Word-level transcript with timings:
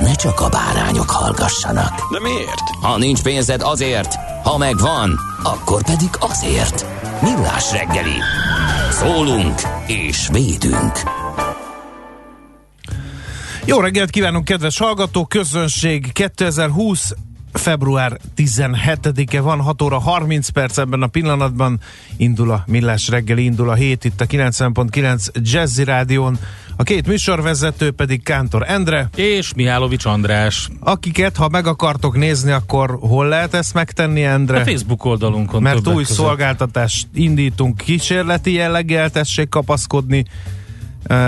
ne 0.00 0.14
csak 0.14 0.40
a 0.40 0.48
bárányok 0.48 1.10
hallgassanak. 1.10 2.12
De 2.12 2.20
miért? 2.20 2.68
Ha 2.80 2.98
nincs 2.98 3.22
pénzed 3.22 3.60
azért, 3.62 4.14
ha 4.42 4.58
megvan, 4.58 5.18
akkor 5.42 5.82
pedig 5.82 6.08
azért. 6.18 6.86
Millás 7.22 7.72
reggeli. 7.72 8.18
Szólunk 8.90 9.60
és 9.86 10.28
védünk. 10.32 10.92
Jó 13.64 13.80
reggelt 13.80 14.10
kívánunk, 14.10 14.44
kedves 14.44 14.78
hallgató, 14.78 15.26
közönség 15.26 16.12
2020 16.12 17.12
február 17.52 18.18
17-e 18.36 19.40
van, 19.40 19.60
6 19.60 19.82
óra 19.82 19.98
30 19.98 20.48
perc 20.48 20.78
ebben 20.78 21.02
a 21.02 21.06
pillanatban 21.06 21.80
indul 22.16 22.50
a 22.50 22.64
Millás 22.66 23.08
reggeli, 23.08 23.44
indul 23.44 23.68
a 23.70 23.74
hét 23.74 24.04
itt 24.04 24.20
a 24.20 24.26
90.9 24.26 25.26
Jazzy 25.34 25.84
Rádión, 25.84 26.38
a 26.76 26.82
két 26.82 27.06
műsorvezető 27.06 27.90
pedig 27.90 28.22
Kántor 28.22 28.64
Endre. 28.66 29.08
És 29.16 29.54
Mihálovics 29.54 30.04
András. 30.04 30.68
Akiket, 30.80 31.36
ha 31.36 31.48
meg 31.48 31.66
akartok 31.66 32.16
nézni, 32.16 32.50
akkor 32.50 32.98
hol 33.00 33.28
lehet 33.28 33.54
ezt 33.54 33.74
megtenni, 33.74 34.22
Endre? 34.22 34.60
A 34.60 34.64
Facebook 34.64 35.04
oldalunkon. 35.04 35.62
Mert 35.62 35.88
új 35.88 35.94
között. 35.94 36.16
szolgáltatást 36.16 37.06
indítunk, 37.14 37.76
kísérleti 37.76 38.52
jelleggel 38.52 39.10
tessék 39.10 39.48
kapaszkodni. 39.48 40.24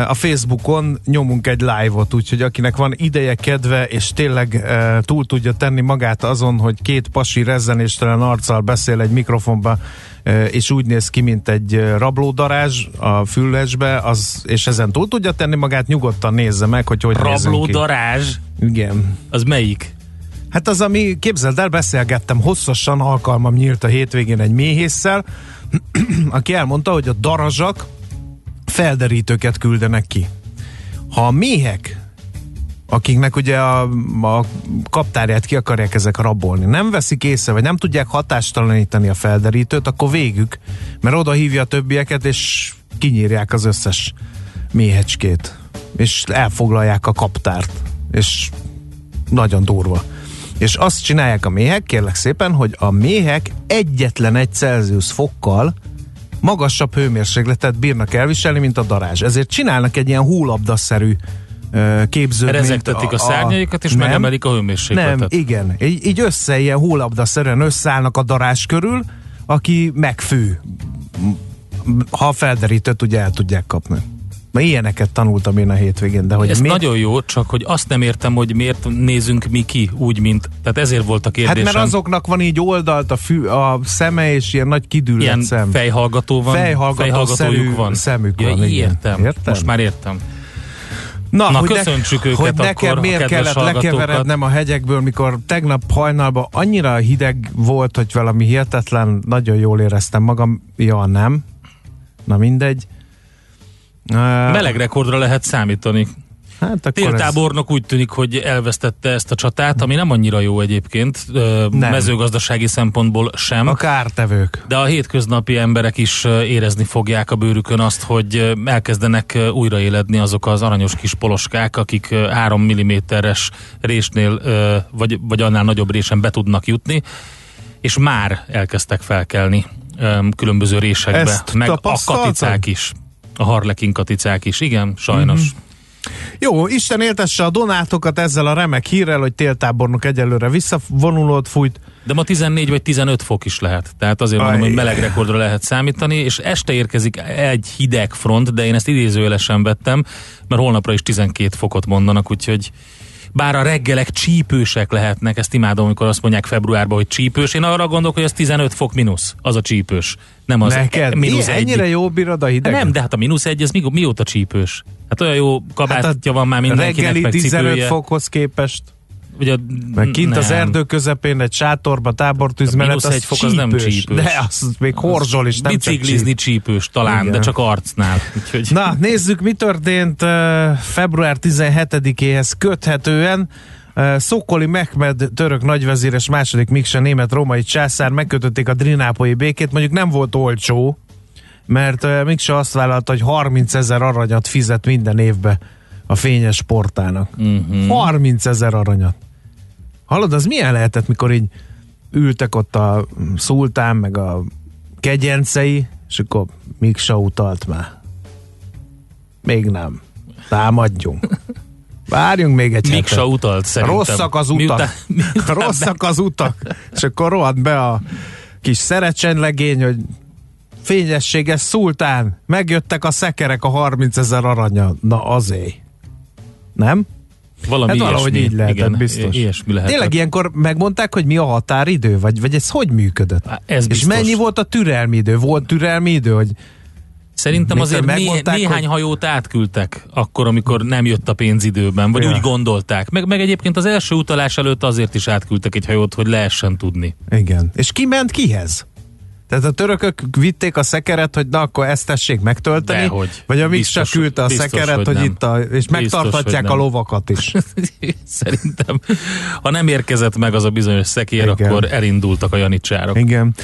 A 0.09 0.15
Facebookon 0.15 0.99
nyomunk 1.05 1.47
egy 1.47 1.61
live-ot, 1.61 2.15
úgyhogy 2.15 2.43
akinek 2.43 2.77
van 2.77 2.93
ideje, 2.97 3.35
kedve, 3.35 3.85
és 3.85 4.13
tényleg 4.15 4.63
uh, 4.65 4.99
túl 5.01 5.25
tudja 5.25 5.53
tenni 5.53 5.81
magát 5.81 6.25
azon, 6.25 6.59
hogy 6.59 6.83
két 6.83 7.09
pasi 7.09 7.43
rezzenéstelen 7.43 8.23
arccal 8.23 8.61
beszél 8.61 9.01
egy 9.01 9.11
mikrofonba, 9.11 9.79
uh, 10.25 10.49
és 10.51 10.71
úgy 10.71 10.87
néz 10.87 11.11
ki, 11.11 11.21
mint 11.21 11.49
egy 11.49 11.85
rablódarázs 11.99 12.87
a 12.99 13.25
füllesbe, 13.25 13.99
az, 13.99 14.43
és 14.47 14.67
ezen 14.67 14.93
túl 14.93 15.09
tudja 15.09 15.33
tenni 15.33 15.57
magát, 15.57 15.87
nyugodtan 15.87 16.35
nézze 16.35 16.67
meg, 16.67 16.89
hogy 16.89 17.03
hogy. 17.03 17.17
Rablódarázs? 17.17 18.35
Igen. 18.61 19.19
Az 19.31 19.43
melyik? 19.43 19.95
Hát 20.51 20.69
az, 20.69 20.81
ami, 20.81 21.19
képzeld 21.19 21.59
el, 21.59 21.69
beszélgettem 21.69 22.41
hosszasan, 22.41 23.01
alkalmam 23.01 23.55
nyílt 23.55 23.85
a 23.85 23.87
hétvégén 23.87 24.41
egy 24.41 24.51
méhésszel, 24.51 25.25
aki 26.31 26.55
elmondta, 26.55 26.93
hogy 26.93 27.09
a 27.09 27.13
darazsak 27.13 27.87
felderítőket 28.77 29.59
küldenek 29.59 30.07
ki. 30.07 30.27
Ha 31.11 31.27
a 31.27 31.31
méhek, 31.31 32.01
akiknek 32.87 33.37
ugye 33.37 33.59
a, 33.59 33.83
a 34.23 34.45
kaptárját 34.91 35.47
ki 35.47 35.57
akarják 35.57 35.95
ezek 35.95 36.17
rabolni, 36.17 36.65
nem 36.65 36.91
veszik 36.91 37.25
észre, 37.25 37.53
vagy 37.53 37.63
nem 37.63 37.77
tudják 37.77 38.07
hatástalanítani 38.07 39.09
a 39.09 39.15
felderítőt, 39.15 39.87
akkor 39.87 40.11
végük, 40.11 40.59
mert 41.01 41.17
oda 41.17 41.33
hívja 41.33 41.63
a 41.63 41.65
többieket, 41.65 42.25
és 42.25 42.73
kinyírják 42.99 43.53
az 43.53 43.65
összes 43.65 44.15
méhecskét, 44.73 45.59
és 45.97 46.25
elfoglalják 46.27 47.07
a 47.07 47.13
kaptárt, 47.13 47.73
és 48.11 48.51
nagyon 49.31 49.65
durva. 49.65 50.03
És 50.59 50.75
azt 50.75 51.05
csinálják 51.05 51.47
a 51.47 51.51
méhek, 51.51 51.83
kérlek 51.83 52.15
szépen, 52.15 52.53
hogy 52.53 52.77
a 52.79 52.91
méhek 52.91 53.53
egyetlen 53.67 54.37
egy 54.37 54.53
Celsius 54.53 55.13
fokkal 55.13 55.75
magasabb 56.41 56.95
hőmérsékletet 56.95 57.79
bírnak 57.79 58.15
elviselni, 58.15 58.59
mint 58.59 58.79
a 58.79 58.83
darázs. 58.83 59.23
Ezért 59.23 59.51
csinálnak 59.51 59.97
egy 59.97 60.09
ilyen 60.09 60.23
húlabdaszerű 60.23 61.17
képzőt. 62.09 62.51
Rezegtetik 62.51 63.13
a, 63.13 63.15
a 63.15 63.19
szárnyaikat, 63.19 63.85
és 63.85 63.91
nem, 63.91 63.99
megemelik 63.99 64.45
a 64.45 64.51
hőmérsékletet. 64.51 65.19
Nem, 65.19 65.29
igen. 65.31 65.77
Így, 65.81 66.07
így 66.07 66.21
össze, 66.21 66.59
ilyen 66.59 66.79
húlabdaszerűen 66.79 67.61
összeállnak 67.61 68.17
a 68.17 68.23
darázs 68.23 68.67
körül, 68.67 69.03
aki 69.47 69.93
megfő. 69.95 70.61
Ha 72.11 72.33
felderítőt 72.33 73.03
ugye 73.03 73.21
el 73.21 73.31
tudják 73.31 73.67
kapni. 73.67 73.99
Na, 74.57 74.63
ilyeneket 74.63 75.11
tanultam 75.11 75.59
én 75.59 75.71
a 75.71 75.75
hétvégén, 75.75 76.29
de 76.29 76.35
hogy 76.35 76.51
Ez 76.51 76.61
miért? 76.61 76.81
nagyon 76.81 76.97
jó, 76.97 77.21
csak 77.23 77.51
hogy 77.51 77.65
azt 77.67 77.89
nem 77.89 78.03
értem, 78.03 78.35
hogy 78.35 78.55
miért 78.55 78.87
nézünk 78.89 79.47
mi 79.51 79.65
ki 79.65 79.91
úgy, 79.95 80.21
mint... 80.21 80.49
Tehát 80.63 80.79
ezért 80.79 81.05
volt 81.05 81.27
a 81.27 81.31
kérdésem. 81.31 81.65
Hát 81.65 81.75
mert 81.75 81.87
azoknak 81.87 82.27
van 82.27 82.41
így 82.41 82.61
oldalt 82.61 83.11
a, 83.11 83.17
fű, 83.17 83.45
a 83.45 83.81
szeme, 83.85 84.33
és 84.35 84.53
ilyen 84.53 84.69
nagy 84.69 84.89
kidüllett 84.89 85.23
Ilyen 85.23 85.43
szem. 85.43 85.71
fejhallgató 85.71 86.43
van, 86.43 86.55
Fejhallgató 86.55 87.03
fejhallgatójuk 87.03 87.57
szerű 87.57 87.75
van. 87.75 87.95
szemük 87.95 88.41
ja, 88.41 88.49
van, 88.49 88.57
igen. 88.65 88.89
Értem. 88.89 89.25
Értem? 89.25 89.43
Most 89.47 89.67
már 89.67 89.79
értem. 89.79 90.19
Na, 91.31 91.51
Na, 91.51 91.59
hogy 91.59 91.69
köszöntsük 91.69 92.25
ne, 92.25 92.31
őket 92.31 92.39
hogy 92.41 92.49
akkor, 92.49 92.65
nekem 92.65 92.99
miért 92.99 93.25
kellett 93.27 93.55
lekeverednem 93.55 94.43
a 94.43 94.49
hegyekből, 94.49 95.01
mikor 95.01 95.39
tegnap 95.47 95.83
hajnalban 95.93 96.47
annyira 96.53 96.97
hideg 96.97 97.51
volt, 97.55 97.97
hogy 97.97 98.11
valami 98.13 98.45
hihetetlen, 98.45 99.23
nagyon 99.27 99.57
jól 99.57 99.81
éreztem 99.81 100.23
magam. 100.23 100.63
Ja, 100.77 101.07
nem. 101.07 101.45
Na 102.25 102.37
mindegy. 102.37 102.87
Meleg 104.13 104.77
rekordra 104.77 105.19
lehet 105.19 105.43
számítani. 105.43 106.07
hát 106.61 106.87
akkor 106.87 106.91
ez, 106.95 107.03
Téltábornok 107.03 107.71
úgy 107.71 107.83
tűnik, 107.83 108.11
hogy 108.11 108.37
elvesztette 108.37 109.11
ezt 109.11 109.31
a 109.31 109.35
csatát, 109.35 109.83
ami 109.83 109.95
nem 109.95 110.11
annyira 110.11 110.41
jó 110.41 110.61
egyébként, 110.61 111.27
Nem. 111.33 111.91
mezőgazdasági 111.91 112.67
szempontból 112.67 113.31
sem. 113.35 113.67
a 113.67 113.75
kártevők. 113.75 114.65
De 114.69 114.77
a 114.77 114.85
hétköznapi 114.85 115.57
emberek 115.57 115.99
is 115.99 116.25
érezni 116.25 116.85
fogják 116.85 117.31
a 117.31 117.37
bőrükön 117.37 117.81
azt, 117.81 118.03
hogy 118.03 118.53
elkezdenek 118.65 119.39
újraéledni 119.53 120.19
azok 120.19 120.47
az 120.47 120.63
aranyos 120.63 120.97
kis 120.97 121.15
poloskák, 121.15 121.77
akik 121.77 122.15
3 122.15 122.73
mm-es 122.73 123.51
résnél, 123.81 124.41
vagy, 124.91 125.19
vagy 125.21 125.41
annál 125.41 125.65
nagyobb 125.65 125.91
résen 125.91 126.21
be 126.21 126.31
tudnak 126.31 126.67
jutni, 126.67 127.03
és 127.81 127.99
már 127.99 128.45
elkezdtek 128.49 129.01
felkelni 129.01 129.65
különböző 130.37 130.79
résekbe. 130.79 131.21
Ezt 131.21 131.55
meg 131.55 131.71
a 131.71 131.81
katicák 132.05 132.67
is. 132.67 132.93
A 133.37 133.45
harlekin 133.45 133.93
katicák 133.93 134.45
is, 134.45 134.61
igen, 134.61 134.95
sajnos. 134.97 135.41
Mhm. 135.53 135.65
Jó, 136.39 136.67
Isten 136.67 137.01
éltesse 137.01 137.45
a 137.45 137.51
donátokat 137.51 138.19
ezzel 138.19 138.47
a 138.47 138.53
remek 138.53 138.87
hírrel, 138.87 139.19
hogy 139.19 139.33
téltábornok 139.33 140.05
egyelőre 140.05 140.49
visszavonulót 140.49 141.49
fújt. 141.49 141.81
De 142.05 142.15
ma 142.15 142.23
14 142.23 142.69
vagy 142.69 142.83
15 142.83 143.23
fok 143.23 143.45
is 143.45 143.59
lehet. 143.59 143.91
Tehát 143.99 144.21
azért 144.21 144.43
mondom, 144.43 144.61
Aj. 144.61 144.67
hogy 144.67 144.77
meleg 144.77 144.99
rekordra 144.99 145.37
lehet 145.37 145.63
számítani, 145.63 146.17
és 146.17 146.39
este 146.39 146.73
érkezik 146.73 147.17
egy 147.37 147.67
hideg 147.77 148.13
front, 148.13 148.55
de 148.55 148.67
én 148.67 148.75
ezt 148.75 148.89
idézőjelesen 148.89 149.63
vettem, 149.63 150.05
mert 150.49 150.61
holnapra 150.61 150.93
is 150.93 151.03
12 151.03 151.57
fokot 151.57 151.87
mondanak, 151.87 152.31
úgyhogy 152.31 152.71
bár 153.37 153.55
a 153.55 153.63
reggelek 153.63 154.11
csípősek 154.11 154.93
lehetnek, 154.93 155.39
ezt 155.39 155.55
imádom, 155.55 155.85
amikor 155.85 156.07
azt 156.07 156.23
mondják 156.23 156.47
februárban, 156.47 156.97
hogy 156.97 157.07
csípős. 157.07 157.55
Én 157.55 157.63
arra 157.63 157.89
gondolok, 157.89 158.15
hogy 158.15 158.25
az 158.25 158.33
15 158.33 158.75
fok 158.75 158.95
mínusz, 158.95 159.35
az 159.41 159.57
a 159.57 159.61
csípős. 159.61 160.17
Nem 160.45 160.61
az 160.61 160.75
Neked 160.75 161.15
mínusz 161.15 161.47
Ilyen, 161.47 161.59
egy. 161.59 161.69
ennyire 161.69 161.87
jó 161.89 162.09
bírod 162.09 162.43
a 162.43 162.47
hideget? 162.47 162.83
Nem, 162.83 162.93
de 162.93 163.01
hát 163.01 163.13
a 163.13 163.17
mínusz 163.17 163.47
egy, 163.47 163.63
ez 163.63 163.71
mi, 163.71 163.83
mióta 163.93 164.23
csípős? 164.23 164.83
Hát 165.09 165.21
olyan 165.21 165.35
jó 165.35 165.63
kabátja 165.75 166.33
van 166.33 166.49
már 166.49 166.61
mindenkinek, 166.61 166.95
reggeli 166.95 167.21
meg 167.21 167.33
15 167.33 167.67
cipője. 167.67 167.87
fokhoz 167.87 168.27
képest. 168.27 168.83
Ugye, 169.39 169.57
Meg 169.95 170.11
kint 170.11 170.37
az 170.37 170.49
nem. 170.49 170.59
erdő 170.59 170.83
közepén 170.83 171.41
egy 171.41 171.53
sátorba 171.53 172.13
tábortűz 172.13 172.75
A 172.75 172.77
mellett, 172.77 172.97
az 172.97 173.05
egy 173.05 173.25
fok 173.25 173.39
az 173.43 173.53
nem 173.53 173.71
csípős. 173.77 174.05
De 174.05 174.45
az 174.49 174.71
még 174.79 174.95
horzsol 174.97 175.47
is, 175.47 175.61
nem 175.61 175.73
Biciklizni 175.73 176.35
csíp. 176.35 176.63
csípős 176.65 176.89
talán, 176.89 177.21
Igen. 177.21 177.33
de 177.33 177.39
csak 177.39 177.59
arcnál. 177.59 178.19
Úgyhogy 178.43 178.69
Na, 178.71 178.95
nézzük, 179.01 179.41
mi 179.41 179.53
történt 179.53 180.21
február 180.81 181.37
17-éhez 181.41 182.53
köthetően. 182.59 183.49
Szokoli 184.17 184.67
Mehmed 184.67 185.29
török 185.35 185.63
nagyvezér 185.65 186.15
és 186.15 186.29
második 186.29 186.69
Miksa 186.69 187.01
német 187.01 187.33
római 187.33 187.63
császár 187.63 188.11
megkötötték 188.11 188.69
a 188.69 188.75
drinápolyi 188.75 189.35
békét, 189.35 189.73
mondjuk 189.73 189.93
nem 189.93 190.09
volt 190.09 190.35
olcsó, 190.35 190.99
mert 191.67 192.25
Miksa 192.25 192.59
azt 192.59 192.73
vállalta, 192.73 193.13
hogy 193.13 193.21
30 193.21 193.75
ezer 193.75 194.03
aranyat 194.03 194.49
fizet 194.49 194.87
minden 194.87 195.19
évbe 195.19 195.59
a 196.07 196.15
fényes 196.15 196.63
portának. 196.63 197.37
Mhm. 197.37 197.57
Uh-huh. 197.57 197.89
30 197.89 198.47
ezer 198.47 198.75
aranyat. 198.75 199.15
Hallod, 200.07 200.33
az 200.33 200.45
milyen 200.45 200.73
lehetett, 200.73 201.09
mikor 201.09 201.33
így 201.33 201.45
ültek 202.11 202.55
ott 202.55 202.77
a 202.77 203.07
szultán, 203.37 203.97
meg 203.97 204.17
a 204.17 204.43
kegyencei, 205.01 205.87
és 206.09 206.19
akkor 206.19 206.45
Miksa 206.79 207.19
utalt 207.19 207.67
már. 207.67 208.01
Még 209.43 209.65
nem. 209.67 210.01
Támadjunk. 210.49 211.27
Várjunk 212.09 212.57
még 212.57 212.75
egy 212.75 212.89
Miksa 212.91 213.15
hetet. 213.15 213.33
utalt 213.33 213.65
szerintem. 213.65 213.97
Rosszak 213.97 214.35
az 214.35 214.51
utak. 214.51 214.59
Miután, 214.59 214.89
miután 215.07 215.57
Rosszak 215.65 216.03
az 216.03 216.19
utak. 216.19 216.57
És 216.93 217.03
akkor 217.03 217.31
rohadt 217.31 217.63
be 217.63 217.83
a 217.83 218.01
kis 218.61 218.77
szerecsenlegény, 218.77 219.83
hogy 219.83 219.97
fényességes 220.83 221.61
szultán, 221.61 222.41
megjöttek 222.47 223.05
a 223.05 223.11
szekerek 223.11 223.65
a 223.65 223.69
30 223.69 224.17
ezer 224.17 224.45
aranya. 224.45 224.95
Na 225.01 225.25
azért. 225.25 225.75
Nem? 226.73 227.07
Valami 227.69 227.87
Hát 227.87 227.97
ilyesmi, 227.97 228.13
valahogy 228.13 228.37
így 228.37 228.53
lehetett, 228.53 228.77
igen, 228.77 228.95
biztos. 228.99 229.37
Ilyesmi 229.37 229.73
lehetett. 229.73 229.93
Tényleg 229.95 230.15
ilyenkor 230.15 230.51
megmondták, 230.55 231.15
hogy 231.15 231.25
mi 231.27 231.37
a 231.37 231.45
határidő? 231.45 232.19
Vagy, 232.19 232.41
vagy 232.41 232.55
ez 232.55 232.69
hogy 232.71 232.91
működött? 232.91 233.47
Há, 233.47 233.61
ez 233.67 233.83
És 233.83 233.87
biztos. 233.89 234.09
mennyi 234.09 234.35
volt 234.35 234.59
a 234.59 234.63
türelmi 234.63 235.17
idő? 235.17 235.37
Volt 235.39 235.67
türelmi 235.67 236.11
idő, 236.11 236.31
hogy 236.33 236.49
Szerintem 237.35 237.77
Mikor 237.77 237.93
azért 237.93 238.05
né- 238.17 238.45
néhány 238.45 238.73
hogy- 238.73 238.85
hajót 238.85 239.25
átküldtek 239.25 240.07
akkor, 240.15 240.47
amikor 240.47 240.83
nem 240.83 241.05
jött 241.07 241.29
a 241.29 241.33
pénz 241.33 241.65
időben, 241.65 242.13
vagy 242.13 242.23
Ja. 242.23 242.31
úgy 242.31 242.41
gondolták. 242.41 243.11
Meg, 243.11 243.27
meg 243.27 243.41
egyébként 243.41 243.77
az 243.77 243.85
első 243.85 244.15
utalás 244.15 244.59
előtt 244.59 244.83
azért 244.83 245.15
is 245.15 245.29
átküldtek 245.29 245.75
egy 245.75 245.87
hajót, 245.87 246.15
hogy 246.15 246.27
lehessen 246.27 246.77
tudni. 246.77 247.15
igen. 247.31 247.71
És 247.75 247.93
ki 247.93 248.05
ment 248.05 248.31
kihez? 248.31 248.87
Tehát 249.49 249.65
a 249.65 249.71
törökök 249.71 250.23
vitték 250.39 250.77
a 250.77 250.83
szekeret, 250.83 251.35
hogy 251.35 251.49
na 251.49 251.61
akkor 251.61 251.87
ezt 251.87 252.07
tessék 252.07 252.41
megtölteni, 252.41 253.01
Dehogy. 253.01 253.43
vagy 253.47 253.61
a 253.61 253.69
Miksa 253.69 254.03
küldte 254.11 254.43
a 254.43 254.47
biztos, 254.47 254.71
szekeret, 254.71 255.07
hogy 255.07 255.17
hogy, 255.17 255.25
itt 255.25 255.43
a, 255.43 255.59
és 255.59 255.69
Biztos, 255.69 255.91
megtartatják 255.91 256.71
a 256.71 256.75
lovakat 256.75 257.31
is. 257.31 257.53
Szerintem, 258.25 259.01
ha 259.63 259.71
nem 259.71 259.89
érkezett 259.89 260.37
meg 260.37 260.55
az 260.55 260.65
a 260.65 260.71
bizonyos 260.71 261.07
szekér, 261.07 261.49
Igen. 261.49 261.71
akkor 261.71 261.89
elindultak 261.91 262.53
a 262.53 262.57
janicsárok. 262.57 263.19
Igen. 263.19 263.55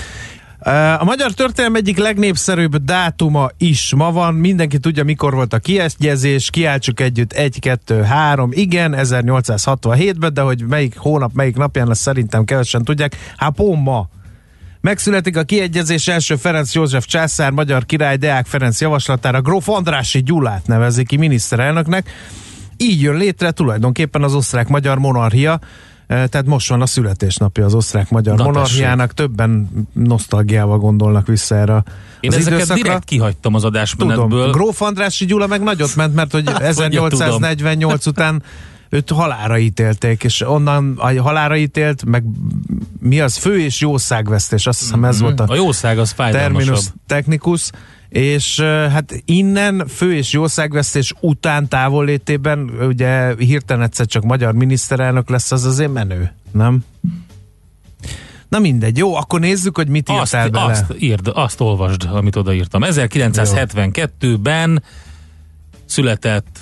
A 0.99 1.05
magyar 1.05 1.32
történelem 1.32 1.75
egyik 1.75 1.99
legnépszerűbb 1.99 2.76
dátuma 2.76 3.50
is 3.58 3.94
ma 3.94 4.12
van. 4.12 4.34
Mindenki 4.34 4.79
tudja, 4.79 5.05
mikor 5.05 5.34
volt 5.34 5.52
a 5.52 5.58
kiegyezés. 5.58 6.50
Kiáltsuk 6.50 7.00
együtt 7.00 7.32
1, 7.32 7.58
2, 7.61 8.02
3. 8.02 8.50
Igen, 8.52 8.94
1867-ben, 8.96 10.34
de 10.34 10.40
hogy 10.40 10.64
melyik 10.69 10.96
hónap, 10.96 11.32
melyik 11.32 11.56
napján 11.56 11.87
lesz 11.87 12.00
szerintem 12.00 12.44
kevesen 12.44 12.84
tudják. 12.84 13.17
Hát 13.37 13.55
pont 13.55 13.82
ma. 13.84 14.08
Megszületik 14.82 15.37
a 15.37 15.43
kiegyezés 15.43 16.08
első 16.08 16.37
Ferenc 16.37 16.75
József 16.75 17.06
császár, 17.06 17.50
magyar 17.50 17.87
király 17.87 18.17
Deák 18.17 18.46
Ferenc 18.46 18.81
javaslatára 18.81 19.40
Gróf 19.40 19.69
Andrássy 19.69 20.23
Gyulát 20.23 20.67
nevezi 20.67 21.05
ki 21.05 21.17
miniszterelnöknek. 21.17 22.11
Így 22.76 23.00
jön 23.00 23.17
létre 23.17 23.50
tulajdonképpen 23.50 24.23
az 24.23 24.34
osztrák-magyar 24.34 24.99
monarchia, 24.99 25.61
Eh, 26.12 26.26
tehát 26.26 26.46
most 26.46 26.69
van 26.69 26.82
a 26.82 26.87
születésnapja 26.87 27.64
az 27.64 27.75
osztrák-magyar 27.75 28.37
Na, 28.37 28.44
monarchiának, 28.44 29.14
többen 29.14 29.70
nosztalgiával 29.93 30.79
gondolnak 30.79 31.26
vissza 31.26 31.55
erre 31.55 31.82
Én 32.20 32.31
az 32.31 32.37
ezeket 32.37 32.52
időszakra. 32.52 32.82
direkt 32.82 33.05
kihagytam 33.05 33.55
az 33.55 33.64
adásmenetből. 33.64 34.29
Tudom, 34.29 34.50
Gróf 34.50 34.82
Andrássy 34.82 35.25
Gyula 35.25 35.46
meg 35.46 35.62
nagyot 35.62 35.96
ment, 35.96 36.14
mert 36.14 36.32
hogy 36.32 36.49
1848 36.61 38.06
után 38.06 38.43
őt 38.92 39.10
halára 39.10 39.58
ítélték, 39.58 40.24
és 40.24 40.40
onnan 40.40 40.98
a 40.98 41.22
halára 41.22 41.56
ítélt, 41.56 42.04
meg 42.04 42.24
mi 43.00 43.20
az, 43.20 43.36
fő 43.36 43.60
és 43.60 43.80
jószágvesztés, 43.80 44.66
azt 44.66 44.80
hiszem 44.80 45.04
ez 45.04 45.20
volt 45.20 45.40
a 45.40 45.44
A 45.48 45.54
jószág 45.54 45.98
az 45.98 46.12
terminus 46.12 46.84
technicus, 47.06 47.70
és 48.08 48.60
hát 48.60 49.22
innen 49.24 49.86
fő 49.88 50.14
és 50.14 50.32
jószágvesztés 50.32 51.14
után 51.20 51.68
távollétében 51.68 52.70
ugye 52.80 53.34
hirtelen 53.38 53.82
egyszer 53.82 54.06
csak 54.06 54.22
magyar 54.22 54.54
miniszterelnök 54.54 55.28
lesz, 55.28 55.52
az 55.52 55.64
azért 55.64 55.92
menő, 55.92 56.32
nem? 56.50 56.84
Na 58.48 58.58
mindegy, 58.58 58.96
jó, 58.96 59.14
akkor 59.14 59.40
nézzük, 59.40 59.76
hogy 59.76 59.88
mit 59.88 60.08
Azt, 60.08 60.34
írtál 60.34 60.48
bele. 60.48 60.64
azt 60.64 60.84
írd, 60.98 61.30
azt 61.34 61.60
olvasd, 61.60 62.08
amit 62.12 62.36
odaírtam. 62.36 62.82
1972-ben 62.84 64.82
született 65.84 66.58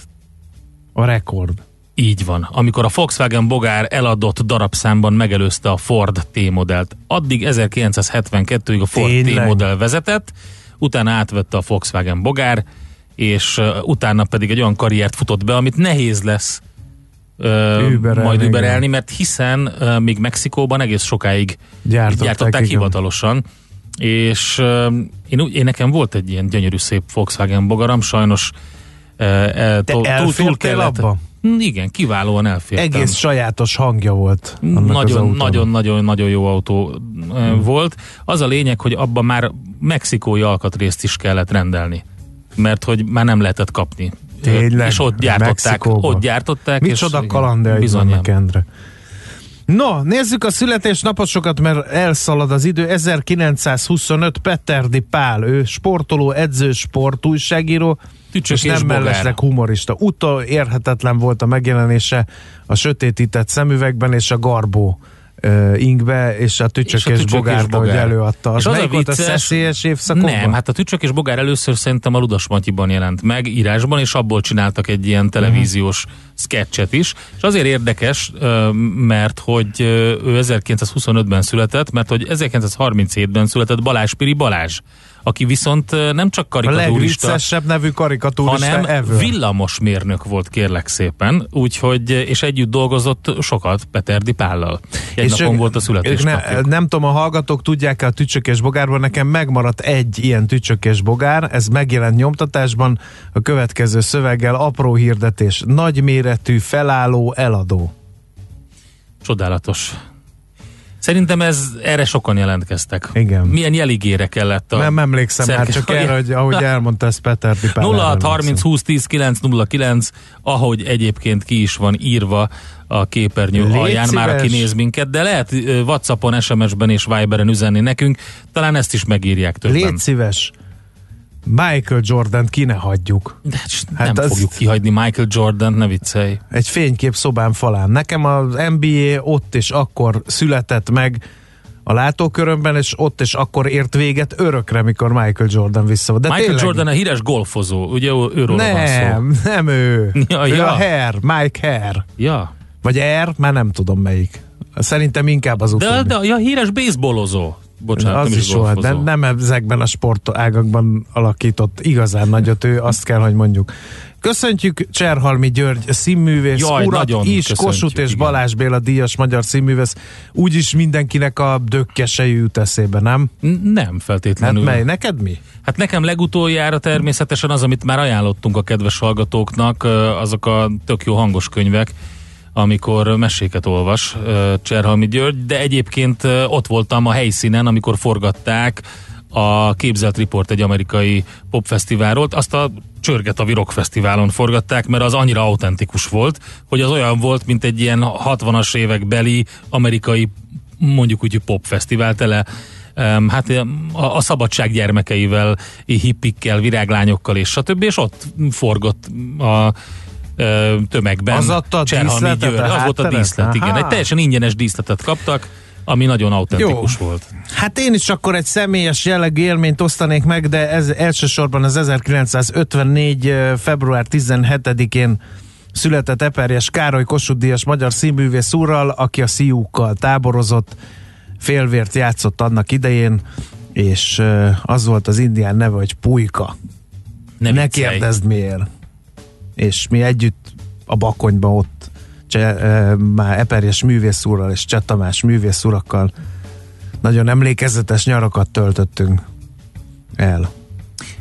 A 0.93 1.05
rekord. 1.05 1.69
Így 2.01 2.25
van. 2.25 2.49
Amikor 2.51 2.85
a 2.85 2.89
Volkswagen 2.95 3.49
Bogár 3.49 3.87
eladott 3.91 4.41
darabszámban 4.41 5.13
megelőzte 5.13 5.71
a 5.71 5.77
Ford 5.77 6.27
T-modellt. 6.33 6.97
Addig 7.07 7.47
1972-ig 7.47 8.81
a 8.81 8.87
Ford? 8.87 9.25
T-modell 9.25 9.77
vezetett, 9.77 10.33
utána 10.79 11.11
átvette 11.11 11.57
a 11.57 11.63
Volkswagen 11.67 12.23
Bogár, 12.23 12.65
és 13.15 13.61
utána 13.83 14.25
pedig 14.25 14.51
egy 14.51 14.61
olyan 14.61 14.77
karriert 14.77 15.17
futott 15.17 15.45
be, 15.45 15.57
amit 15.57 15.77
nehéz 15.77 16.23
lesz 16.23 16.63
uh, 17.37 17.47
Überelni, 17.91 18.23
majd 18.23 18.41
igen. 18.41 18.49
überelni, 18.49 18.87
mert 18.87 19.11
hiszen 19.11 19.73
uh, 19.81 19.99
még 19.99 20.19
Mexikóban 20.19 20.81
egész 20.81 21.03
sokáig 21.03 21.59
Gyártották, 21.83 22.27
gyártották 22.27 22.65
igen. 22.65 22.79
hivatalosan, 22.79 23.45
és 23.99 24.59
uh, 24.59 24.95
én, 25.29 25.51
én 25.53 25.65
nekem 25.65 25.91
volt 25.91 26.15
egy 26.15 26.31
ilyen 26.31 26.49
gyönyörű 26.49 26.77
szép 26.77 27.03
Volkswagen 27.13 27.67
bogaram, 27.67 28.01
sajnos 28.01 28.51
uh, 29.19 29.27
uh, 29.27 29.53
Te 29.81 30.01
elfértél 30.03 30.81
abba? 30.81 31.19
Hm, 31.43 31.61
Igen, 31.61 31.91
kiválóan 31.91 32.47
elfértem. 32.47 32.85
Egész 32.85 33.15
sajátos 33.15 33.77
hangja 33.77 34.13
volt. 34.13 34.59
annak 34.63 34.83
az 34.83 34.91
nagyon, 34.91 35.17
autónak. 35.17 35.37
nagyon, 35.37 35.69
nagyon, 35.69 36.05
nagyon 36.05 36.29
jó 36.29 36.47
autó 36.47 37.01
hmm. 37.31 37.63
volt. 37.63 37.97
Az 38.25 38.41
a 38.41 38.47
lényeg, 38.47 38.81
hogy 38.81 38.93
abban 38.93 39.25
már 39.25 39.51
mexikói 39.81 40.43
alkatrészt 40.43 41.05
is 41.05 41.17
kellett 41.17 41.51
rendelni. 41.51 42.05
Mert 42.55 42.85
hogy 42.85 43.05
már 43.05 43.25
nem 43.25 43.41
lehetett 43.41 43.71
kapni. 43.71 44.13
Tényleg? 44.43 44.89
És 44.89 44.99
ott 44.99 45.19
gyártották. 45.19 45.65
Mexikóban? 45.65 46.15
Ott 46.15 46.21
gyártották. 46.21 46.81
Micsoda 46.81 47.27
kalandjaid 47.27 47.93
vannak, 47.93 48.29
Endre. 48.29 48.65
No, 49.65 50.03
nézzük 50.03 50.45
a 50.45 50.51
születésnaposokat, 50.51 51.61
mert 51.61 51.87
elszalad 51.87 52.51
az 52.51 52.65
idő. 52.65 52.89
1925 52.89 54.39
Peterdi 54.39 54.99
Pál, 55.01 55.43
ő 55.43 55.65
sportoló, 55.65 56.31
edző, 56.31 56.73
sportújságíró, 56.73 57.99
Tücsök 58.33 58.57
és 58.57 58.65
és 58.65 58.71
nem 58.71 58.81
bogár. 58.81 59.03
mellesleg 59.03 59.39
humorista. 59.39 59.97
Utol 59.99 60.43
érhetetlen 60.43 61.19
volt 61.19 61.43
a 61.43 61.47
megjelenése 61.47 62.27
a 62.67 62.75
sötétített 62.75 63.49
szemüvegben 63.49 64.13
és 64.13 64.31
a 64.31 64.39
garbó 64.39 65.01
uh, 65.43 65.75
ingbe, 65.77 66.39
és 66.39 66.61
a 66.61 66.69
tücsök 66.69 67.01
és, 67.01 67.07
És 67.07 67.07
a 67.07 67.11
és 67.11 67.19
Tücsök 67.19 67.31
és 67.33 67.37
bogárba, 67.39 67.79
hogy 67.79 67.87
Bogár. 67.87 68.03
előadta. 68.05 68.51
Az 68.51 68.59
És 68.61 68.67
az 68.67 68.73
a 68.73 68.77
melyik 68.77 68.91
volt 68.93 69.09
a 69.09 69.11
vicces- 69.13 69.27
szeszélyes 69.31 69.85
évszakokban? 69.85 70.33
Nem, 70.33 70.53
hát 70.53 70.69
a 70.69 70.73
Tücsök 70.73 71.03
és 71.03 71.11
Bogár 71.11 71.39
először 71.39 71.77
szerintem 71.77 72.15
a 72.15 72.19
Ludas 72.19 72.49
Matyiban 72.49 72.91
jelent 72.91 73.23
meg 73.23 73.47
írásban, 73.47 73.99
és 73.99 74.15
abból 74.15 74.41
csináltak 74.41 74.89
egy 74.89 75.07
ilyen 75.07 75.31
televíziós 75.31 76.05
sketchet 76.35 76.93
is. 76.93 77.15
És 77.37 77.43
azért 77.43 77.67
érdekes, 77.67 78.33
mert 78.95 79.39
hogy 79.39 79.81
ő 79.81 80.19
1925-ben 80.25 81.43
született, 81.43 81.91
mert 81.91 82.09
hogy 82.09 82.27
1937-ben 82.31 83.47
született 83.47 83.83
Balázs 83.83 84.13
Piri 84.13 84.33
Balázs, 84.33 84.81
aki 85.23 85.45
viszont 85.45 85.91
nem 86.13 86.31
csak 86.31 86.45
a 86.45 86.49
karikaturista, 86.49 87.27
legviccesebb 87.27 87.65
nevű 87.65 87.89
karikatúrista 87.89 88.67
hanem 88.67 88.85
ever. 88.85 89.19
villamosmérnök 89.19 90.25
volt 90.25 90.49
kérlek 90.49 90.89
szépen, 90.89 91.47
úgyhogy 91.51 92.11
és 92.11 92.43
együtt 92.43 92.71
dolgozott 92.71 93.37
sokat 93.41 93.85
Peterdi 93.85 94.33
Pállal. 94.33 94.81
Egy 95.15 95.31
napon 95.31 95.47
ők- 95.47 95.59
volt 95.59 95.75
a 95.75 95.79
ők 95.79 95.83
születésnapjuk. 95.83 96.63
ne, 96.63 96.71
nem 96.71 96.89
tudom, 96.89 97.05
a 97.05 97.13
hallgatók 97.13 97.63
tudják-e 97.63 98.07
a 98.07 98.11
tücsökés 98.11 98.61
bogárban, 98.61 99.01
nekem 99.01 99.27
megmaradt 99.27 99.81
egy 99.81 100.25
ilyen 100.25 100.47
tücsökés 100.47 101.03
bogár, 101.03 101.49
ez 101.53 101.67
megjelent 101.67 102.17
nyomtatásban 102.17 102.99
a 103.33 103.41
következő 103.41 104.01
szöveggel, 104.01 104.55
apró 104.55 104.95
hirdetés, 104.95 105.63
nagyméretű, 105.67 106.59
felálló, 106.59 107.35
eladó. 107.37 107.93
Csodálatos. 109.23 109.95
Szerintem 111.01 111.43
ez, 111.43 111.69
erre 111.83 112.05
sokan 112.05 112.37
jelentkeztek. 112.37 113.09
Igen. 113.13 113.47
Milyen 113.47 113.75
jeligére 113.75 114.27
kellett 114.27 114.73
a... 114.73 114.77
Nem 114.79 114.99
emlékszem 114.99 115.47
már, 115.47 115.57
szerkesz- 115.57 115.75
csak 115.75 115.91
erre, 115.97 116.15
hogy 116.15 116.33
ahogy 116.33 116.55
elmondta 116.73 117.07
ezt 117.07 117.21
Peter 117.21 117.57
Pipál. 117.61 117.85
06 117.85 118.23
30 118.23 118.61
20 118.61 118.83
10 118.83 119.07
9 119.07 119.39
09, 119.69 120.09
ahogy 120.43 120.83
egyébként 120.83 121.45
ki 121.45 121.63
is 121.63 121.77
van 121.77 121.97
írva 122.01 122.49
a 122.87 123.05
képernyő 123.07 123.65
Légy 123.65 123.77
alján, 123.77 124.09
már 124.13 124.29
aki 124.29 124.47
szíves. 124.49 124.61
néz 124.61 124.73
minket, 124.73 125.11
de 125.11 125.23
lehet 125.23 125.53
Whatsappon, 125.87 126.41
SMS-ben 126.41 126.91
és 126.91 127.05
Viberen 127.05 127.49
üzenni 127.49 127.81
nekünk, 127.81 128.19
talán 128.53 128.75
ezt 128.75 128.95
is 128.95 129.05
megírják 129.05 129.59
többen. 129.59 129.77
Légy 129.77 129.99
szíves, 129.99 130.51
Michael 131.45 132.01
Jordan 132.05 132.47
ki 132.47 132.65
ne 132.65 132.73
hagyjuk. 132.75 133.41
De 133.43 133.57
hát 133.57 133.71
Hát 133.95 134.15
nem 134.15 134.25
az- 134.25 134.31
fogjuk 134.31 134.51
kihagyni 134.53 134.91
Michael 134.91 135.27
Jordan, 135.31 135.73
ne 135.73 135.87
viccelj. 135.87 136.39
Egy 136.51 136.69
fénykép 136.69 137.15
szobám 137.15 137.53
falán. 137.53 137.91
Nekem 137.91 138.25
az 138.25 138.55
NBA 138.79 139.21
ott 139.23 139.55
és 139.55 139.71
akkor 139.71 140.23
született 140.27 140.91
meg 140.91 141.25
a 141.85 141.93
látókörömben, 141.93 142.77
és 142.77 142.93
ott 142.97 143.21
és 143.21 143.35
akkor 143.35 143.67
ért 143.67 143.95
véget 143.95 144.35
örökre, 144.37 144.83
mikor 144.83 145.13
Michael 145.13 145.49
Jordan 145.53 145.87
vissza. 145.87 146.13
De 146.19 146.29
Michael 146.29 146.45
tényleg, 146.47 146.65
Jordan 146.65 146.87
a 146.87 146.91
híres 146.91 147.23
golfozó, 147.23 147.85
ugye 147.85 148.11
őről 148.35 148.57
van 148.57 148.87
szó. 148.87 149.03
Nem, 149.03 149.39
nem 149.45 149.69
ő. 149.69 150.13
Ja, 150.29 150.49
ő 150.49 150.55
ja. 150.55 150.67
a 150.67 150.71
Hair, 150.77 151.15
Mike 151.21 151.59
Hair. 151.69 152.05
Ja. 152.17 152.55
Vagy 152.83 152.99
Air, 152.99 153.29
már 153.37 153.53
nem 153.53 153.71
tudom 153.71 154.01
melyik. 154.01 154.41
Szerintem 154.75 155.29
inkább 155.29 155.61
az 155.61 155.75
De, 155.75 155.87
utóbbi. 155.89 156.09
de 156.09 156.19
ja, 156.23 156.37
híres 156.37 156.71
baseballozó. 156.71 157.55
Bocsánat, 157.81 158.25
az 158.25 158.29
nem 158.31 158.39
is 158.39 158.51
jó, 158.51 158.65
de 158.65 158.73
golfozó. 158.73 159.03
nem 159.03 159.25
ezekben 159.25 159.81
a 159.81 159.87
sportágakban 159.87 161.07
alakított 161.13 161.79
igazán 161.81 162.29
nagyot 162.29 162.65
ő, 162.65 162.81
azt 162.81 163.05
kell, 163.05 163.19
hogy 163.19 163.35
mondjuk. 163.35 163.73
Köszöntjük 164.21 164.91
Cserhalmi 164.91 165.51
György 165.51 165.93
színművész 165.93 166.59
Jaj, 166.59 166.85
urat 166.87 167.09
is, 167.09 167.15
köszöntjük, 167.15 167.57
Kossuth 167.57 167.99
és 168.01 168.13
igen. 168.13 168.19
Balázs 168.19 168.55
Béla 168.55 168.79
díjas 168.79 169.17
magyar 169.17 169.45
színművész. 169.45 169.95
Úgyis 170.33 170.75
mindenkinek 170.75 171.39
a 171.39 171.61
dökkesei 171.69 172.33
jut 172.33 172.59
eszébe, 172.59 173.01
nem? 173.01 173.31
Nem 173.63 173.93
Hát 173.93 174.03
feltétlenül. 174.03 174.63
mely, 174.63 174.83
neked 174.83 175.23
mi? 175.23 175.39
Hát 175.63 175.77
nekem 175.77 176.05
legutoljára 176.05 176.79
természetesen 176.79 177.51
az, 177.51 177.63
amit 177.63 177.85
már 177.85 177.99
ajánlottunk 177.99 178.57
a 178.57 178.63
kedves 178.63 178.99
hallgatóknak, 178.99 179.83
azok 180.21 180.47
a 180.47 180.71
tök 180.87 181.05
jó 181.05 181.15
hangos 181.17 181.49
könyvek, 181.49 181.93
amikor 182.61 183.17
meséket 183.17 183.67
olvas 183.67 184.17
Cserhalmi 184.63 185.09
György, 185.09 185.47
de 185.47 185.59
egyébként 185.59 186.25
ott 186.47 186.67
voltam 186.67 187.07
a 187.07 187.13
helyszínen, 187.13 187.67
amikor 187.67 187.99
forgatták 187.99 188.83
a 189.31 189.75
Képzelt 189.75 190.19
Report 190.19 190.51
egy 190.51 190.63
amerikai 190.63 191.25
popfesztiválról, 191.51 192.29
azt 192.31 192.55
a 192.55 192.71
Csörget 193.01 193.41
a 193.41 193.45
Virok 193.45 193.73
Fesztiválon 193.73 194.29
forgatták, 194.29 194.87
mert 194.87 195.03
az 195.03 195.15
annyira 195.15 195.43
autentikus 195.43 196.07
volt, 196.07 196.39
hogy 196.69 196.81
az 196.81 196.91
olyan 196.91 197.19
volt, 197.19 197.47
mint 197.47 197.65
egy 197.65 197.81
ilyen 197.81 198.05
60-as 198.05 198.77
évek 198.77 199.07
amerikai 199.69 200.29
mondjuk 200.79 201.23
úgy 201.23 201.39
popfesztivál 201.39 202.15
tele 202.15 202.45
hát 203.29 203.49
a, 203.93 204.17
a 204.17 204.21
szabadság 204.21 204.73
gyermekeivel, 204.73 205.57
hippikkel, 205.85 206.61
viráglányokkal 206.61 207.37
és 207.37 207.49
stb. 207.49 207.83
És 207.83 207.97
ott 207.97 208.27
forgott 208.51 209.05
a 209.39 209.73
tömegben. 210.89 211.37
Az 211.37 211.49
adta 211.49 211.79
a 211.79 211.83
díszletet, 211.83 212.59
a 212.59 212.75
Az 212.75 212.83
volt 212.85 212.99
a 212.99 213.09
díszlet, 213.09 213.55
igen. 213.55 213.69
Aha. 213.69 213.79
Egy 213.79 213.87
teljesen 213.87 214.19
ingyenes 214.19 214.55
díszletet 214.55 215.03
kaptak, 215.03 215.49
ami 215.85 216.05
nagyon 216.05 216.33
autentikus 216.33 216.97
Jó. 217.01 217.07
volt. 217.07 217.25
Hát 217.55 217.79
én 217.79 217.95
is 217.95 218.09
akkor 218.09 218.35
egy 218.35 218.45
személyes 218.45 219.05
jellegű 219.05 219.43
élményt 219.43 219.81
osztanék 219.81 220.25
meg, 220.25 220.49
de 220.49 220.71
ez 220.71 220.89
elsősorban 220.89 221.65
az 221.65 221.77
1954. 221.77 223.29
eh, 223.29 223.57
február 223.57 224.07
17-én 224.11 225.21
született 225.73 226.23
Eperjes 226.23 226.71
Károly 226.71 227.05
Kossuth 227.05 227.67
magyar 227.67 227.93
színművész 227.93 228.53
úrral, 228.53 228.89
aki 228.89 229.23
a 229.23 229.27
szíjúkkal 229.27 229.95
táborozott, 229.95 230.77
félvért 231.39 231.95
játszott 231.95 232.41
annak 232.41 232.73
idején, 232.73 233.21
és 233.73 234.23
az 234.63 234.85
volt 234.87 235.09
az 235.09 235.19
indián 235.19 235.57
neve, 235.57 235.77
hogy 235.77 235.95
Pulyka. 235.95 236.57
Ne, 237.39 237.51
ne 237.51 237.67
kérdezd 237.67 238.25
miért. 238.25 238.63
És 239.61 239.89
mi 239.89 240.03
együtt 240.03 240.53
a 240.87 240.97
Bakonyban 240.97 241.53
ott 241.53 241.91
Cse, 242.27 242.57
e, 242.57 242.97
már 242.97 243.39
Eperjes 243.39 243.83
művész 243.83 244.25
úrral 244.25 244.51
és 244.51 244.65
Cseh 244.65 244.83
Tamás 244.85 245.23
művész 245.23 245.65
urakkal 245.65 246.13
nagyon 247.01 247.29
emlékezetes 247.29 248.07
nyarakat 248.07 248.51
töltöttünk 248.51 249.23
el. 250.15 250.51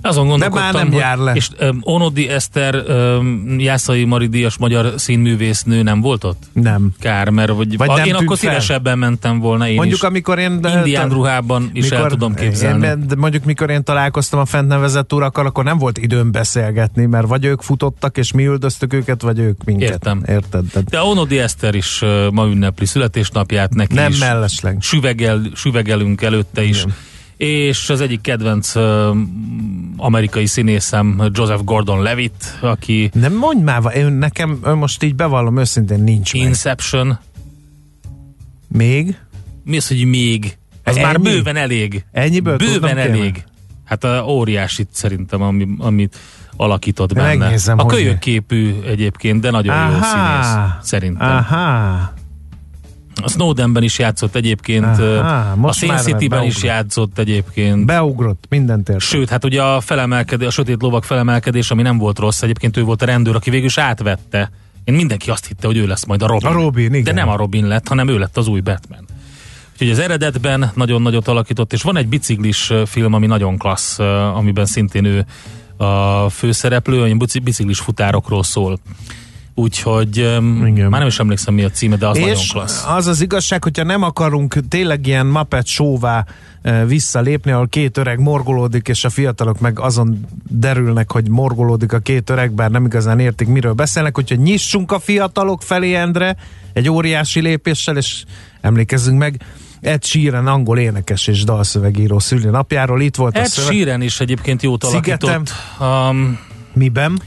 Azon 0.02 0.28
gondolkodtam, 0.28 0.64
már 0.66 0.74
nem 0.74 0.88
hogy, 0.92 1.00
jár 1.02 1.18
le. 1.18 1.32
És 1.34 1.50
um, 1.62 1.80
Onodi 1.82 2.30
Eszter, 2.30 2.76
um, 2.76 3.56
Jászai 3.60 4.04
Mari 4.04 4.28
Díjas 4.28 4.58
magyar 4.58 4.94
színművésznő 4.98 5.82
nem 5.82 6.02
volt 6.02 6.24
ott? 6.24 6.44
Nem. 6.54 6.90
Kár, 7.00 7.30
mert 7.30 7.52
vagy, 7.52 7.78
Vagy 7.78 7.90
a, 7.90 8.06
én 8.06 8.14
akkor 8.14 8.26
fel. 8.28 8.36
szívesebben 8.36 8.98
mentem 8.98 9.40
volna 9.40 9.68
én 9.68 9.76
Mondjuk 9.76 9.98
is. 9.98 10.04
amikor 10.04 10.40
én... 10.40 10.60
Indián 10.76 11.10
ruhában 11.10 11.70
is 11.74 11.90
el 11.90 12.10
tudom 12.10 12.34
képzelni. 12.34 12.88
Én, 12.88 13.08
de 13.08 13.16
mondjuk 13.16 13.44
mikor 13.44 13.70
én 13.70 13.84
találkoztam 13.84 14.40
a 14.40 14.46
fent 14.46 14.68
nevezett 14.68 15.14
urakkal, 15.14 15.46
akkor 15.46 15.64
nem 15.64 15.78
volt 15.78 15.98
időm 15.98 16.32
beszélgetni, 16.32 17.06
mert 17.06 17.28
vagy 17.28 17.46
ők 17.46 17.62
futottak, 17.62 18.18
és 18.18 18.32
mi 18.32 18.46
üldöztük 18.46 18.94
őket, 18.94 19.22
vagy 19.22 19.40
ők 19.40 19.64
minket. 19.64 19.90
Értem. 19.90 20.24
Érted? 20.28 20.66
De 20.74 20.82
De 20.90 21.02
Onodi 21.02 21.40
Eszter 21.40 21.76
is 21.76 22.02
uh, 22.02 22.32
ma 22.32 22.46
ünnepli 22.46 22.86
születésnapját, 22.86 23.74
neki 23.74 23.94
nem 23.94 24.12
is 24.12 24.20
mellesleg. 24.20 24.78
süvegel, 24.82 25.42
süvegelünk 25.56 26.22
előtte 26.22 26.64
is. 26.64 26.82
Igen. 26.82 26.96
És 27.40 27.90
az 27.90 28.02
egyik 28.02 28.22
kedvenc 28.22 28.76
uh, 28.76 29.18
amerikai 29.98 30.46
színészem 30.46 31.30
Joseph 31.34 31.64
Gordon-Levitt, 31.64 32.58
aki 32.62 33.10
Nem 33.14 33.34
mondj 33.34 33.64
már, 33.64 33.96
én 33.96 34.06
nekem 34.12 34.60
ön 34.64 34.78
most 34.78 35.04
így 35.04 35.16
bevallom 35.16 35.58
őszintén 35.58 36.04
nincs 36.04 36.34
meg. 36.34 36.42
Inception, 36.42 37.20
Még? 38.68 39.18
mi 39.64 39.78
az, 39.78 39.88
hogy 39.88 40.06
még? 40.06 40.58
Az 40.84 40.96
Ennyi? 40.96 41.06
már 41.06 41.20
bőven 41.20 41.56
elég. 41.56 42.06
Ennyiből 42.12 42.58
Bőven 42.58 42.74
tudnom 42.74 42.90
kéne? 42.90 43.02
elég. 43.02 43.44
Hát 43.86 44.04
a 44.04 44.26
óriásit 44.28 44.88
szerintem, 44.92 45.42
ami, 45.42 45.68
amit 45.78 46.18
alakított 46.56 47.14
benne. 47.14 47.36
Megnézem, 47.36 47.80
a 47.80 47.82
hogy 47.82 47.94
kölyök 47.94 48.14
mi. 48.14 48.20
képű 48.20 48.74
egyébként, 48.86 49.42
de 49.42 49.52
nagyon 49.52 49.76
jó 49.76 49.98
színész, 50.02 50.56
szerintem. 50.82 51.36
Aha. 51.36 52.14
A 53.22 53.30
Snowdenben 53.30 53.84
is 53.84 54.00
játszott 54.00 54.36
egyébként, 54.36 54.86
Aha, 54.86 55.68
a 55.68 55.74
Sin 55.74 55.98
City-ben 55.98 56.44
is 56.44 56.64
játszott 56.64 57.18
egyébként. 57.18 57.86
Beugrott, 57.86 58.46
mindent 58.50 58.90
ért. 58.90 59.00
Sőt, 59.00 59.30
hát 59.30 59.46
ugye 59.46 59.64
a 59.64 59.82
felemelkedés, 59.82 60.48
a 60.48 60.52
sötét 60.52 60.82
lovak 60.82 61.04
felemelkedés, 61.04 61.72
ami 61.72 61.82
nem 61.82 61.98
volt 61.98 62.20
rossz, 62.20 62.42
egyébként 62.42 62.78
ő 62.78 62.84
volt 62.84 63.02
a 63.02 63.06
rendőr, 63.06 63.36
aki 63.36 63.50
végül 63.50 63.66
is 63.66 63.78
átvette. 63.78 64.52
Én 64.84 64.94
mindenki 64.94 65.30
azt 65.30 65.46
hitte, 65.48 65.68
hogy 65.68 65.78
ő 65.78 65.88
lesz 65.88 66.06
majd 66.06 66.22
a 66.22 66.28
Robin. 66.28 66.48
A 66.48 66.52
Robin, 66.52 66.94
igen. 66.94 67.04
De 67.04 67.12
nem 67.12 67.30
a 67.30 67.36
Robin 67.36 67.68
lett, 67.68 67.88
hanem 67.88 68.08
ő 68.08 68.18
lett 68.18 68.38
az 68.38 68.48
új 68.48 68.60
Batman. 68.60 69.06
Úgyhogy 69.72 69.90
az 69.90 70.00
eredetben 70.00 70.72
nagyon 70.76 71.02
nagyot 71.02 71.28
alakított, 71.28 71.74
és 71.74 71.82
van 71.82 71.98
egy 71.98 72.08
biciklis 72.08 72.74
film, 72.86 73.14
ami 73.14 73.26
nagyon 73.26 73.58
klassz, 73.58 74.00
amiben 74.36 74.66
szintén 74.66 75.06
ő 75.06 75.26
a 75.78 76.30
főszereplő, 76.30 77.16
bici- 77.16 77.40
biciklis 77.40 77.80
futárokról 77.80 78.44
szól. 78.44 78.80
Úgyhogy 79.60 80.18
Igen. 80.18 80.90
már 80.90 81.00
nem 81.00 81.08
is 81.08 81.20
emlékszem 81.20 81.54
mi 81.54 81.64
a 81.64 81.70
címe, 81.70 81.96
de 81.96 82.08
az 82.08 82.18
nagyon 82.18 82.36
és 82.36 82.48
klassz. 82.52 82.86
az 82.88 83.08
az 83.08 83.22
igazság, 83.22 83.64
hogyha 83.64 83.84
nem 83.84 84.04
akarunk 84.04 84.56
tényleg 84.70 85.08
ilyen 85.08 85.26
Muppet 85.26 85.66
show 85.66 85.98
visszalépni, 86.88 87.52
ahol 87.52 87.68
két 87.68 87.98
öreg 87.98 88.20
morgolódik, 88.20 88.88
és 88.88 89.04
a 89.04 89.10
fiatalok 89.10 89.60
meg 89.60 89.80
azon 89.80 90.26
derülnek, 90.50 91.12
hogy 91.12 91.30
morgolódik 91.30 91.94
a 91.94 92.00
két 92.00 92.30
öreg, 92.30 92.52
bár 92.52 92.72
nem 92.72 92.86
igazán 92.86 93.20
értik, 93.20 93.48
miről 93.48 93.74
beszélnek, 93.74 94.18
úgyhogy 94.18 94.40
nyissunk 94.40 94.92
a 94.92 95.00
fiatalok 95.00 95.62
felé, 95.62 95.94
Endre, 95.94 96.36
egy 96.74 96.90
óriási 96.90 97.42
lépéssel, 97.42 97.98
és 97.98 98.24
emlékezzünk 98.62 99.18
meg, 99.18 99.42
Ed 99.82 100.04
Sheeran 100.04 100.48
angol 100.48 100.78
énekes 100.78 101.28
és 101.28 101.44
dalszövegíró 101.44 102.20
szülinapjáról, 102.20 103.02
itt 103.02 103.16
volt 103.16 103.36
a 103.36 103.40
Ed 103.40 103.46
szöveg. 103.46 103.72
Sheeran 103.72 104.02
is 104.02 104.20
egyébként 104.20 104.64
jót 104.64 104.84
Szigetem. 104.84 105.30
alakított. 105.30 106.10
Um, 106.10 106.40
Miben? 106.74 107.22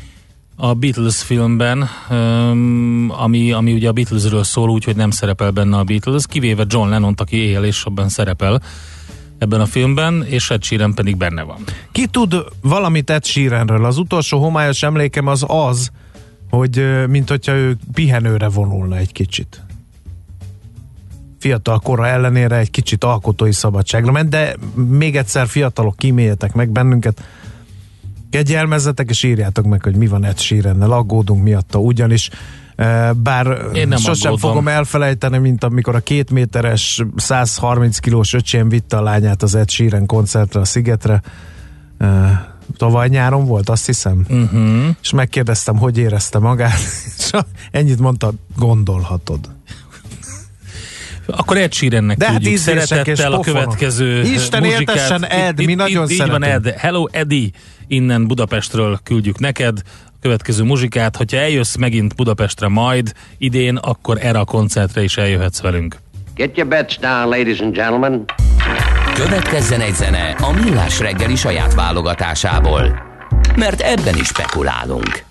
A 0.64 0.74
Beatles 0.74 1.22
filmben, 1.22 1.88
ami, 3.08 3.52
ami 3.52 3.72
ugye 3.72 3.88
a 3.88 3.92
Beatlesről 3.92 4.44
szól, 4.44 4.70
úgyhogy 4.70 4.96
nem 4.96 5.10
szerepel 5.10 5.50
benne 5.50 5.76
a 5.76 5.84
Beatles, 5.84 6.26
kivéve 6.26 6.64
John 6.68 6.88
Lennon, 6.88 7.14
aki 7.16 7.36
él 7.36 7.64
és 7.64 7.84
abban 7.84 8.08
szerepel 8.08 8.62
ebben 9.38 9.60
a 9.60 9.66
filmben, 9.66 10.24
és 10.24 10.50
Ed 10.50 10.62
Sheeran 10.62 10.94
pedig 10.94 11.16
benne 11.16 11.42
van. 11.42 11.58
Ki 11.92 12.06
tud 12.06 12.44
valamit 12.60 13.10
Ed 13.10 13.24
Sheeranről? 13.24 13.84
Az 13.84 13.98
utolsó 13.98 14.38
homályos 14.38 14.82
emlékem 14.82 15.26
az 15.26 15.44
az, 15.48 15.90
hogy 16.50 17.06
mint 17.08 17.28
hogyha 17.28 17.52
ő 17.52 17.76
pihenőre 17.92 18.48
vonulna 18.48 18.96
egy 18.96 19.12
kicsit. 19.12 19.64
Fiatal 21.38 21.78
kora 21.78 22.06
ellenére 22.06 22.56
egy 22.56 22.70
kicsit 22.70 23.04
alkotói 23.04 23.52
szabadságra 23.52 24.12
ment, 24.12 24.28
de 24.28 24.56
még 24.74 25.16
egyszer 25.16 25.46
fiatalok 25.46 25.96
kíméljetek 25.96 26.54
meg 26.54 26.70
bennünket, 26.70 27.22
kegyelmezzetek 28.32 29.10
és 29.10 29.22
írjátok 29.22 29.64
meg, 29.64 29.82
hogy 29.82 29.96
mi 29.96 30.06
van 30.06 30.24
Ed 30.24 30.38
Sheerannel, 30.38 30.92
aggódunk 30.92 31.42
miatta, 31.42 31.78
ugyanis 31.78 32.30
eh, 32.76 33.12
bár 33.12 33.46
Én 33.74 33.88
nem 33.88 33.98
sosem 33.98 34.32
aggódom. 34.32 34.50
fogom 34.50 34.68
elfelejteni, 34.68 35.38
mint 35.38 35.64
amikor 35.64 35.94
a 35.94 36.00
két 36.00 36.30
méteres, 36.30 37.02
130 37.16 37.98
kilós 37.98 38.34
öcsém 38.34 38.68
vitte 38.68 38.96
a 38.96 39.02
lányát 39.02 39.42
az 39.42 39.54
Ed 39.54 39.70
Sheeran 39.70 40.06
koncertre 40.06 40.60
a 40.60 40.64
Szigetre. 40.64 41.22
Eh, 41.98 42.40
Tavaly 42.76 43.08
nyáron 43.08 43.46
volt, 43.46 43.68
azt 43.68 43.86
hiszem. 43.86 44.24
Uh-huh. 44.28 44.96
És 45.02 45.12
megkérdeztem, 45.12 45.76
hogy 45.78 45.98
érezte 45.98 46.38
magát, 46.38 46.78
és 47.18 47.30
ennyit 47.70 47.98
mondta, 47.98 48.32
gondolhatod. 48.56 49.40
Akkor 51.26 51.56
Ed 51.56 51.72
Sheerannek 51.72 52.16
De 52.16 52.24
hát 52.24 52.34
küldjük 52.34 52.52
és 52.54 52.60
szeretettel 52.60 53.32
a 53.32 53.40
következő 53.40 54.20
Isten 54.22 54.62
muzsikát. 54.62 54.96
éltessen, 54.96 55.24
Ed, 55.26 55.58
Itt- 55.58 55.66
mi 55.66 55.72
itt- 55.72 55.78
nagyon 55.78 56.04
itt, 56.04 56.10
Így 56.10 56.18
van, 56.18 56.40
szeretünk. 56.42 56.66
Ed. 56.66 56.74
Hello, 56.78 57.06
Eddie. 57.10 57.48
Innen 57.86 58.26
Budapestről 58.26 58.98
küldjük 59.04 59.38
neked 59.38 59.78
a 60.06 60.12
következő 60.20 60.62
muzsikát. 60.62 61.16
Hogyha 61.16 61.36
eljössz 61.36 61.76
megint 61.76 62.14
Budapestre 62.16 62.68
majd 62.68 63.12
idén, 63.38 63.76
akkor 63.76 64.18
erre 64.20 64.38
a 64.38 64.44
koncertre 64.44 65.02
is 65.02 65.16
eljöhetsz 65.16 65.60
velünk. 65.60 65.96
Get 66.34 66.56
your 66.56 66.68
bets 66.70 66.98
down, 66.98 67.28
ladies 67.28 67.58
and 67.60 67.74
gentlemen. 67.74 68.24
Következzen 69.14 69.80
egy 69.80 69.94
zene 69.94 70.30
a 70.40 70.52
Millás 70.52 70.98
reggeli 71.00 71.36
saját 71.36 71.74
válogatásából. 71.74 73.02
Mert 73.56 73.80
ebben 73.80 74.16
is 74.16 74.26
spekulálunk. 74.26 75.22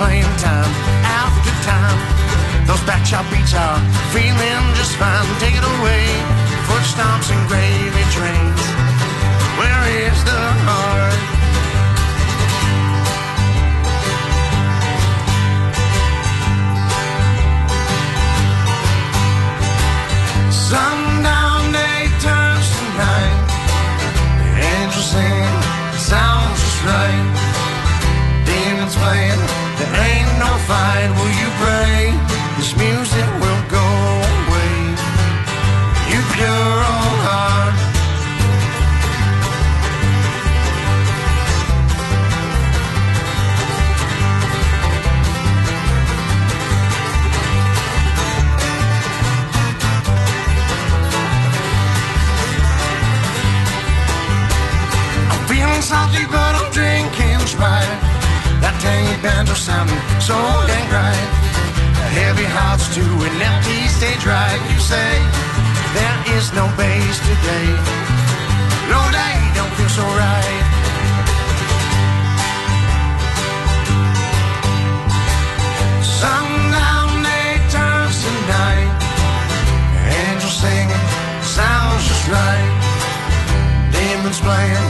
playing 0.00 0.34
time 0.40 0.72
after 1.04 1.52
time. 1.60 2.00
Those 2.64 2.80
back 2.88 3.04
shop 3.04 3.26
beats 3.30 3.52
are 3.52 3.78
feeling 4.16 4.64
just 4.80 4.96
fine. 4.96 5.28
Take 5.44 5.56
it 5.60 5.66
away, 5.76 6.04
foot 6.64 6.84
stomps 6.92 7.28
and 7.28 7.42
gravy 7.50 8.04
trains. 8.16 8.62
Where 9.60 9.82
is 10.08 10.18
the 10.24 10.40
heart? 10.64 11.20
Sundown 20.70 21.72
day 21.76 22.00
turns 22.24 22.66
to 22.72 22.84
night. 23.04 23.38
The 24.40 24.48
angels 24.72 25.08
sing, 25.12 25.52
sounds 26.08 26.56
just 26.64 26.84
right. 26.88 27.19
Fight. 30.70 31.10
Will 31.18 31.34
you 31.42 31.50
pray? 31.62 31.98
This 32.56 32.72
music 32.76 33.28
will 33.42 33.62
go 33.78 33.86
away. 34.36 34.74
You 36.12 36.20
pure 36.34 36.76
old 36.92 37.20
heart. 37.26 37.76
I'm 55.32 55.42
feeling 55.48 55.82
That 58.60 58.76
tangy 58.80 59.16
banjo 59.22 59.54
sounding 59.54 59.96
so 60.20 60.36
dang 60.68 60.88
right. 60.92 61.30
A 62.04 62.08
Heavy 62.12 62.44
hearts 62.44 62.92
to 62.94 63.00
an 63.00 63.36
empty 63.40 63.80
stage 63.88 64.24
right. 64.26 64.60
You 64.72 64.80
say 64.80 65.10
there 65.96 66.18
is 66.36 66.52
no 66.52 66.68
bass 66.76 67.16
today. 67.24 67.68
No 68.92 69.00
day 69.10 69.36
don't 69.56 69.72
feel 69.78 69.88
so 69.88 70.04
right. 70.18 70.64
Sundown 76.02 77.24
turns 77.70 78.16
to 78.24 78.32
night. 78.50 78.92
Angels 80.10 80.56
singing, 80.60 81.06
sounds 81.40 82.02
just 82.08 82.26
right. 82.28 82.70
Demons 83.94 84.40
playing, 84.40 84.88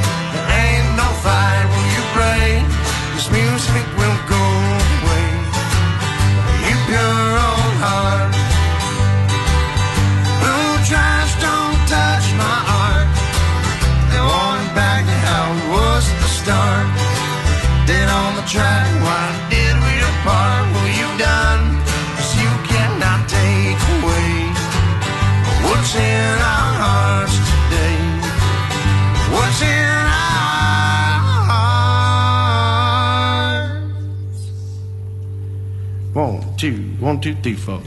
one, 37.00 37.18
two, 37.20 37.34
three, 37.36 37.54
four. 37.54 37.80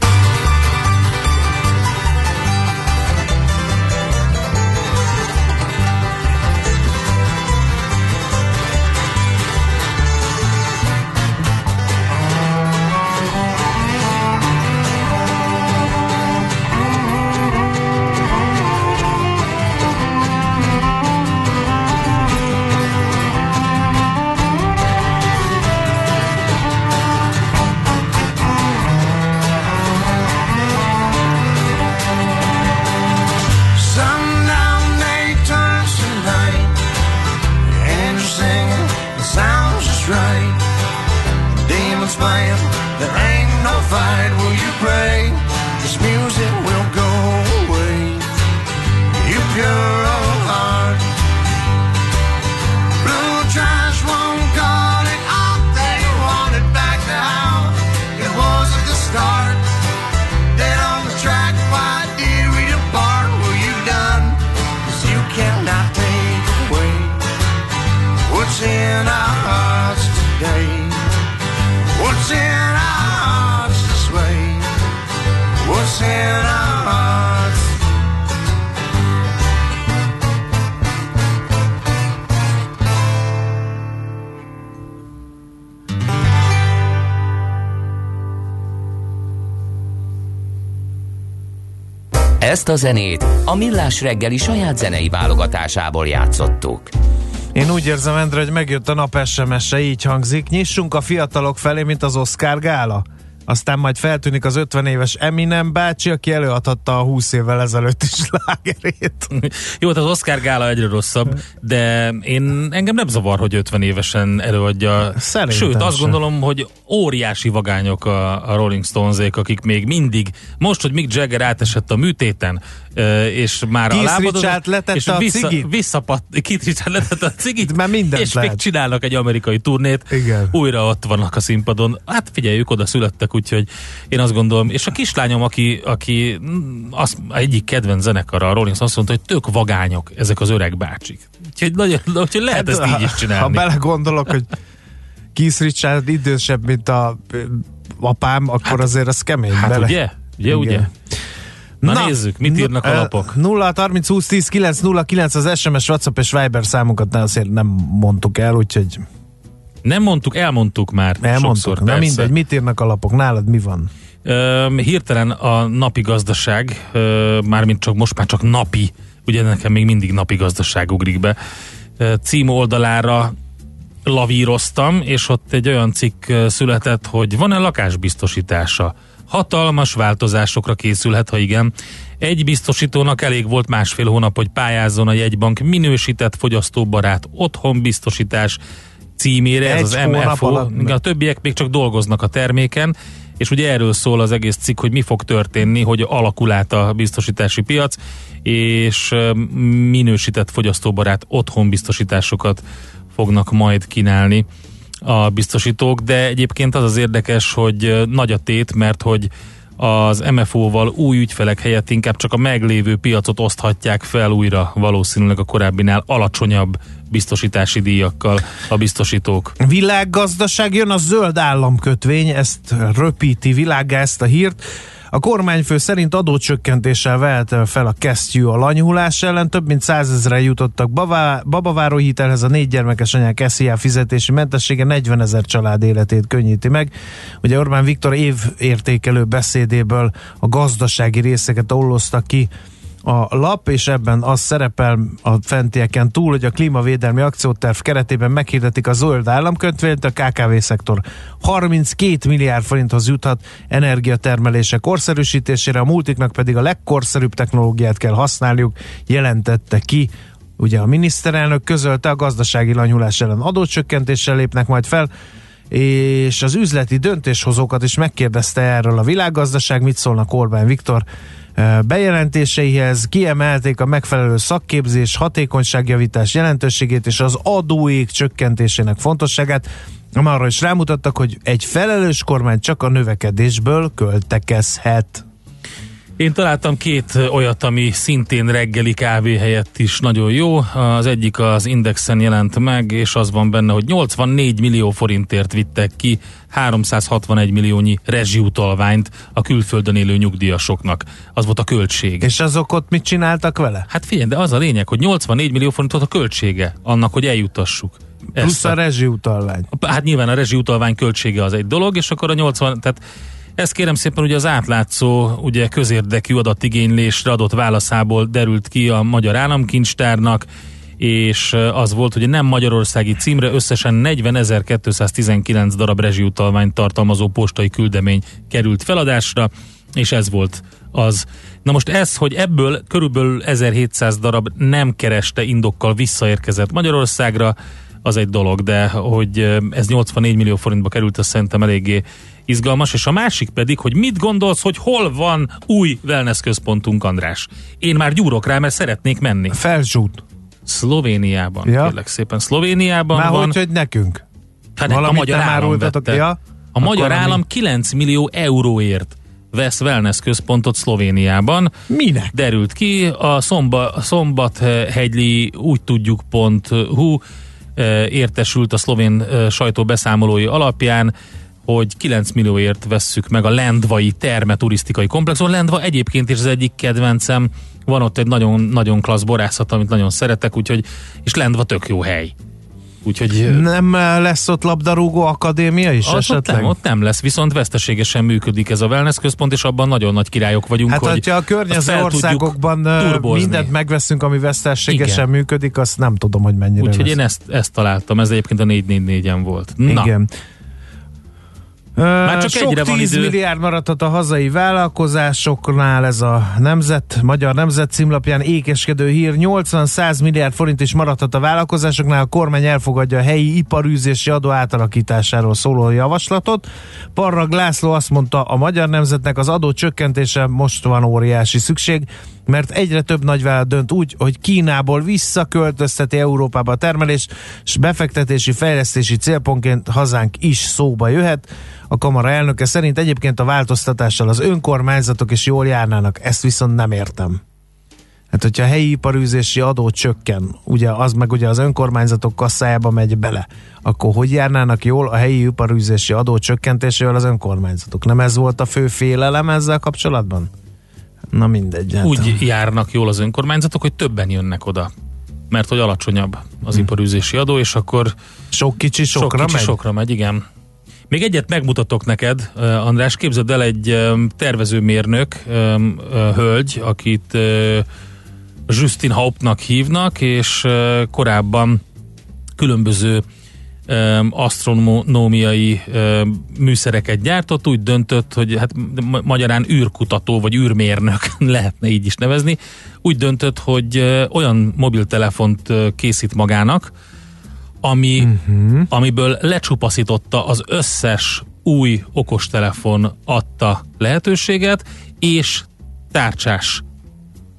Ezt 92.64 92.82
a 92.82 92.86
zenét 92.86 93.24
a 93.44 93.54
Millás 93.54 94.00
reggeli 94.00 94.36
saját 94.36 94.78
zenei 94.78 95.08
válogatásából 95.08 96.06
játszottuk. 96.06 96.80
Én 97.52 97.70
úgy 97.70 97.86
érzem, 97.86 98.16
Endre, 98.16 98.40
hogy 98.40 98.52
megjött 98.52 98.88
a 98.88 98.94
nap 98.94 99.18
SMS-e, 99.24 99.80
így 99.80 100.02
hangzik. 100.02 100.48
Nyissunk 100.48 100.94
a 100.94 101.00
fiatalok 101.00 101.58
felé, 101.58 101.82
mint 101.82 102.02
az 102.02 102.16
Oscar 102.16 102.58
gála. 102.58 103.02
Aztán 103.44 103.78
majd 103.78 103.96
feltűnik 103.96 104.44
az 104.44 104.56
50 104.56 104.86
éves 104.86 105.14
Eminem 105.14 105.72
bácsi, 105.72 106.10
aki 106.10 106.32
előadhatta 106.32 106.98
a 106.98 107.02
20 107.02 107.32
évvel 107.32 107.60
ezelőtt 107.60 108.02
is 108.02 108.28
lágerét. 108.46 109.28
Jó, 109.78 109.88
hát 109.88 109.96
az 109.96 110.04
Oscar 110.04 110.40
gála 110.40 110.68
egyre 110.68 110.88
rosszabb, 110.88 111.40
de 111.60 112.08
én 112.08 112.68
engem 112.70 112.94
nem 112.94 113.08
zavar, 113.08 113.38
hogy 113.38 113.54
50 113.54 113.82
évesen 113.82 114.40
előadja. 114.40 115.12
Szerintem 115.16 115.56
Sőt, 115.56 115.82
azt 115.82 115.96
sem. 115.96 116.10
gondolom, 116.10 116.40
hogy 116.40 116.66
óriási 116.88 117.48
vagányok 117.48 118.04
a, 118.04 118.50
a 118.52 118.56
Rolling 118.56 118.84
Stonesék, 118.84 119.36
akik 119.36 119.60
még 119.60 119.86
mindig, 119.86 120.28
most, 120.58 120.82
hogy 120.82 120.92
Mick 120.92 121.14
Jagger 121.14 121.40
átesett 121.40 121.90
a 121.90 121.96
műtéten, 121.96 122.62
és 123.32 123.62
már 123.68 123.90
Keith 123.90 124.12
a 124.14 124.18
Richard 124.18 124.66
letette 124.66 124.94
és 124.94 125.08
a 125.08 125.18
vissza, 125.18 125.48
cigit? 125.48 125.66
visszapat, 125.70 126.22
Keith 126.42 126.64
Richard 126.64 126.92
letette 126.92 127.26
a 127.26 127.30
cigit, 127.42 127.76
Már 127.76 127.88
mindent 127.88 128.22
és 128.22 128.32
még 128.34 128.44
lehet. 128.44 128.58
csinálnak 128.60 129.04
egy 129.04 129.14
amerikai 129.14 129.58
turnét, 129.58 130.04
Igen. 130.10 130.48
újra 130.52 130.86
ott 130.86 131.04
vannak 131.04 131.36
a 131.36 131.40
színpadon. 131.40 131.98
Hát 132.06 132.30
figyeljük, 132.32 132.70
oda 132.70 132.86
születtek, 132.86 133.34
úgyhogy 133.34 133.68
én 134.08 134.20
azt 134.20 134.32
gondolom, 134.32 134.70
és 134.70 134.86
a 134.86 134.90
kislányom, 134.90 135.42
aki, 135.42 135.80
aki 135.84 136.40
az 136.90 137.16
egyik 137.32 137.64
kedvenc 137.64 138.02
zenekara, 138.02 138.48
a 138.50 138.52
Rolling 138.52 138.74
Stones 138.74 138.94
mondta, 138.96 139.14
hogy 139.14 139.22
tök 139.24 139.52
vagányok 139.52 140.10
ezek 140.16 140.40
az 140.40 140.50
öreg 140.50 140.76
bácsik. 140.76 141.20
Úgyhogy, 141.46 141.74
nagyon, 141.74 141.98
úgyhogy 142.14 142.42
lehet 142.42 142.68
ezt 142.68 142.82
így 142.86 143.00
is 143.02 143.10
Ha 143.10 143.16
csinálni. 143.16 143.54
belegondolok, 143.54 144.30
hogy 144.30 144.42
Keith 145.32 145.60
Richard 145.60 146.08
idősebb, 146.08 146.66
mint 146.66 146.88
a 146.88 147.18
apám, 148.00 148.48
akkor 148.48 148.80
azért 148.80 149.06
az 149.08 149.20
kemény. 149.20 149.52
Hát 149.52 149.68
bele. 149.68 149.84
ugye? 149.86 150.08
Ugye, 150.38 150.48
Igen. 150.48 150.58
ugye? 150.58 150.80
Na, 151.92 152.06
nézzük, 152.06 152.38
mit 152.38 152.58
írnak 152.58 152.84
a 152.84 152.94
lapok. 152.94 153.34
0 153.36 153.72
30 153.76 154.08
20 154.08 154.26
10 154.26 154.48
9 154.48 154.80
0 154.80 155.02
9 155.02 155.34
az 155.34 155.58
SMS, 155.58 155.88
WhatsApp 155.88 156.18
és 156.18 156.30
Viber 156.32 156.66
számunkat 156.66 157.10
ne 157.12 157.20
azért 157.20 157.50
nem 157.50 157.66
mondtuk 157.90 158.38
el, 158.38 158.54
úgyhogy 158.54 158.98
Nem 159.82 160.02
mondtuk, 160.02 160.36
elmondtuk 160.36 160.90
már. 160.92 161.16
elmondtuk. 161.20 161.54
sokszor, 161.54 161.78
Na 161.78 161.84
persze. 161.84 162.00
mindegy, 162.00 162.30
mit 162.30 162.52
írnak 162.52 162.80
a 162.80 162.84
lapok? 162.86 163.12
Nálad 163.12 163.48
mi 163.48 163.58
van? 163.58 163.90
Ö, 164.22 164.66
hirtelen 164.76 165.30
a 165.30 165.66
napi 165.66 166.00
gazdaság, 166.00 166.88
ö, 166.92 167.38
mármint 167.46 167.80
csak 167.80 167.94
most 167.94 168.16
már 168.16 168.26
csak 168.26 168.42
napi, 168.42 168.90
ugye 169.26 169.42
nekem 169.42 169.72
még 169.72 169.84
mindig 169.84 170.12
napi 170.12 170.36
gazdaság 170.36 170.92
ugrik 170.92 171.20
be, 171.20 171.36
ö, 171.96 172.14
cím 172.22 172.48
oldalára 172.48 173.32
lavíroztam, 174.04 175.00
és 175.04 175.28
ott 175.28 175.52
egy 175.52 175.68
olyan 175.68 175.92
cikk 175.92 176.24
született, 176.46 177.06
hogy 177.06 177.36
van-e 177.36 177.58
lakásbiztosítása? 177.58 178.94
Hatalmas 179.34 179.92
változásokra 179.92 180.74
készülhet, 180.74 181.28
ha 181.28 181.38
igen. 181.38 181.72
Egy 182.18 182.44
biztosítónak 182.44 183.22
elég 183.22 183.48
volt 183.48 183.68
másfél 183.68 184.06
hónap, 184.06 184.36
hogy 184.36 184.48
pályázzon 184.48 185.08
a 185.08 185.12
jegybank 185.12 185.58
minősített 185.58 186.36
fogyasztóbarát 186.36 187.28
otthonbiztosítás 187.32 188.58
címére, 189.16 189.70
ez 189.70 189.78
Egy 189.78 189.84
az 189.84 190.08
MFO. 190.10 190.46
A 190.86 190.98
többiek 190.98 191.40
még 191.42 191.52
csak 191.52 191.68
dolgoznak 191.68 192.22
a 192.22 192.26
terméken, 192.26 192.96
és 193.36 193.50
ugye 193.50 193.70
erről 193.70 193.92
szól 193.92 194.20
az 194.20 194.32
egész 194.32 194.56
cikk, 194.56 194.80
hogy 194.80 194.92
mi 194.92 195.02
fog 195.02 195.22
történni, 195.22 195.82
hogy 195.82 196.04
alakul 196.08 196.52
át 196.52 196.72
a 196.72 196.92
biztosítási 196.92 197.62
piac, 197.62 197.96
és 198.42 199.14
minősített 199.90 200.50
fogyasztóbarát 200.50 201.24
otthonbiztosításokat 201.28 202.62
fognak 203.14 203.52
majd 203.52 203.86
kínálni 203.86 204.46
a 205.04 205.28
biztosítók, 205.28 206.00
de 206.00 206.26
egyébként 206.26 206.74
az 206.74 206.82
az 206.82 206.96
érdekes, 206.96 207.52
hogy 207.52 208.02
nagy 208.10 208.32
a 208.32 208.38
tét, 208.38 208.74
mert 208.74 209.02
hogy 209.02 209.28
az 209.76 210.24
MFO-val 210.30 210.88
új 210.88 211.18
ügyfelek 211.18 211.60
helyett 211.60 211.90
inkább 211.90 212.16
csak 212.16 212.32
a 212.32 212.36
meglévő 212.36 212.96
piacot 212.96 213.40
oszthatják 213.40 214.02
fel 214.02 214.30
újra 214.30 214.72
valószínűleg 214.74 215.38
a 215.38 215.44
korábbinál 215.44 216.02
alacsonyabb 216.06 216.76
biztosítási 217.10 217.80
díjakkal 217.80 218.38
a 218.68 218.76
biztosítók. 218.76 219.52
Világgazdaság 219.68 220.74
jön 220.74 220.90
a 220.90 220.96
zöld 220.96 221.38
államkötvény, 221.38 222.28
ezt 222.28 222.74
röpíti 222.96 223.52
világá 223.52 224.00
ezt 224.00 224.22
a 224.22 224.24
hírt. 224.24 224.62
A 225.14 225.18
kormányfő 225.18 225.78
szerint 225.78 226.14
adócsökkentéssel 226.14 227.18
vehet 227.18 227.56
fel 227.64 227.86
a 227.86 227.94
kesztyű 227.98 228.44
a 228.44 228.56
lanyhulás 228.56 229.22
ellen. 229.22 229.50
Több 229.50 229.66
mint 229.66 229.82
százezre 229.82 230.40
jutottak 230.40 230.90
babá, 230.90 231.42
babaváró 231.46 231.96
hitelhez. 231.96 232.42
A 232.42 232.48
négy 232.48 232.68
gyermekes 232.68 233.14
anyák 233.14 233.44
SZIA 233.48 233.76
fizetési 233.76 234.32
mentessége 234.32 234.84
40 234.84 235.20
ezer 235.20 235.44
család 235.44 235.82
életét 235.82 236.26
könnyíti 236.26 236.68
meg. 236.68 236.92
Ugye 237.42 237.58
Orbán 237.58 237.84
Viktor 237.84 238.14
évértékelő 238.14 239.24
beszédéből 239.24 240.10
a 240.38 240.48
gazdasági 240.48 241.20
részeket 241.20 241.72
olloztak 241.72 242.26
ki 242.26 242.48
a 243.04 243.36
lap, 243.36 243.68
és 243.68 243.88
ebben 243.88 244.22
az 244.22 244.40
szerepel 244.40 244.98
a 245.22 245.36
fentieken 245.42 246.10
túl, 246.10 246.30
hogy 246.30 246.44
a 246.44 246.50
klímavédelmi 246.50 247.20
akcióterv 247.20 247.78
keretében 247.78 248.30
meghirdetik 248.30 248.86
a 248.86 248.92
zöld 248.92 249.28
államkötvényt, 249.28 250.04
a 250.04 250.10
KKV-szektor 250.10 251.00
32 251.40 252.28
milliárd 252.28 252.64
forinthoz 252.64 253.08
juthat 253.08 253.44
energiatermelése 253.68 254.78
korszerűsítésére, 254.78 255.80
a 255.80 255.84
multiknak 255.84 256.32
pedig 256.32 256.56
a 256.56 256.62
legkorszerűbb 256.62 257.34
technológiát 257.34 257.96
kell 257.96 258.12
használniuk, 258.12 258.76
jelentette 259.06 259.78
ki. 259.78 260.10
Ugye 260.56 260.80
a 260.80 260.86
miniszterelnök 260.86 261.64
közölte, 261.64 262.10
a 262.10 262.16
gazdasági 262.16 262.72
lanyulás 262.72 263.20
ellen 263.20 263.40
adócsökkentéssel 263.40 264.36
lépnek 264.36 264.66
majd 264.66 264.86
fel, 264.86 265.10
és 265.68 266.42
az 266.42 266.54
üzleti 266.54 266.96
döntéshozókat 266.96 267.82
is 267.82 267.96
megkérdezte 267.96 268.60
erről 268.60 268.98
a 268.98 269.02
világgazdaság, 269.02 269.82
mit 269.82 269.96
szólnak 269.96 270.32
Orbán 270.32 270.66
Viktor 270.66 271.04
bejelentéseihez, 271.86 273.04
kiemelték 273.04 273.80
a 273.80 273.86
megfelelő 273.86 274.36
szakképzés, 274.36 275.16
hatékonyságjavítás 275.16 276.34
jelentőségét 276.34 277.06
és 277.06 277.20
az 277.20 277.38
adóék 277.42 278.10
csökkentésének 278.10 278.98
fontosságát, 278.98 279.68
arra 280.12 280.46
is 280.46 280.60
rámutattak, 280.60 281.16
hogy 281.16 281.38
egy 281.42 281.64
felelős 281.64 282.24
kormány 282.24 282.60
csak 282.60 282.82
a 282.82 282.88
növekedésből 282.88 283.92
költekezhet. 283.94 285.24
Én 286.16 286.32
találtam 286.32 286.76
két 286.76 287.18
olyat, 287.30 287.62
ami 287.62 287.90
szintén 287.90 288.46
reggeli 288.46 288.94
kávé 288.94 289.36
helyett 289.36 289.78
is 289.78 289.98
nagyon 289.98 290.30
jó. 290.30 290.60
Az 290.74 291.06
egyik 291.06 291.38
az 291.38 291.66
Indexen 291.66 292.20
jelent 292.20 292.58
meg, 292.58 292.92
és 292.92 293.14
az 293.14 293.30
van 293.30 293.50
benne, 293.50 293.72
hogy 293.72 293.84
84 293.84 294.60
millió 294.60 294.90
forintért 294.90 295.52
vittek 295.52 295.90
ki 295.96 296.18
361 296.48 297.50
milliónyi 297.50 297.98
rezsiutalványt 298.04 299.10
a 299.32 299.40
külföldön 299.40 299.96
élő 299.96 300.16
nyugdíjasoknak. 300.16 301.04
Az 301.32 301.44
volt 301.44 301.58
a 301.58 301.64
költség. 301.64 302.22
És 302.22 302.40
azok 302.40 302.72
ott 302.72 302.90
mit 302.90 303.04
csináltak 303.04 303.58
vele? 303.58 303.86
Hát 303.88 304.04
figyelj, 304.06 304.28
de 304.28 304.38
az 304.38 304.52
a 304.52 304.58
lényeg, 304.58 304.88
hogy 304.88 304.98
84 304.98 305.52
millió 305.52 305.70
forint 305.70 305.92
volt 305.92 306.04
a 306.04 306.08
költsége 306.08 306.74
annak, 306.82 307.12
hogy 307.12 307.26
eljutassuk. 307.26 307.96
Plusz 308.32 308.46
Ezt 308.52 308.64
a 308.64 308.74
rezsiutalvány. 308.74 309.64
Hát 309.80 310.02
nyilván 310.02 310.28
a 310.28 310.34
rezsiutalvány 310.34 310.94
költsége 310.94 311.44
az 311.44 311.52
egy 311.52 311.66
dolog, 311.66 311.96
és 311.96 312.10
akkor 312.10 312.30
a 312.30 312.34
80, 312.34 312.80
tehát 312.80 313.00
ez 313.54 313.72
kérem 313.72 313.94
szépen 313.94 314.24
ugye 314.24 314.34
az 314.34 314.46
átlátszó, 314.46 315.30
ugye 315.42 315.68
közérdekű 315.68 316.34
adatigénylésre 316.34 317.30
adott 317.30 317.52
válaszából 317.52 318.24
derült 318.24 318.68
ki 318.68 318.88
a 318.88 319.02
Magyar 319.02 319.36
Államkincstárnak, 319.36 320.44
és 320.96 321.52
az 321.72 321.94
volt, 321.94 322.12
hogy 322.12 322.28
nem 322.28 322.46
magyarországi 322.46 323.14
címre 323.14 323.50
összesen 323.50 324.02
40.219 324.04 325.72
darab 325.76 326.00
rezsiutalványt 326.00 326.74
tartalmazó 326.74 327.28
postai 327.28 327.68
küldemény 327.68 328.22
került 328.48 328.82
feladásra, 328.82 329.50
és 329.94 330.12
ez 330.12 330.30
volt 330.30 330.62
az. 330.90 331.24
Na 331.62 331.72
most 331.72 331.88
ez, 331.88 332.16
hogy 332.16 332.34
ebből 332.34 332.82
körülbelül 332.88 333.42
1700 333.42 334.18
darab 334.18 334.48
nem 334.56 334.96
kereste 334.96 335.42
indokkal 335.42 335.94
visszaérkezett 335.94 336.72
Magyarországra, 336.72 337.54
az 338.06 338.16
egy 338.16 338.28
dolog, 338.28 338.62
de 338.62 338.88
hogy 338.88 339.58
ez 339.70 339.88
84 339.88 340.36
millió 340.36 340.56
forintba 340.56 340.88
került, 340.88 341.18
az 341.18 341.26
szerintem 341.26 341.62
eléggé 341.62 342.02
izgalmas, 342.44 342.92
és 342.92 343.06
a 343.06 343.10
másik 343.12 343.50
pedig, 343.50 343.78
hogy 343.78 343.96
mit 343.96 344.18
gondolsz, 344.18 344.62
hogy 344.62 344.76
hol 344.76 345.12
van 345.12 345.50
új 345.66 345.98
wellness 346.04 346.40
központunk, 346.40 347.04
András? 347.04 347.48
Én 347.78 347.96
már 347.96 348.12
gyúrok 348.12 348.46
rá, 348.46 348.58
mert 348.58 348.74
szeretnék 348.74 349.20
menni. 349.20 349.50
Felzsút. 349.52 350.24
Szlovéniában, 350.64 351.68
Ja. 351.68 351.82
kérlek 351.84 352.06
szépen. 352.06 352.38
Szlovéniában 352.38 353.16
Már 353.16 353.30
van. 353.30 353.44
hogy, 353.44 353.56
hogy 353.56 353.68
nekünk. 353.68 354.24
Hát 354.74 354.92
a 354.92 355.12
magyar 355.12 355.40
állam 355.40 355.78
vette. 355.78 356.14
ja? 356.14 356.38
A 356.72 356.78
magyar 356.80 357.04
ami- 357.04 357.14
állam 357.14 357.46
9 357.46 357.92
millió 357.92 358.30
euróért 358.32 359.16
vesz 359.50 359.80
wellness 359.80 360.18
központot 360.18 360.74
Szlovéniában. 360.74 361.72
Minek? 361.86 362.30
Derült 362.34 362.72
ki, 362.72 363.06
a 363.18 363.40
szomba, 363.40 363.88
a 363.90 364.00
szombathegyli 364.00 365.50
úgy 365.56 365.82
tudjuk.hu 365.82 367.18
eh, 367.74 368.12
értesült 368.12 368.72
a 368.72 368.76
szlovén 368.76 369.20
eh, 369.22 369.50
sajtó 369.50 369.84
beszámolói 369.84 370.44
alapján, 370.46 371.14
hogy 371.64 371.96
9 371.96 372.30
millióért 372.30 372.86
vesszük 372.88 373.28
meg 373.28 373.44
a 373.44 373.50
Lendvai 373.50 374.10
terme 374.12 374.56
turisztikai 374.56 375.06
komplexon. 375.06 375.50
Lendva 375.50 375.82
egyébként 375.82 376.30
is 376.30 376.38
az 376.38 376.46
egyik 376.46 376.72
kedvencem, 376.76 377.48
van 377.84 378.02
ott 378.02 378.18
egy 378.18 378.26
nagyon, 378.26 378.60
nagyon 378.60 379.00
klassz 379.00 379.22
borászat, 379.22 379.72
amit 379.72 379.88
nagyon 379.88 380.10
szeretek, 380.10 380.56
úgyhogy, 380.56 380.84
és 381.22 381.34
Lendva 381.34 381.64
tök 381.64 381.88
jó 381.88 382.02
hely. 382.02 382.32
Úgyhogy 383.06 383.60
Nem 383.60 383.92
lesz 383.92 384.48
ott 384.48 384.62
labdarúgó 384.62 385.20
akadémia 385.26 385.92
is 385.92 386.06
ott 386.08 386.16
esetleg? 386.18 386.56
nem, 386.56 386.64
ott 386.64 386.82
nem 386.82 387.02
lesz, 387.02 387.20
viszont 387.20 387.52
veszteségesen 387.52 388.24
működik 388.24 388.70
ez 388.70 388.80
a 388.80 388.86
wellness 388.86 389.16
központ, 389.16 389.52
és 389.52 389.64
abban 389.64 389.88
nagyon 389.88 390.14
nagy 390.14 390.28
királyok 390.28 390.66
vagyunk, 390.66 390.90
Hát, 390.90 391.00
hogy 391.00 391.10
hogyha 391.10 391.36
a 391.36 391.40
környező 391.44 392.00
országokban 392.02 392.82
turbozni. 392.82 393.40
mindent 393.40 393.70
megveszünk, 393.70 394.22
ami 394.22 394.38
veszteségesen 394.38 395.18
Igen. 395.18 395.28
működik, 395.28 395.78
azt 395.78 395.98
nem 395.98 396.14
tudom, 396.16 396.42
hogy 396.42 396.54
mennyire 396.56 396.82
Úgyhogy 396.82 397.04
lesz. 397.06 397.14
én 397.14 397.20
ezt, 397.20 397.42
ezt 397.48 397.72
találtam, 397.72 398.20
ez 398.20 398.30
egyébként 398.30 398.60
a 398.60 398.64
444-en 398.64 399.40
volt. 399.42 399.72
Na, 399.76 399.90
Igen. 399.90 400.28
Már 401.94 402.38
csak 402.38 402.50
sok 402.50 402.70
egyre 402.70 402.84
van 402.84 402.96
10 402.96 403.12
idő. 403.12 403.22
milliárd 403.22 403.60
maradhat 403.60 404.02
a 404.02 404.08
hazai 404.08 404.48
vállalkozásoknál, 404.48 406.06
ez 406.06 406.20
a 406.20 406.52
nemzet, 406.58 407.18
magyar 407.22 407.54
nemzet 407.54 407.90
címlapján 407.90 408.40
ékeskedő 408.40 409.08
hír. 409.08 409.34
80-100 409.36 410.22
milliárd 410.22 410.54
forint 410.54 410.80
is 410.80 410.94
maradhat 410.94 411.34
a 411.34 411.40
vállalkozásoknál, 411.40 412.22
a 412.22 412.26
kormány 412.26 412.64
elfogadja 412.64 413.18
a 413.18 413.22
helyi 413.22 413.56
iparűzési 413.56 414.30
adó 414.30 414.50
átalakításáról 414.50 415.54
szóló 415.54 415.90
javaslatot. 415.90 416.68
Parrag 417.14 417.52
László 417.52 417.92
azt 417.92 418.10
mondta, 418.10 418.42
a 418.42 418.56
magyar 418.56 418.88
nemzetnek 418.88 419.38
az 419.38 419.48
adó 419.48 419.72
csökkentése 419.72 420.46
most 420.46 420.84
van 420.84 421.04
óriási 421.04 421.58
szükség, 421.58 422.04
mert 422.46 422.70
egyre 422.70 423.00
több 423.00 423.24
nagyvállalat 423.24 423.68
dönt 423.68 423.92
úgy, 423.92 424.14
hogy 424.18 424.40
Kínából 424.40 425.00
visszaköltözteti 425.00 426.18
Európába 426.18 426.72
a 426.72 426.76
termelés, 426.76 427.26
és 427.64 427.76
befektetési, 427.76 428.52
fejlesztési 428.52 429.16
célpontként 429.16 429.88
hazánk 429.88 430.34
is 430.38 430.58
szóba 430.58 431.08
jöhet. 431.08 431.48
A 431.88 431.98
kamara 431.98 432.30
elnöke 432.30 432.64
szerint 432.64 432.98
egyébként 432.98 433.40
a 433.40 433.44
változtatással 433.44 434.28
az 434.28 434.40
önkormányzatok 434.40 435.30
is 435.30 435.46
jól 435.46 435.66
járnának, 435.66 436.24
ezt 436.24 436.42
viszont 436.42 436.74
nem 436.74 436.90
értem. 436.90 437.40
Hát, 438.30 438.42
hogyha 438.42 438.62
a 438.62 438.66
helyi 438.66 438.90
iparűzési 438.90 439.60
adó 439.60 439.90
csökken, 439.90 440.56
ugye 440.64 440.90
az 440.90 441.12
meg 441.12 441.32
ugye 441.32 441.48
az 441.48 441.58
önkormányzatok 441.58 442.36
kasszájába 442.36 442.90
megy 442.90 443.18
bele, 443.18 443.46
akkor 443.82 444.14
hogy 444.14 444.30
járnának 444.32 444.84
jól 444.84 445.08
a 445.08 445.14
helyi 445.16 445.42
iparűzési 445.42 446.12
adó 446.12 446.38
csökkentésével 446.38 447.14
az 447.14 447.24
önkormányzatok? 447.24 448.04
Nem 448.04 448.20
ez 448.20 448.36
volt 448.36 448.60
a 448.60 448.64
fő 448.64 448.88
félelem 448.88 449.50
ezzel 449.50 449.78
kapcsolatban? 449.78 450.50
Na 451.30 451.46
mindegy. 451.46 451.94
hát- 451.94 452.04
úgy 452.04 452.36
járnak 452.40 452.92
jól 452.92 453.08
az 453.08 453.18
önkormányzatok, 453.18 453.80
hogy 453.80 453.92
többen 453.92 454.30
jönnek 454.30 454.66
oda. 454.66 454.90
Mert 455.48 455.68
hogy 455.68 455.78
alacsonyabb 455.78 456.38
az 456.64 456.76
iparűzési 456.76 457.36
adó, 457.36 457.58
és 457.58 457.74
akkor 457.74 458.14
Sok 458.48 458.78
kicsi 458.78 459.04
sok 459.04 459.22
sokra 459.22 459.44
kicsi 459.44 459.56
megy? 459.56 459.64
sokra 459.64 459.92
megy, 459.92 460.10
igen. 460.10 460.44
Még 461.14 461.22
egyet 461.22 461.48
megmutatok 461.48 462.04
neked, 462.04 462.50
András, 462.56 463.16
képzeld 463.16 463.50
el 463.50 463.62
egy 463.62 463.98
tervezőmérnök 464.36 465.34
hölgy, 466.34 466.80
akit 466.84 467.38
Justin 468.66 469.10
Hauptnak 469.10 469.58
hívnak, 469.58 470.20
és 470.20 470.66
korábban 471.10 471.80
különböző 472.56 473.22
asztronómiai 474.30 475.80
műszereket 476.58 477.22
gyártott, 477.22 477.66
úgy 477.66 477.82
döntött, 477.82 478.34
hogy 478.34 478.56
hát 478.58 478.70
ma- 479.04 479.22
magyarán 479.24 479.66
űrkutató 479.70 480.40
vagy 480.40 480.54
űrmérnök 480.54 481.20
lehetne 481.38 481.88
így 481.88 482.06
is 482.06 482.14
nevezni, 482.14 482.58
úgy 483.02 483.16
döntött, 483.16 483.58
hogy 483.58 483.98
olyan 484.30 484.72
mobiltelefont 484.76 485.72
készít 485.96 486.34
magának, 486.34 486.92
ami, 487.84 488.20
uh-huh. 488.20 488.80
amiből 488.88 489.38
lecsupaszította 489.40 490.46
az 490.46 490.62
összes 490.66 491.42
új 491.62 492.04
okostelefon 492.12 493.12
adta 493.24 493.84
lehetőséget, 493.98 494.84
és 495.18 495.62
tárcsás 496.12 496.82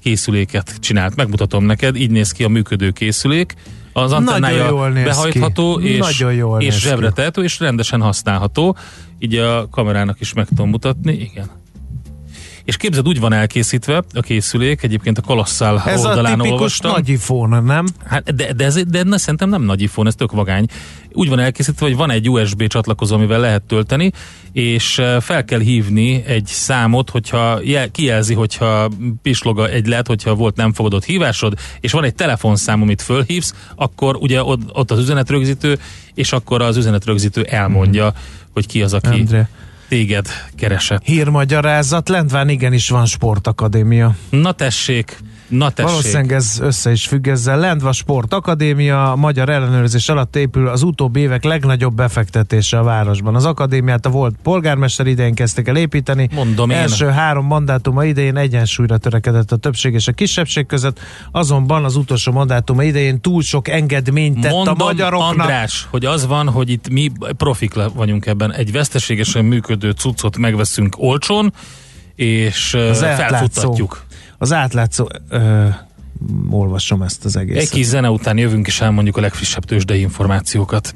készüléket 0.01 0.79
csinált. 0.79 1.15
Megmutatom 1.15 1.65
neked, 1.65 1.95
így 1.95 2.11
néz 2.11 2.31
ki 2.31 2.43
a 2.43 2.47
működő 2.47 2.91
készülék. 2.91 3.53
Az 3.93 4.11
antennája 4.11 4.91
behajtható 4.91 5.75
ki. 5.75 5.87
és, 5.87 5.99
Nagyon 5.99 6.33
jól 6.33 6.61
és 6.61 6.79
zsebre 6.79 7.11
tehető, 7.11 7.43
és 7.43 7.59
rendesen 7.59 8.01
használható. 8.01 8.77
Így 9.19 9.35
a 9.35 9.69
kamerának 9.69 10.19
is 10.19 10.33
meg 10.33 10.47
tudom 10.47 10.69
mutatni. 10.69 11.13
Igen. 11.13 11.49
És 12.65 12.77
képzeld, 12.77 13.07
úgy 13.07 13.19
van 13.19 13.33
elkészítve 13.33 14.03
a 14.13 14.19
készülék, 14.19 14.83
egyébként 14.83 15.17
a 15.17 15.21
Kolosszál 15.21 15.83
Ez 15.85 16.03
a 16.03 16.07
oldalán 16.07 16.31
tipikus 16.31 16.51
olvastam. 16.51 16.91
nagy 16.91 17.09
iPhone, 17.09 17.59
nem? 17.59 17.85
Hát 18.05 18.35
de, 18.35 18.53
de, 18.53 18.65
ez, 18.65 18.83
de 18.87 19.03
ne, 19.03 19.17
szerintem 19.17 19.49
nem 19.49 19.61
nagy 19.61 19.81
iPhone, 19.81 20.07
ez 20.07 20.15
tök 20.15 20.31
vagány. 20.31 20.65
Úgy 21.11 21.29
van 21.29 21.39
elkészítve, 21.39 21.85
hogy 21.85 21.95
van 21.95 22.11
egy 22.11 22.29
USB 22.29 22.67
csatlakozó, 22.67 23.15
amivel 23.15 23.39
lehet 23.39 23.61
tölteni, 23.61 24.11
és 24.51 24.97
eh, 24.97 25.21
fel 25.21 25.45
kell 25.45 25.59
hívni 25.59 26.23
egy 26.25 26.45
számot, 26.45 27.09
hogyha 27.09 27.59
jel, 27.63 27.91
kijelzi, 27.91 28.33
hogyha 28.33 28.89
pisloga 29.21 29.69
egy 29.69 29.87
lehet, 29.87 30.07
hogyha 30.07 30.35
volt 30.35 30.55
nem 30.55 30.73
fogadott 30.73 31.03
hívásod, 31.03 31.53
és 31.79 31.91
van 31.91 32.03
egy 32.03 32.15
telefonszám, 32.15 32.81
amit 32.81 33.01
fölhívsz, 33.01 33.53
akkor 33.75 34.15
ugye 34.15 34.43
ott, 34.43 34.61
ott 34.73 34.91
az 34.91 34.99
üzenetrögzítő, 34.99 35.79
és 36.13 36.31
akkor 36.31 36.61
az 36.61 36.77
üzenetrögzítő 36.77 37.43
elmondja, 37.43 38.13
hogy 38.53 38.67
ki 38.67 38.81
az, 38.81 38.93
aki 38.93 39.19
Endre. 39.19 39.49
Téged 39.87 40.27
keresett. 40.55 41.03
Hírmagyarázat, 41.03 42.09
Lendván 42.09 42.49
igenis 42.49 42.89
van 42.89 43.05
sportakadémia. 43.05 44.15
Na 44.29 44.51
tessék, 44.51 45.17
na 45.47 45.69
tessék. 45.69 45.89
Valószínűleg 45.89 46.31
ez 46.31 46.59
össze 46.61 46.91
is 46.91 47.07
függ 47.07 47.27
ezzel. 47.27 47.59
Lendva 47.59 47.91
Sport 47.91 48.33
Akadémia 48.33 49.13
magyar 49.17 49.49
ellenőrzés 49.49 50.09
alatt 50.09 50.35
épül 50.35 50.67
az 50.67 50.81
utóbbi 50.81 51.19
évek 51.19 51.43
legnagyobb 51.43 51.95
befektetése 51.95 52.79
a 52.79 52.83
városban. 52.83 53.35
Az 53.35 53.45
akadémiát 53.45 54.05
a 54.05 54.09
volt 54.09 54.35
polgármester 54.43 55.07
idején 55.07 55.33
kezdték 55.33 55.67
el 55.67 55.75
építeni. 55.75 56.29
Mondom 56.33 56.69
én. 56.69 56.77
Első 56.77 57.05
három 57.05 57.45
mandátuma 57.45 58.05
idején 58.05 58.37
egyensúlyra 58.37 58.97
törekedett 58.97 59.51
a 59.51 59.55
többség 59.55 59.93
és 59.93 60.07
a 60.07 60.11
kisebbség 60.11 60.65
között, 60.65 60.99
azonban 61.31 61.83
az 61.83 61.95
utolsó 61.95 62.31
mandátuma 62.31 62.83
idején 62.83 63.21
túl 63.21 63.41
sok 63.41 63.67
engedményt 63.67 64.39
tett 64.39 64.51
Mondom, 64.51 64.75
a 64.79 64.83
magyaroknak. 64.83 65.39
András, 65.39 65.87
hogy 65.89 66.05
az 66.05 66.25
van, 66.25 66.49
hogy 66.49 66.69
itt 66.69 66.89
mi 66.89 67.11
profik 67.37 67.73
vagyunk 67.93 68.25
ebben. 68.25 68.53
Egy 68.53 68.71
veszteségesen 68.71 69.45
működő 69.45 69.91
cuccot 69.91 70.37
megveszünk 70.37 70.95
olcsón, 70.97 71.53
és 72.15 72.69
felfuttatjuk. 72.93 74.04
Az 74.37 74.53
átlátszó... 74.53 75.07
Ö, 75.29 75.67
olvasom 76.49 77.01
ezt 77.01 77.25
az 77.25 77.35
egészet. 77.35 77.61
Egy 77.61 77.69
kis 77.69 77.85
zene 77.85 78.09
után 78.09 78.37
jövünk, 78.37 78.67
és 78.67 78.81
elmondjuk 78.81 79.17
a 79.17 79.21
legfrissebb 79.21 79.65
tőzsdei 79.65 79.99
információkat. 79.99 80.95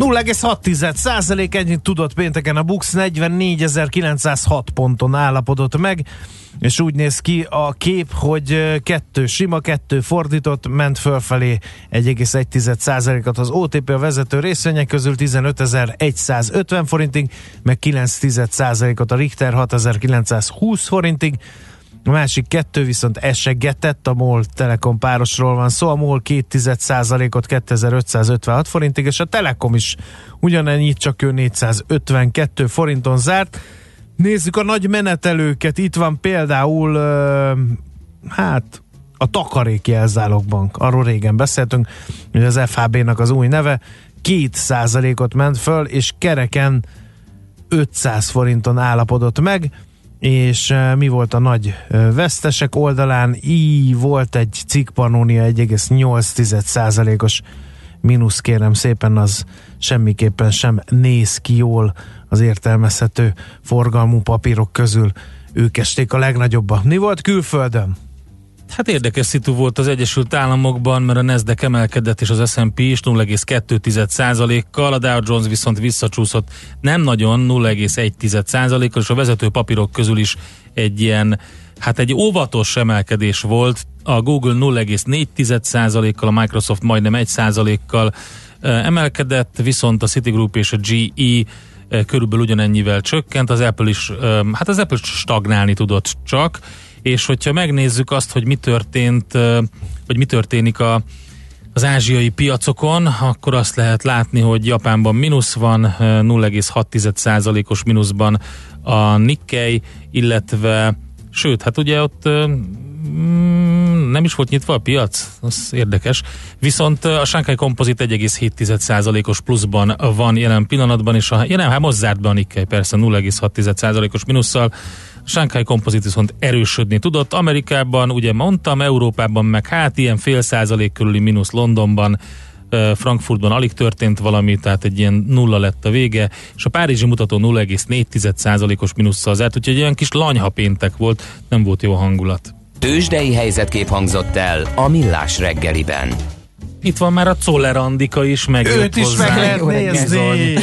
0,6 0.00 0.94
százalék 0.94 1.54
ennyit 1.54 1.80
tudott 1.80 2.14
pénteken 2.14 2.56
a 2.56 2.62
Bux 2.62 2.94
44.906 2.96 4.62
ponton 4.74 5.14
állapodott 5.14 5.78
meg, 5.78 6.06
és 6.58 6.80
úgy 6.80 6.94
néz 6.94 7.18
ki 7.18 7.46
a 7.50 7.72
kép, 7.72 8.12
hogy 8.12 8.80
kettő 8.82 9.26
sima, 9.26 9.60
kettő 9.60 10.00
fordított, 10.00 10.68
ment 10.68 10.98
fölfelé 10.98 11.58
1,1 11.92 12.78
százalékot. 12.78 13.38
Az 13.38 13.50
OTP 13.50 13.90
a 13.90 13.98
vezető 13.98 14.40
részvények 14.40 14.86
közül 14.86 15.14
15.150 15.16 16.82
forintig, 16.86 17.30
meg 17.62 17.78
9 17.78 18.50
százalékot 18.50 19.12
a 19.12 19.16
Richter 19.16 19.52
6.920 19.54 20.80
forintig, 20.84 21.34
a 22.04 22.10
másik 22.10 22.48
kettő 22.48 22.84
viszont 22.84 23.16
esegetett, 23.16 24.06
a 24.06 24.14
MOL 24.14 24.44
Telekom 24.44 24.98
párosról 24.98 25.54
van 25.54 25.68
szó, 25.68 25.88
a 25.88 25.94
MOL 25.94 26.22
2,1%-ot 26.24 27.46
2556 27.46 28.68
forintig, 28.68 29.06
és 29.06 29.20
a 29.20 29.24
Telekom 29.24 29.74
is 29.74 29.96
ugyanennyit, 30.40 30.98
csak 30.98 31.22
ő 31.22 31.30
452 31.30 32.66
forinton 32.66 33.18
zárt. 33.18 33.60
Nézzük 34.16 34.56
a 34.56 34.62
nagy 34.62 34.88
menetelőket, 34.88 35.78
itt 35.78 35.94
van 35.94 36.20
például, 36.20 36.98
hát 38.28 38.82
a 39.16 39.26
Takarék 39.26 39.88
Jelzálogbank, 39.88 40.76
arról 40.76 41.04
régen 41.04 41.36
beszéltünk, 41.36 41.88
hogy 42.32 42.44
az 42.44 42.60
FHB-nak 42.66 43.18
az 43.18 43.30
új 43.30 43.46
neve, 43.46 43.80
2%-ot 44.22 45.34
ment 45.34 45.58
föl, 45.58 45.84
és 45.84 46.12
kereken 46.18 46.84
500 47.68 48.28
forinton 48.28 48.78
állapodott 48.78 49.40
meg, 49.40 49.70
és 50.20 50.70
uh, 50.70 50.96
mi 50.96 51.08
volt 51.08 51.34
a 51.34 51.38
nagy 51.38 51.74
uh, 51.90 52.14
vesztesek 52.14 52.76
oldalán? 52.76 53.36
Így 53.42 53.96
volt 53.96 54.36
egy 54.36 54.62
cikkpanónia 54.66 55.44
1,8%-os 55.44 57.40
mínusz, 58.00 58.40
kérem 58.40 58.72
szépen, 58.72 59.16
az 59.16 59.44
semmiképpen 59.78 60.50
sem 60.50 60.80
néz 60.88 61.36
ki 61.36 61.56
jól 61.56 61.94
az 62.28 62.40
értelmezhető 62.40 63.34
forgalmú 63.64 64.20
papírok 64.20 64.72
közül. 64.72 65.12
Ők 65.52 65.76
esték 65.76 66.12
a 66.12 66.18
legnagyobba. 66.18 66.80
Mi 66.84 66.96
volt 66.96 67.20
külföldön? 67.20 67.96
Hát 68.70 68.88
érdekes 68.88 69.26
szitu 69.26 69.54
volt 69.54 69.78
az 69.78 69.88
Egyesült 69.88 70.34
Államokban, 70.34 71.02
mert 71.02 71.18
a 71.18 71.22
Nasdaq 71.22 71.64
emelkedett 71.64 72.20
és 72.20 72.30
az 72.30 72.50
S&P 72.50 72.78
is 72.78 73.00
0,2%-kal, 73.00 74.92
a 74.92 74.98
Dow 74.98 75.20
Jones 75.24 75.48
viszont 75.48 75.78
visszacsúszott 75.78 76.48
nem 76.80 77.02
nagyon 77.02 77.46
0,1%-kal, 77.48 79.02
és 79.02 79.10
a 79.10 79.14
vezető 79.14 79.48
papírok 79.48 79.92
közül 79.92 80.18
is 80.18 80.36
egy 80.74 81.00
ilyen, 81.00 81.40
hát 81.78 81.98
egy 81.98 82.14
óvatos 82.14 82.76
emelkedés 82.76 83.40
volt, 83.40 83.86
a 84.02 84.20
Google 84.20 84.54
0,4%-kal, 84.54 86.28
a 86.28 86.40
Microsoft 86.40 86.82
majdnem 86.82 87.12
1%-kal 87.16 88.14
emelkedett, 88.60 89.56
viszont 89.62 90.02
a 90.02 90.06
Citigroup 90.06 90.56
és 90.56 90.72
a 90.72 90.76
GE 90.76 91.44
körülbelül 92.06 92.44
ugyanennyivel 92.44 93.00
csökkent, 93.00 93.50
az 93.50 93.60
Apple 93.60 93.88
is, 93.88 94.12
hát 94.52 94.68
az 94.68 94.78
Apple 94.78 94.98
stagnálni 95.02 95.74
tudott 95.74 96.16
csak, 96.24 96.58
és 97.02 97.26
hogyha 97.26 97.52
megnézzük 97.52 98.10
azt, 98.10 98.32
hogy 98.32 98.46
mi 98.46 98.54
történt, 98.54 99.32
vagy 100.06 100.16
mi 100.16 100.24
történik 100.24 100.78
a, 100.78 101.02
az 101.72 101.84
ázsiai 101.84 102.28
piacokon, 102.28 103.06
akkor 103.06 103.54
azt 103.54 103.76
lehet 103.76 104.02
látni, 104.02 104.40
hogy 104.40 104.66
Japánban 104.66 105.14
mínusz 105.14 105.54
van, 105.54 105.94
0,6%-os 105.98 107.82
mínuszban 107.82 108.40
a 108.82 109.16
Nikkei, 109.16 109.82
illetve 110.10 110.98
sőt, 111.30 111.62
hát 111.62 111.78
ugye 111.78 112.02
ott 112.02 112.28
mm, 113.08 114.10
nem 114.10 114.24
is 114.24 114.34
volt 114.34 114.48
nyitva 114.48 114.74
a 114.74 114.78
piac, 114.78 115.28
az 115.40 115.70
érdekes. 115.72 116.22
Viszont 116.58 117.04
a 117.04 117.24
Shanghai 117.24 117.54
Composite 117.54 118.06
1,7%-os 118.06 119.40
pluszban 119.40 119.96
van 120.16 120.36
jelen 120.36 120.66
pillanatban, 120.66 121.14
és 121.14 121.30
a, 121.30 121.44
ja 121.48 121.56
nem, 121.56 121.70
hát 121.70 121.80
most 121.80 121.96
zárt 121.96 122.20
be 122.20 122.28
a 122.28 122.32
Nikkei 122.32 122.64
persze 122.64 122.96
0,6%-os 122.96 124.24
mínusszal, 124.24 124.72
a 125.24 125.28
Shanghai 125.28 125.62
Composite 125.62 126.04
viszont 126.04 126.34
erősödni 126.38 126.98
tudott. 126.98 127.32
Amerikában, 127.32 128.10
ugye 128.10 128.32
mondtam, 128.32 128.80
Európában 128.80 129.44
meg 129.44 129.66
hát 129.66 129.98
ilyen 129.98 130.16
fél 130.16 130.40
százalék 130.40 130.92
körüli 130.92 131.18
mínusz 131.18 131.50
Londonban, 131.50 132.18
Frankfurtban 132.94 133.52
alig 133.52 133.72
történt 133.72 134.18
valami, 134.18 134.56
tehát 134.56 134.84
egy 134.84 134.98
ilyen 134.98 135.24
nulla 135.28 135.58
lett 135.58 135.84
a 135.84 135.90
vége, 135.90 136.30
és 136.56 136.64
a 136.64 136.68
Párizsi 136.68 137.06
mutató 137.06 137.38
0,4%-os 137.38 138.94
mínusszal 138.94 139.34
zárt, 139.34 139.56
úgyhogy 139.56 139.76
ilyen 139.76 139.94
kis 139.94 140.12
lanyha 140.12 140.48
péntek 140.48 140.96
volt, 140.96 141.22
nem 141.48 141.62
volt 141.62 141.82
jó 141.82 141.94
hangulat. 141.94 142.54
Tőzsdei 142.78 143.34
helyzetkép 143.34 143.88
hangzott 143.88 144.36
el 144.36 144.66
a 144.74 144.88
Millás 144.88 145.38
reggeliben. 145.38 146.14
Itt 146.82 146.96
van 146.96 147.12
már 147.12 147.28
a 147.28 147.36
Czoller 147.36 147.76
Andika 147.76 148.24
is, 148.24 148.46
meg 148.46 148.66
Őt 148.66 148.96
is 148.96 149.16
meg 149.16 149.28
lehet 149.36 149.64
nézni. 149.66 150.54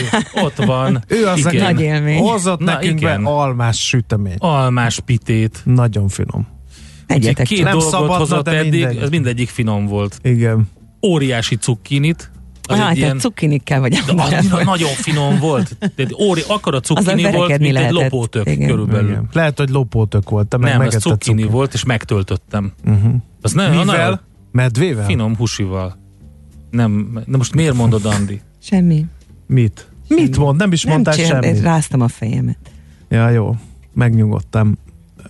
Ott 0.43 0.55
van. 0.65 1.03
Ő 1.07 1.25
az, 1.27 1.37
Igen. 1.37 1.55
Nagy 1.73 1.81
élmény. 1.81 2.19
hozott 2.19 2.59
Na, 2.59 2.65
nekünk 2.73 2.99
igen. 3.01 3.23
be 3.23 3.29
almás 3.29 3.87
sütemény. 3.87 4.35
Almás 4.37 4.99
pitét. 4.99 5.61
Nagyon 5.63 6.07
finom. 6.07 6.47
Egyetek 7.07 7.45
Két. 7.45 7.63
Nem 7.63 7.71
dolgot 7.71 7.89
szabadna, 7.89 8.15
hozott 8.17 8.43
de 8.45 8.51
eddig, 8.51 8.71
mindegy. 8.71 8.97
ez 8.97 9.09
mindegyik 9.09 9.49
finom 9.49 9.85
volt. 9.85 10.19
Igen. 10.23 10.69
Óriási 11.05 11.55
cukkinit, 11.55 12.31
az 12.69 12.77
Hát, 12.77 12.89
egy 12.89 12.95
ilyen, 12.97 13.07
ilyen... 13.07 13.19
cukinikkel 13.19 13.79
vagy 13.79 13.91
de 14.05 14.13
nagyon 14.63 14.89
finom 14.89 15.39
volt. 15.39 15.77
Tehát 15.95 16.13
óri, 16.19 16.41
akkor 16.47 16.75
a 16.75 16.79
cukkini 16.79 17.31
volt, 17.31 17.49
mint 17.49 17.61
egy 17.61 17.71
lehetett. 17.71 17.93
lopótök 18.01 18.49
Igen. 18.49 18.67
körülbelül. 18.67 19.09
Igen. 19.09 19.29
Lehet, 19.33 19.57
hogy 19.57 19.69
lopótök 19.69 20.29
volt. 20.29 20.47
Te 20.47 20.57
meg 20.57 20.71
Nem, 20.77 20.81
ez 20.81 20.93
cukkini 20.95 21.37
cukkit. 21.37 21.51
volt, 21.55 21.73
és 21.73 21.83
megtöltöttem. 21.83 22.71
Uh-huh. 22.85 23.13
Az 23.41 23.51
nem, 23.53 23.69
Mivel? 23.69 23.85
nagyon 23.85 24.19
Medvével? 24.51 25.05
finom 25.05 25.35
husival. 25.35 25.97
Nem, 26.71 27.19
de 27.25 27.37
most 27.37 27.55
miért 27.55 27.73
mondod, 27.75 28.05
Andi? 28.05 28.41
Semmi. 28.61 29.05
Mit? 29.47 29.87
Mit 30.07 30.37
mond? 30.37 30.57
Nem 30.59 30.71
is 30.71 30.83
Nem 30.83 30.93
mondtál 30.93 31.15
csinál, 31.15 31.41
semmit. 31.41 31.61
ráztam 31.61 32.01
a 32.01 32.07
fejemet. 32.07 32.57
Ja, 33.09 33.29
jó. 33.29 33.55
Megnyugodtam. 33.93 34.77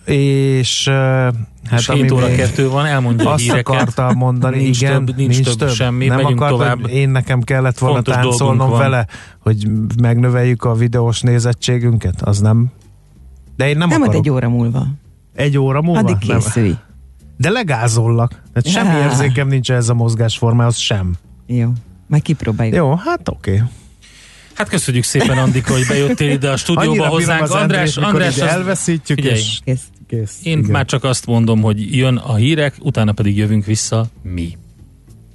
És 0.04 0.86
uh, 0.86 0.94
Hát 0.94 1.34
hát 1.70 1.80
és 1.80 1.88
ami 1.88 2.00
7 2.00 2.10
óra 2.10 2.26
még- 2.26 2.36
2 2.36 2.68
van, 2.68 2.86
elmondja 2.86 3.28
a 3.28 3.32
azt 3.32 3.42
híreket. 3.42 3.74
akartam 3.74 4.16
mondani, 4.16 4.56
Nincs 4.62 4.80
igen, 4.82 5.04
több- 5.04 5.16
nincs 5.16 5.54
több 5.56 5.70
semmi, 5.70 6.06
nem 6.06 6.16
megyünk 6.16 6.40
akart, 6.40 6.52
tovább. 6.52 6.88
Én 6.88 7.08
nekem 7.10 7.40
kellett 7.40 7.78
volna 7.78 7.94
Fontos 7.94 8.14
táncolnom 8.14 8.70
vele, 8.70 9.06
hogy 9.38 9.68
megnöveljük 10.00 10.64
a 10.64 10.74
videós 10.74 11.20
nézettségünket, 11.20 12.22
az 12.22 12.40
nem. 12.40 12.66
De 13.56 13.68
én 13.68 13.76
nem, 13.78 13.88
Nem, 13.88 14.00
akarok. 14.02 14.12
majd 14.12 14.26
egy 14.26 14.30
óra 14.32 14.48
múlva. 14.48 14.86
egy 15.34 15.58
óra 15.58 15.82
múlva? 15.82 15.98
Addig 16.00 16.28
Nem. 16.28 16.38
készülj. 16.38 16.74
De 17.36 17.50
legázollak. 17.50 18.42
Tehát 18.52 18.68
semmi 18.84 18.98
Já. 18.98 19.04
érzékem 19.04 19.48
nincs 19.48 19.70
ez 19.70 19.88
a 19.88 19.94
mozgásformához 19.94 20.76
sem. 20.76 21.14
Jó. 21.48 21.72
Majd 22.06 22.22
kipróbáljuk. 22.22 22.74
Jó, 22.76 22.94
hát 22.94 23.28
oké. 23.28 23.54
Okay. 23.54 23.66
Hát 24.54 24.68
köszönjük 24.68 25.04
szépen, 25.04 25.38
Andika, 25.38 25.72
hogy 25.72 25.86
bejöttél 25.88 26.30
ide 26.30 26.50
a 26.50 26.56
stúdióba 26.56 27.06
hozzánk. 27.06 27.50
András, 27.50 27.96
András, 27.96 28.36
ide 28.36 28.44
az- 28.44 28.50
elveszítjük, 28.50 29.18
Figyelj. 29.18 29.38
és 29.38 29.58
Kész. 29.64 29.82
kész. 30.08 30.38
én 30.42 30.58
Igen. 30.58 30.70
már 30.70 30.84
csak 30.84 31.04
azt 31.04 31.26
mondom, 31.26 31.60
hogy 31.60 31.96
jön 31.96 32.16
a 32.16 32.34
hírek, 32.34 32.74
utána 32.80 33.12
pedig 33.12 33.36
jövünk 33.36 33.64
vissza 33.64 34.06
mi. 34.22 34.56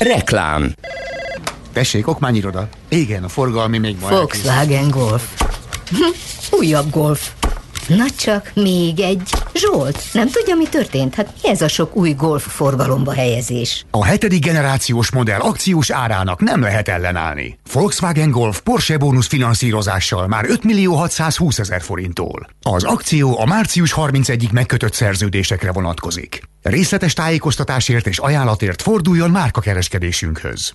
Reklám 0.00 0.74
Tessék, 1.72 2.08
okmányiroda. 2.08 2.68
Igen, 2.88 3.24
a 3.24 3.28
forgalmi 3.28 3.78
még 3.78 3.96
elkészült. 4.02 4.18
Volkswagen 4.18 4.88
Golf. 4.88 5.22
Hm, 5.90 6.56
Újabb 6.56 6.90
Golf. 6.90 7.30
Na 7.96 8.10
csak, 8.10 8.50
még 8.54 9.00
egy. 9.00 9.30
Zsolt, 9.54 10.02
nem 10.12 10.28
tudja, 10.28 10.54
mi 10.54 10.68
történt? 10.68 11.14
Hát 11.14 11.34
mi 11.42 11.48
ez 11.48 11.62
a 11.62 11.68
sok 11.68 11.96
új 11.96 12.12
Golf 12.12 12.46
forgalomba 12.48 13.12
helyezés? 13.12 13.84
A 13.90 14.04
hetedik 14.04 14.44
generációs 14.44 15.10
modell 15.10 15.40
akciós 15.40 15.90
árának 15.90 16.40
nem 16.40 16.60
lehet 16.60 16.88
ellenállni. 16.88 17.58
Volkswagen 17.72 18.30
Golf 18.30 18.60
Porsche 18.60 18.96
bónusz 18.96 19.26
finanszírozással 19.26 20.26
már 20.26 20.44
5 20.48 20.64
millió 20.64 20.94
620 20.94 21.58
ezer 21.58 21.82
forinttól. 21.82 22.48
Az 22.62 22.84
akció 22.84 23.40
a 23.40 23.46
március 23.46 23.94
31-ig 23.96 24.52
megkötött 24.52 24.94
szerződésekre 24.94 25.72
vonatkozik. 25.72 26.42
Részletes 26.62 27.12
tájékoztatásért 27.12 28.06
és 28.06 28.18
ajánlatért 28.18 28.82
forduljon 28.82 29.30
márkakereskedésünkhöz. 29.30 30.74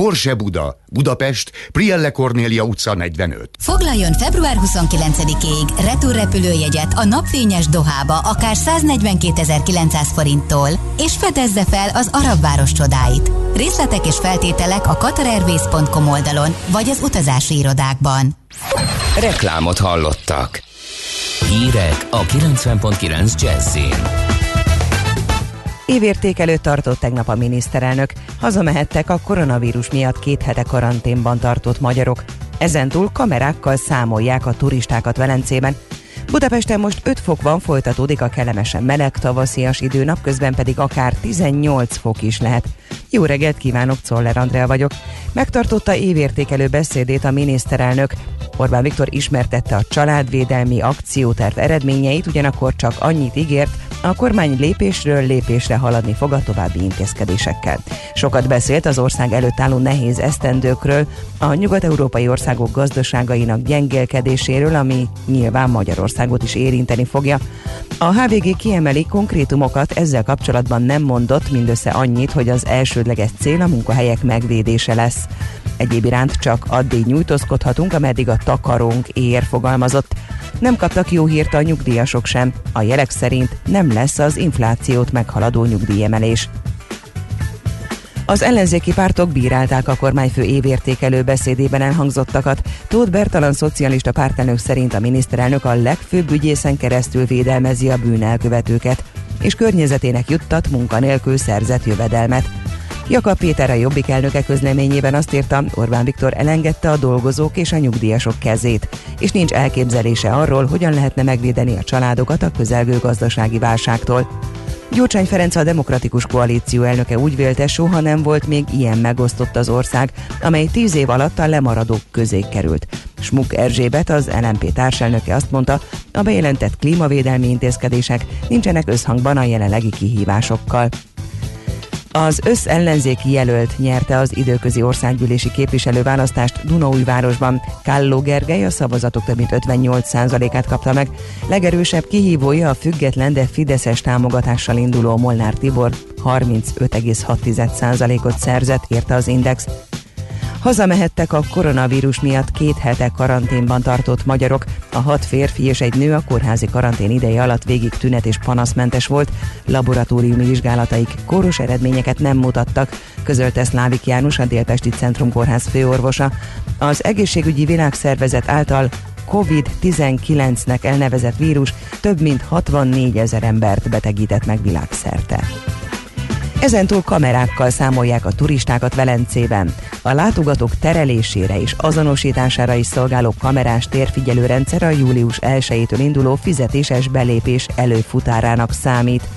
Porsche 0.00 0.34
Buda, 0.34 0.76
Budapest, 0.92 1.50
Prielle 1.72 2.10
Cornélia 2.10 2.62
utca 2.62 2.94
45. 2.94 3.50
Foglaljon 3.58 4.12
február 4.12 4.56
29-ig 4.66 5.84
retúrrepülőjegyet 5.84 6.92
a 6.96 7.04
napfényes 7.04 7.66
Dohába 7.66 8.18
akár 8.18 8.56
142.900 8.56 10.06
forinttól, 10.14 10.68
és 10.98 11.12
fedezze 11.16 11.64
fel 11.64 11.88
az 11.94 12.08
arab 12.12 12.40
város 12.40 12.72
csodáit. 12.72 13.30
Részletek 13.54 14.06
és 14.06 14.16
feltételek 14.16 14.86
a 14.86 14.96
qatarairways.com 14.96 16.08
oldalon, 16.08 16.54
vagy 16.66 16.88
az 16.88 17.00
utazási 17.02 17.58
irodákban. 17.58 18.36
Reklámot 19.20 19.78
hallottak. 19.78 20.62
Hírek 21.48 22.06
a 22.10 22.22
90.9 22.22 23.40
Jazzin. 23.40 24.35
Évérték 25.86 26.38
előtt 26.38 26.62
tartott 26.62 26.98
tegnap 26.98 27.28
a 27.28 27.34
miniszterelnök. 27.34 28.12
Hazamehettek 28.40 29.10
a 29.10 29.20
koronavírus 29.24 29.90
miatt 29.90 30.18
két 30.18 30.42
hete 30.42 30.62
karanténban 30.62 31.38
tartott 31.38 31.80
magyarok. 31.80 32.24
Ezentúl 32.58 33.10
kamerákkal 33.12 33.76
számolják 33.76 34.46
a 34.46 34.52
turistákat 34.52 35.16
Velencében. 35.16 35.76
Budapesten 36.30 36.80
most 36.80 37.00
5 37.04 37.20
fok 37.20 37.42
van, 37.42 37.60
folytatódik 37.60 38.20
a 38.20 38.28
kellemesen 38.28 38.82
meleg 38.82 39.16
tavaszias 39.16 39.80
idő, 39.80 40.04
napközben 40.04 40.54
pedig 40.54 40.78
akár 40.78 41.14
18 41.14 41.96
fok 41.96 42.22
is 42.22 42.40
lehet. 42.40 42.66
Jó 43.10 43.24
reggelt 43.24 43.56
kívánok, 43.56 44.00
Czoller 44.02 44.36
Andrea 44.36 44.66
vagyok. 44.66 44.90
Megtartotta 45.32 45.94
évértékelő 45.94 46.66
beszédét 46.66 47.24
a 47.24 47.30
miniszterelnök. 47.30 48.12
Orbán 48.56 48.82
Viktor 48.82 49.08
ismertette 49.10 49.76
a 49.76 49.84
családvédelmi 49.88 50.80
akcióterv 50.80 51.58
eredményeit, 51.58 52.26
ugyanakkor 52.26 52.76
csak 52.76 52.94
annyit 52.98 53.36
ígért, 53.36 53.70
a 54.02 54.14
kormány 54.14 54.56
lépésről 54.58 55.26
lépésre 55.26 55.76
haladni 55.76 56.12
fog 56.12 56.32
a 56.32 56.42
további 56.42 56.82
intézkedésekkel. 56.82 57.78
Sokat 58.14 58.48
beszélt 58.48 58.86
az 58.86 58.98
ország 58.98 59.32
előtt 59.32 59.60
álló 59.60 59.78
nehéz 59.78 60.18
esztendőkről, 60.18 61.06
a 61.38 61.54
nyugat-európai 61.54 62.28
országok 62.28 62.70
gazdaságainak 62.70 63.62
gyengélkedéséről, 63.62 64.74
ami 64.74 65.08
nyilván 65.26 65.70
Magyarországot 65.70 66.42
is 66.42 66.54
érinteni 66.54 67.04
fogja. 67.04 67.38
A 67.98 68.12
HVG 68.12 68.56
kiemeli 68.56 69.06
konkrétumokat 69.06 69.92
ezzel 69.92 70.22
kapcsolatban 70.22 70.82
nem 70.82 71.02
mondott, 71.02 71.50
mindössze 71.50 71.90
annyit, 71.90 72.32
hogy 72.32 72.48
az 72.48 72.66
elsődleges 72.76 73.30
cél 73.38 73.60
a 73.60 73.66
munkahelyek 73.66 74.22
megvédése 74.22 74.94
lesz. 74.94 75.24
Egyéb 75.76 76.04
iránt 76.04 76.32
csak 76.32 76.64
addig 76.68 77.06
nyújtózkodhatunk, 77.06 77.92
ameddig 77.92 78.28
a 78.28 78.38
takarónk 78.44 79.08
ér 79.08 79.42
fogalmazott. 79.42 80.14
Nem 80.58 80.76
kaptak 80.76 81.12
jó 81.12 81.26
hírt 81.26 81.54
a 81.54 81.62
nyugdíjasok 81.62 82.26
sem. 82.26 82.52
A 82.72 82.82
jelek 82.82 83.10
szerint 83.10 83.56
nem 83.66 83.92
lesz 83.92 84.18
az 84.18 84.36
inflációt 84.36 85.12
meghaladó 85.12 85.64
nyugdíjemelés. 85.64 86.48
Az 88.28 88.42
ellenzéki 88.42 88.92
pártok 88.92 89.28
bírálták 89.28 89.88
a 89.88 89.96
kormányfő 89.96 90.42
évértékelő 90.42 91.22
beszédében 91.22 91.82
elhangzottakat. 91.82 92.62
Tóth 92.88 93.10
Bertalan 93.10 93.52
szocialista 93.52 94.12
pártelnök 94.12 94.58
szerint 94.58 94.94
a 94.94 95.00
miniszterelnök 95.00 95.64
a 95.64 95.74
legfőbb 95.74 96.30
ügyészen 96.30 96.76
keresztül 96.76 97.24
védelmezi 97.24 97.90
a 97.90 97.96
bűnelkövetőket, 97.96 99.04
és 99.40 99.54
környezetének 99.54 100.30
juttat 100.30 100.68
munkanélkül 100.70 101.36
szerzett 101.36 101.84
jövedelmet. 101.84 102.65
Jakab 103.08 103.38
Péter 103.38 103.70
a 103.70 103.74
Jobbik 103.74 104.08
elnöke 104.08 104.42
közleményében 104.42 105.14
azt 105.14 105.34
írta, 105.34 105.64
Orbán 105.74 106.04
Viktor 106.04 106.32
elengedte 106.36 106.90
a 106.90 106.96
dolgozók 106.96 107.56
és 107.56 107.72
a 107.72 107.78
nyugdíjasok 107.78 108.38
kezét, 108.38 108.88
és 109.18 109.30
nincs 109.30 109.52
elképzelése 109.52 110.30
arról, 110.32 110.66
hogyan 110.66 110.92
lehetne 110.92 111.22
megvédeni 111.22 111.76
a 111.76 111.82
családokat 111.82 112.42
a 112.42 112.50
közelgő 112.50 112.98
gazdasági 112.98 113.58
válságtól. 113.58 114.28
Gyurcsány 114.92 115.24
Ferenc 115.24 115.56
a 115.56 115.64
Demokratikus 115.64 116.26
Koalíció 116.26 116.82
elnöke 116.82 117.18
úgy 117.18 117.36
vélte, 117.36 117.66
soha 117.66 118.00
nem 118.00 118.22
volt 118.22 118.46
még 118.46 118.64
ilyen 118.78 118.98
megosztott 118.98 119.56
az 119.56 119.68
ország, 119.68 120.12
amely 120.42 120.66
tíz 120.72 120.94
év 120.94 121.08
alatt 121.08 121.38
a 121.38 121.46
lemaradók 121.46 122.00
közé 122.10 122.40
került. 122.40 122.86
Smuk 123.20 123.56
Erzsébet, 123.56 124.10
az 124.10 124.30
LNP 124.40 124.72
társelnöke 124.72 125.34
azt 125.34 125.50
mondta, 125.50 125.80
a 126.12 126.22
bejelentett 126.22 126.78
klímavédelmi 126.78 127.48
intézkedések 127.48 128.26
nincsenek 128.48 128.88
összhangban 128.88 129.36
a 129.36 129.42
jelenlegi 129.42 129.90
kihívásokkal. 129.90 130.88
Az 132.12 132.40
összellenzéki 132.44 133.30
jelölt 133.30 133.78
nyerte 133.78 134.18
az 134.18 134.36
időközi 134.36 134.82
országgyűlési 134.82 135.50
képviselőválasztást 135.50 136.66
Dunaújvárosban. 136.66 137.60
Kálló 137.82 138.20
Gergely 138.20 138.64
a 138.64 138.70
szavazatok 138.70 139.24
több 139.24 139.36
mint 139.36 139.50
58%-át 139.52 140.66
kapta 140.66 140.92
meg. 140.92 141.08
Legerősebb 141.48 142.06
kihívója 142.06 142.68
a 142.68 142.74
független, 142.74 143.32
de 143.32 143.46
fideszes 143.46 144.00
támogatással 144.00 144.76
induló 144.76 145.16
Molnár 145.16 145.54
Tibor 145.54 145.90
35,6%-ot 146.24 148.38
szerzett, 148.38 148.84
érte 148.88 149.14
az 149.14 149.28
Index. 149.28 149.66
Hazamehettek 150.60 151.32
a 151.32 151.42
koronavírus 151.50 152.20
miatt 152.20 152.50
két 152.50 152.78
hete 152.78 153.08
karanténban 153.16 153.82
tartott 153.82 154.24
magyarok. 154.24 154.64
A 154.92 154.98
hat 154.98 155.24
férfi 155.24 155.64
és 155.64 155.80
egy 155.80 155.94
nő 155.94 156.14
a 156.14 156.22
kórházi 156.28 156.66
karantén 156.66 157.10
ideje 157.10 157.42
alatt 157.42 157.64
végig 157.64 157.90
tünet 157.90 158.26
és 158.26 158.38
panaszmentes 158.44 159.06
volt. 159.06 159.30
Laboratóriumi 159.66 160.44
vizsgálataik 160.44 161.14
kóros 161.24 161.58
eredményeket 161.58 162.18
nem 162.18 162.36
mutattak, 162.36 162.90
közölte 163.22 163.64
Szlávik 163.64 164.06
János, 164.06 164.38
a 164.38 164.44
Délpesti 164.44 164.88
Centrum 164.88 165.32
Kórház 165.32 165.66
főorvosa. 165.66 166.32
Az 166.78 167.04
egészségügyi 167.04 167.64
világszervezet 167.64 168.48
által 168.48 168.88
COVID-19-nek 169.26 170.84
elnevezett 170.84 171.36
vírus 171.36 171.74
több 172.00 172.20
mint 172.20 172.42
64 172.42 173.16
ezer 173.16 173.42
embert 173.42 173.90
betegített 173.90 174.46
meg 174.46 174.62
világszerte. 174.62 175.40
Ezentúl 176.60 177.02
kamerákkal 177.02 177.70
számolják 177.70 178.24
a 178.24 178.32
turistákat 178.32 178.94
Velencében. 178.94 179.74
A 180.02 180.12
látogatók 180.12 180.78
terelésére 180.78 181.60
és 181.60 181.74
azonosítására 181.78 182.74
is 182.74 182.86
szolgáló 182.86 183.34
kamerás 183.38 183.88
térfigyelő 183.88 184.46
rendszer 184.46 184.82
a 184.82 184.90
július 184.90 185.38
1-től 185.42 185.98
induló 185.98 186.34
fizetéses 186.34 187.08
belépés 187.08 187.66
előfutárának 187.74 188.72
számít. 188.72 189.28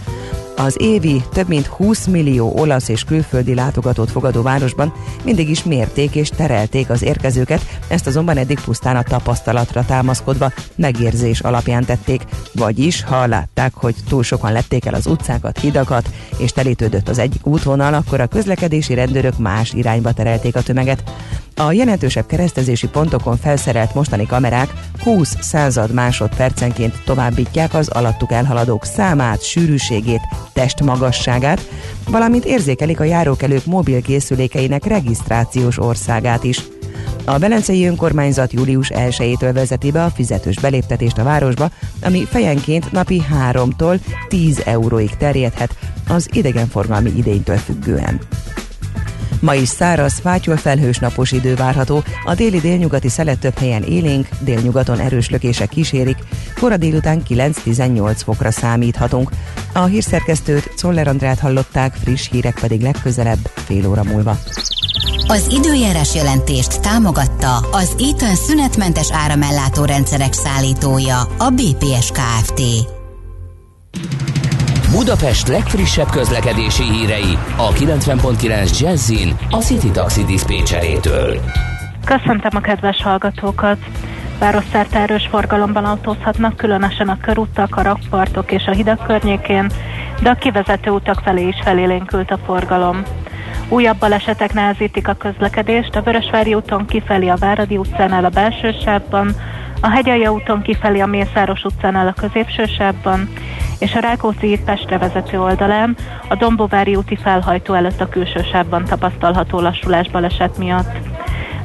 Az 0.65 0.75
évi 0.79 1.23
több 1.31 1.47
mint 1.47 1.65
20 1.65 2.05
millió 2.05 2.53
olasz 2.55 2.89
és 2.89 3.03
külföldi 3.03 3.53
látogatót 3.53 4.11
fogadó 4.11 4.41
városban 4.41 4.93
mindig 5.23 5.49
is 5.49 5.63
mérték 5.63 6.15
és 6.15 6.29
terelték 6.29 6.89
az 6.89 7.03
érkezőket, 7.03 7.61
ezt 7.87 8.07
azonban 8.07 8.37
eddig 8.37 8.59
pusztán 8.59 8.95
a 8.95 9.03
tapasztalatra 9.03 9.85
támaszkodva 9.85 10.51
megérzés 10.75 11.39
alapján 11.39 11.85
tették, 11.85 12.21
vagyis 12.53 13.03
ha 13.03 13.27
látták, 13.27 13.73
hogy 13.73 13.95
túl 14.07 14.23
sokan 14.23 14.51
lették 14.51 14.85
el 14.85 14.93
az 14.93 15.07
utcákat, 15.07 15.59
hidakat, 15.59 16.09
és 16.37 16.51
telítődött 16.51 17.09
az 17.09 17.17
egyik 17.17 17.45
útvonal, 17.45 17.93
akkor 17.93 18.21
a 18.21 18.27
közlekedési 18.27 18.93
rendőrök 18.93 19.37
más 19.37 19.73
irányba 19.73 20.11
terelték 20.11 20.55
a 20.55 20.61
tömeget. 20.61 21.03
A 21.55 21.71
jelentősebb 21.71 22.25
keresztezési 22.25 22.87
pontokon 22.87 23.37
felszerelt 23.37 23.93
mostani 23.93 24.25
kamerák 24.25 24.73
20 25.03 25.35
század 25.39 25.93
másodpercenként 25.93 27.03
továbbítják 27.05 27.73
az 27.73 27.87
alattuk 27.87 28.31
elhaladók 28.31 28.85
számát, 28.85 29.43
sűrűségét, 29.43 30.21
testmagasságát, 30.53 31.69
valamint 32.07 32.45
érzékelik 32.45 32.99
a 32.99 33.03
járókelők 33.03 33.65
mobil 33.65 34.01
készülékeinek 34.01 34.85
regisztrációs 34.85 35.79
országát 35.79 36.43
is. 36.43 36.61
A 37.25 37.37
Belencei 37.37 37.85
Önkormányzat 37.85 38.53
július 38.53 38.91
1-től 38.93 39.51
vezeti 39.53 39.91
be 39.91 40.03
a 40.03 40.09
fizetős 40.09 40.59
beléptetést 40.59 41.17
a 41.17 41.23
városba, 41.23 41.71
ami 42.01 42.25
fejenként 42.25 42.91
napi 42.91 43.23
3-tól 43.51 43.99
10 44.27 44.61
euróig 44.65 45.09
terjedhet 45.17 45.75
az 46.07 46.29
idegenforgalmi 46.31 47.11
idénytől 47.15 47.57
függően. 47.57 48.19
Ma 49.39 49.53
is 49.53 49.67
száraz, 49.67 50.19
fátyol 50.19 50.57
felhős 50.57 50.97
napos 50.97 51.31
idő 51.31 51.55
várható, 51.55 52.03
a 52.25 52.33
déli 52.33 52.59
délnyugati 52.59 53.09
szelet 53.09 53.39
több 53.39 53.57
helyen 53.57 53.83
élénk, 53.83 54.27
délnyugaton 54.39 54.99
erős 54.99 55.29
lökések 55.29 55.69
kísérik, 55.69 56.17
kora 56.59 56.77
délután 56.77 57.23
9-18 57.29 58.17
fokra 58.23 58.51
számíthatunk. 58.51 59.29
A 59.73 59.85
hírszerkesztőt 59.85 60.73
Czoller 60.75 61.07
Andrát 61.07 61.39
hallották, 61.39 61.93
friss 61.93 62.29
hírek 62.29 62.59
pedig 62.59 62.81
legközelebb 62.81 63.49
fél 63.53 63.87
óra 63.87 64.03
múlva. 64.03 64.37
Az 65.27 65.47
időjárás 65.51 66.15
jelentést 66.15 66.81
támogatta 66.81 67.55
az 67.57 67.95
Eaton 67.99 68.35
szünetmentes 68.35 69.07
áramellátó 69.11 69.85
rendszerek 69.85 70.33
szállítója, 70.33 71.19
a 71.21 71.49
BPS 71.49 72.11
Kft. 72.11 72.61
Budapest 74.91 75.47
legfrissebb 75.47 76.09
közlekedési 76.09 76.83
hírei 76.83 77.37
a 77.57 77.69
90.9 77.69 78.79
Jazzin 78.79 79.35
a 79.49 79.57
City 79.57 79.91
Taxi 79.91 80.23
Dispécsejétől. 80.23 81.39
Köszöntöm 82.05 82.51
a 82.53 82.59
kedves 82.59 83.01
hallgatókat! 83.01 83.77
Városszerte 84.39 84.99
erős 84.99 85.27
forgalomban 85.29 85.85
autózhatnak, 85.85 86.55
különösen 86.55 87.09
a 87.09 87.17
körúttak, 87.21 87.75
a 87.75 87.81
rakpartok 87.81 88.51
és 88.51 88.65
a 88.65 88.71
hidak 88.71 89.05
környékén, 89.05 89.71
de 90.21 90.29
a 90.29 90.35
kivezető 90.35 90.89
utak 90.89 91.21
felé 91.23 91.47
is 91.47 91.59
felélénkült 91.63 92.31
a 92.31 92.39
forgalom. 92.45 93.03
Újabb 93.67 93.97
balesetek 93.97 94.53
nehezítik 94.53 95.07
a 95.07 95.13
közlekedést, 95.13 95.95
a 95.95 96.01
Vörösvári 96.01 96.53
úton 96.53 96.85
kifelé 96.85 97.27
a 97.27 97.37
Váradi 97.39 97.77
utcánál 97.77 98.25
a 98.25 98.29
belső 98.29 98.75
sávban, 98.83 99.35
a 99.81 99.89
Hegyalja 99.89 100.31
úton 100.31 100.61
kifelé 100.61 100.99
a 100.99 101.05
Mészáros 101.05 101.63
utcánál 101.63 102.07
a 102.07 102.21
középső 102.21 102.65
sávban, 102.65 103.29
és 103.79 103.93
a 103.93 103.99
Rákóczi 103.99 104.59
Pestre 104.65 104.97
vezető 104.97 105.41
oldalán 105.41 105.95
a 106.27 106.35
Dombovári 106.35 106.95
úti 106.95 107.15
felhajtó 107.15 107.73
előtt 107.73 108.01
a 108.01 108.09
külső 108.09 108.45
sávban 108.51 108.85
tapasztalható 108.85 109.59
lassulás 109.59 110.09
baleset 110.09 110.57
miatt. 110.57 110.97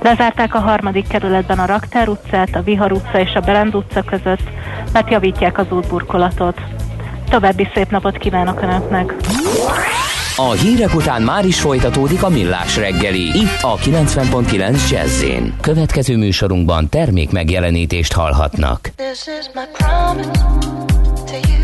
Lezárták 0.00 0.54
a 0.54 0.58
harmadik 0.58 1.06
kerületben 1.06 1.58
a 1.58 1.66
Raktár 1.66 2.08
utcát, 2.08 2.54
a 2.54 2.62
Vihar 2.62 2.92
utca 2.92 3.18
és 3.18 3.34
a 3.34 3.40
Berend 3.40 3.74
utca 3.74 4.02
között, 4.02 4.50
mert 4.92 5.10
javítják 5.10 5.58
az 5.58 5.66
útburkolatot. 5.70 6.60
További 7.28 7.68
szép 7.74 7.90
napot 7.90 8.18
kívánok 8.18 8.62
Önöknek! 8.62 9.14
A 10.36 10.50
hírek 10.50 10.94
után 10.94 11.22
már 11.22 11.44
is 11.44 11.60
folytatódik 11.60 12.22
a 12.22 12.28
millás 12.28 12.76
reggeli, 12.76 13.22
itt 13.22 13.62
a 13.62 13.76
90.9 13.76 14.90
Jazzin. 14.90 15.54
Következő 15.60 16.16
műsorunkban 16.16 16.88
termék 16.88 17.30
megjelenítést 17.30 18.12
hallhatnak. 18.12 18.90
This 18.96 19.26
is 19.40 19.46
my 19.54 19.64
promise 19.72 20.30
to 20.30 20.48
you. 20.60 20.84
To 21.26 21.34
you. 21.34 21.63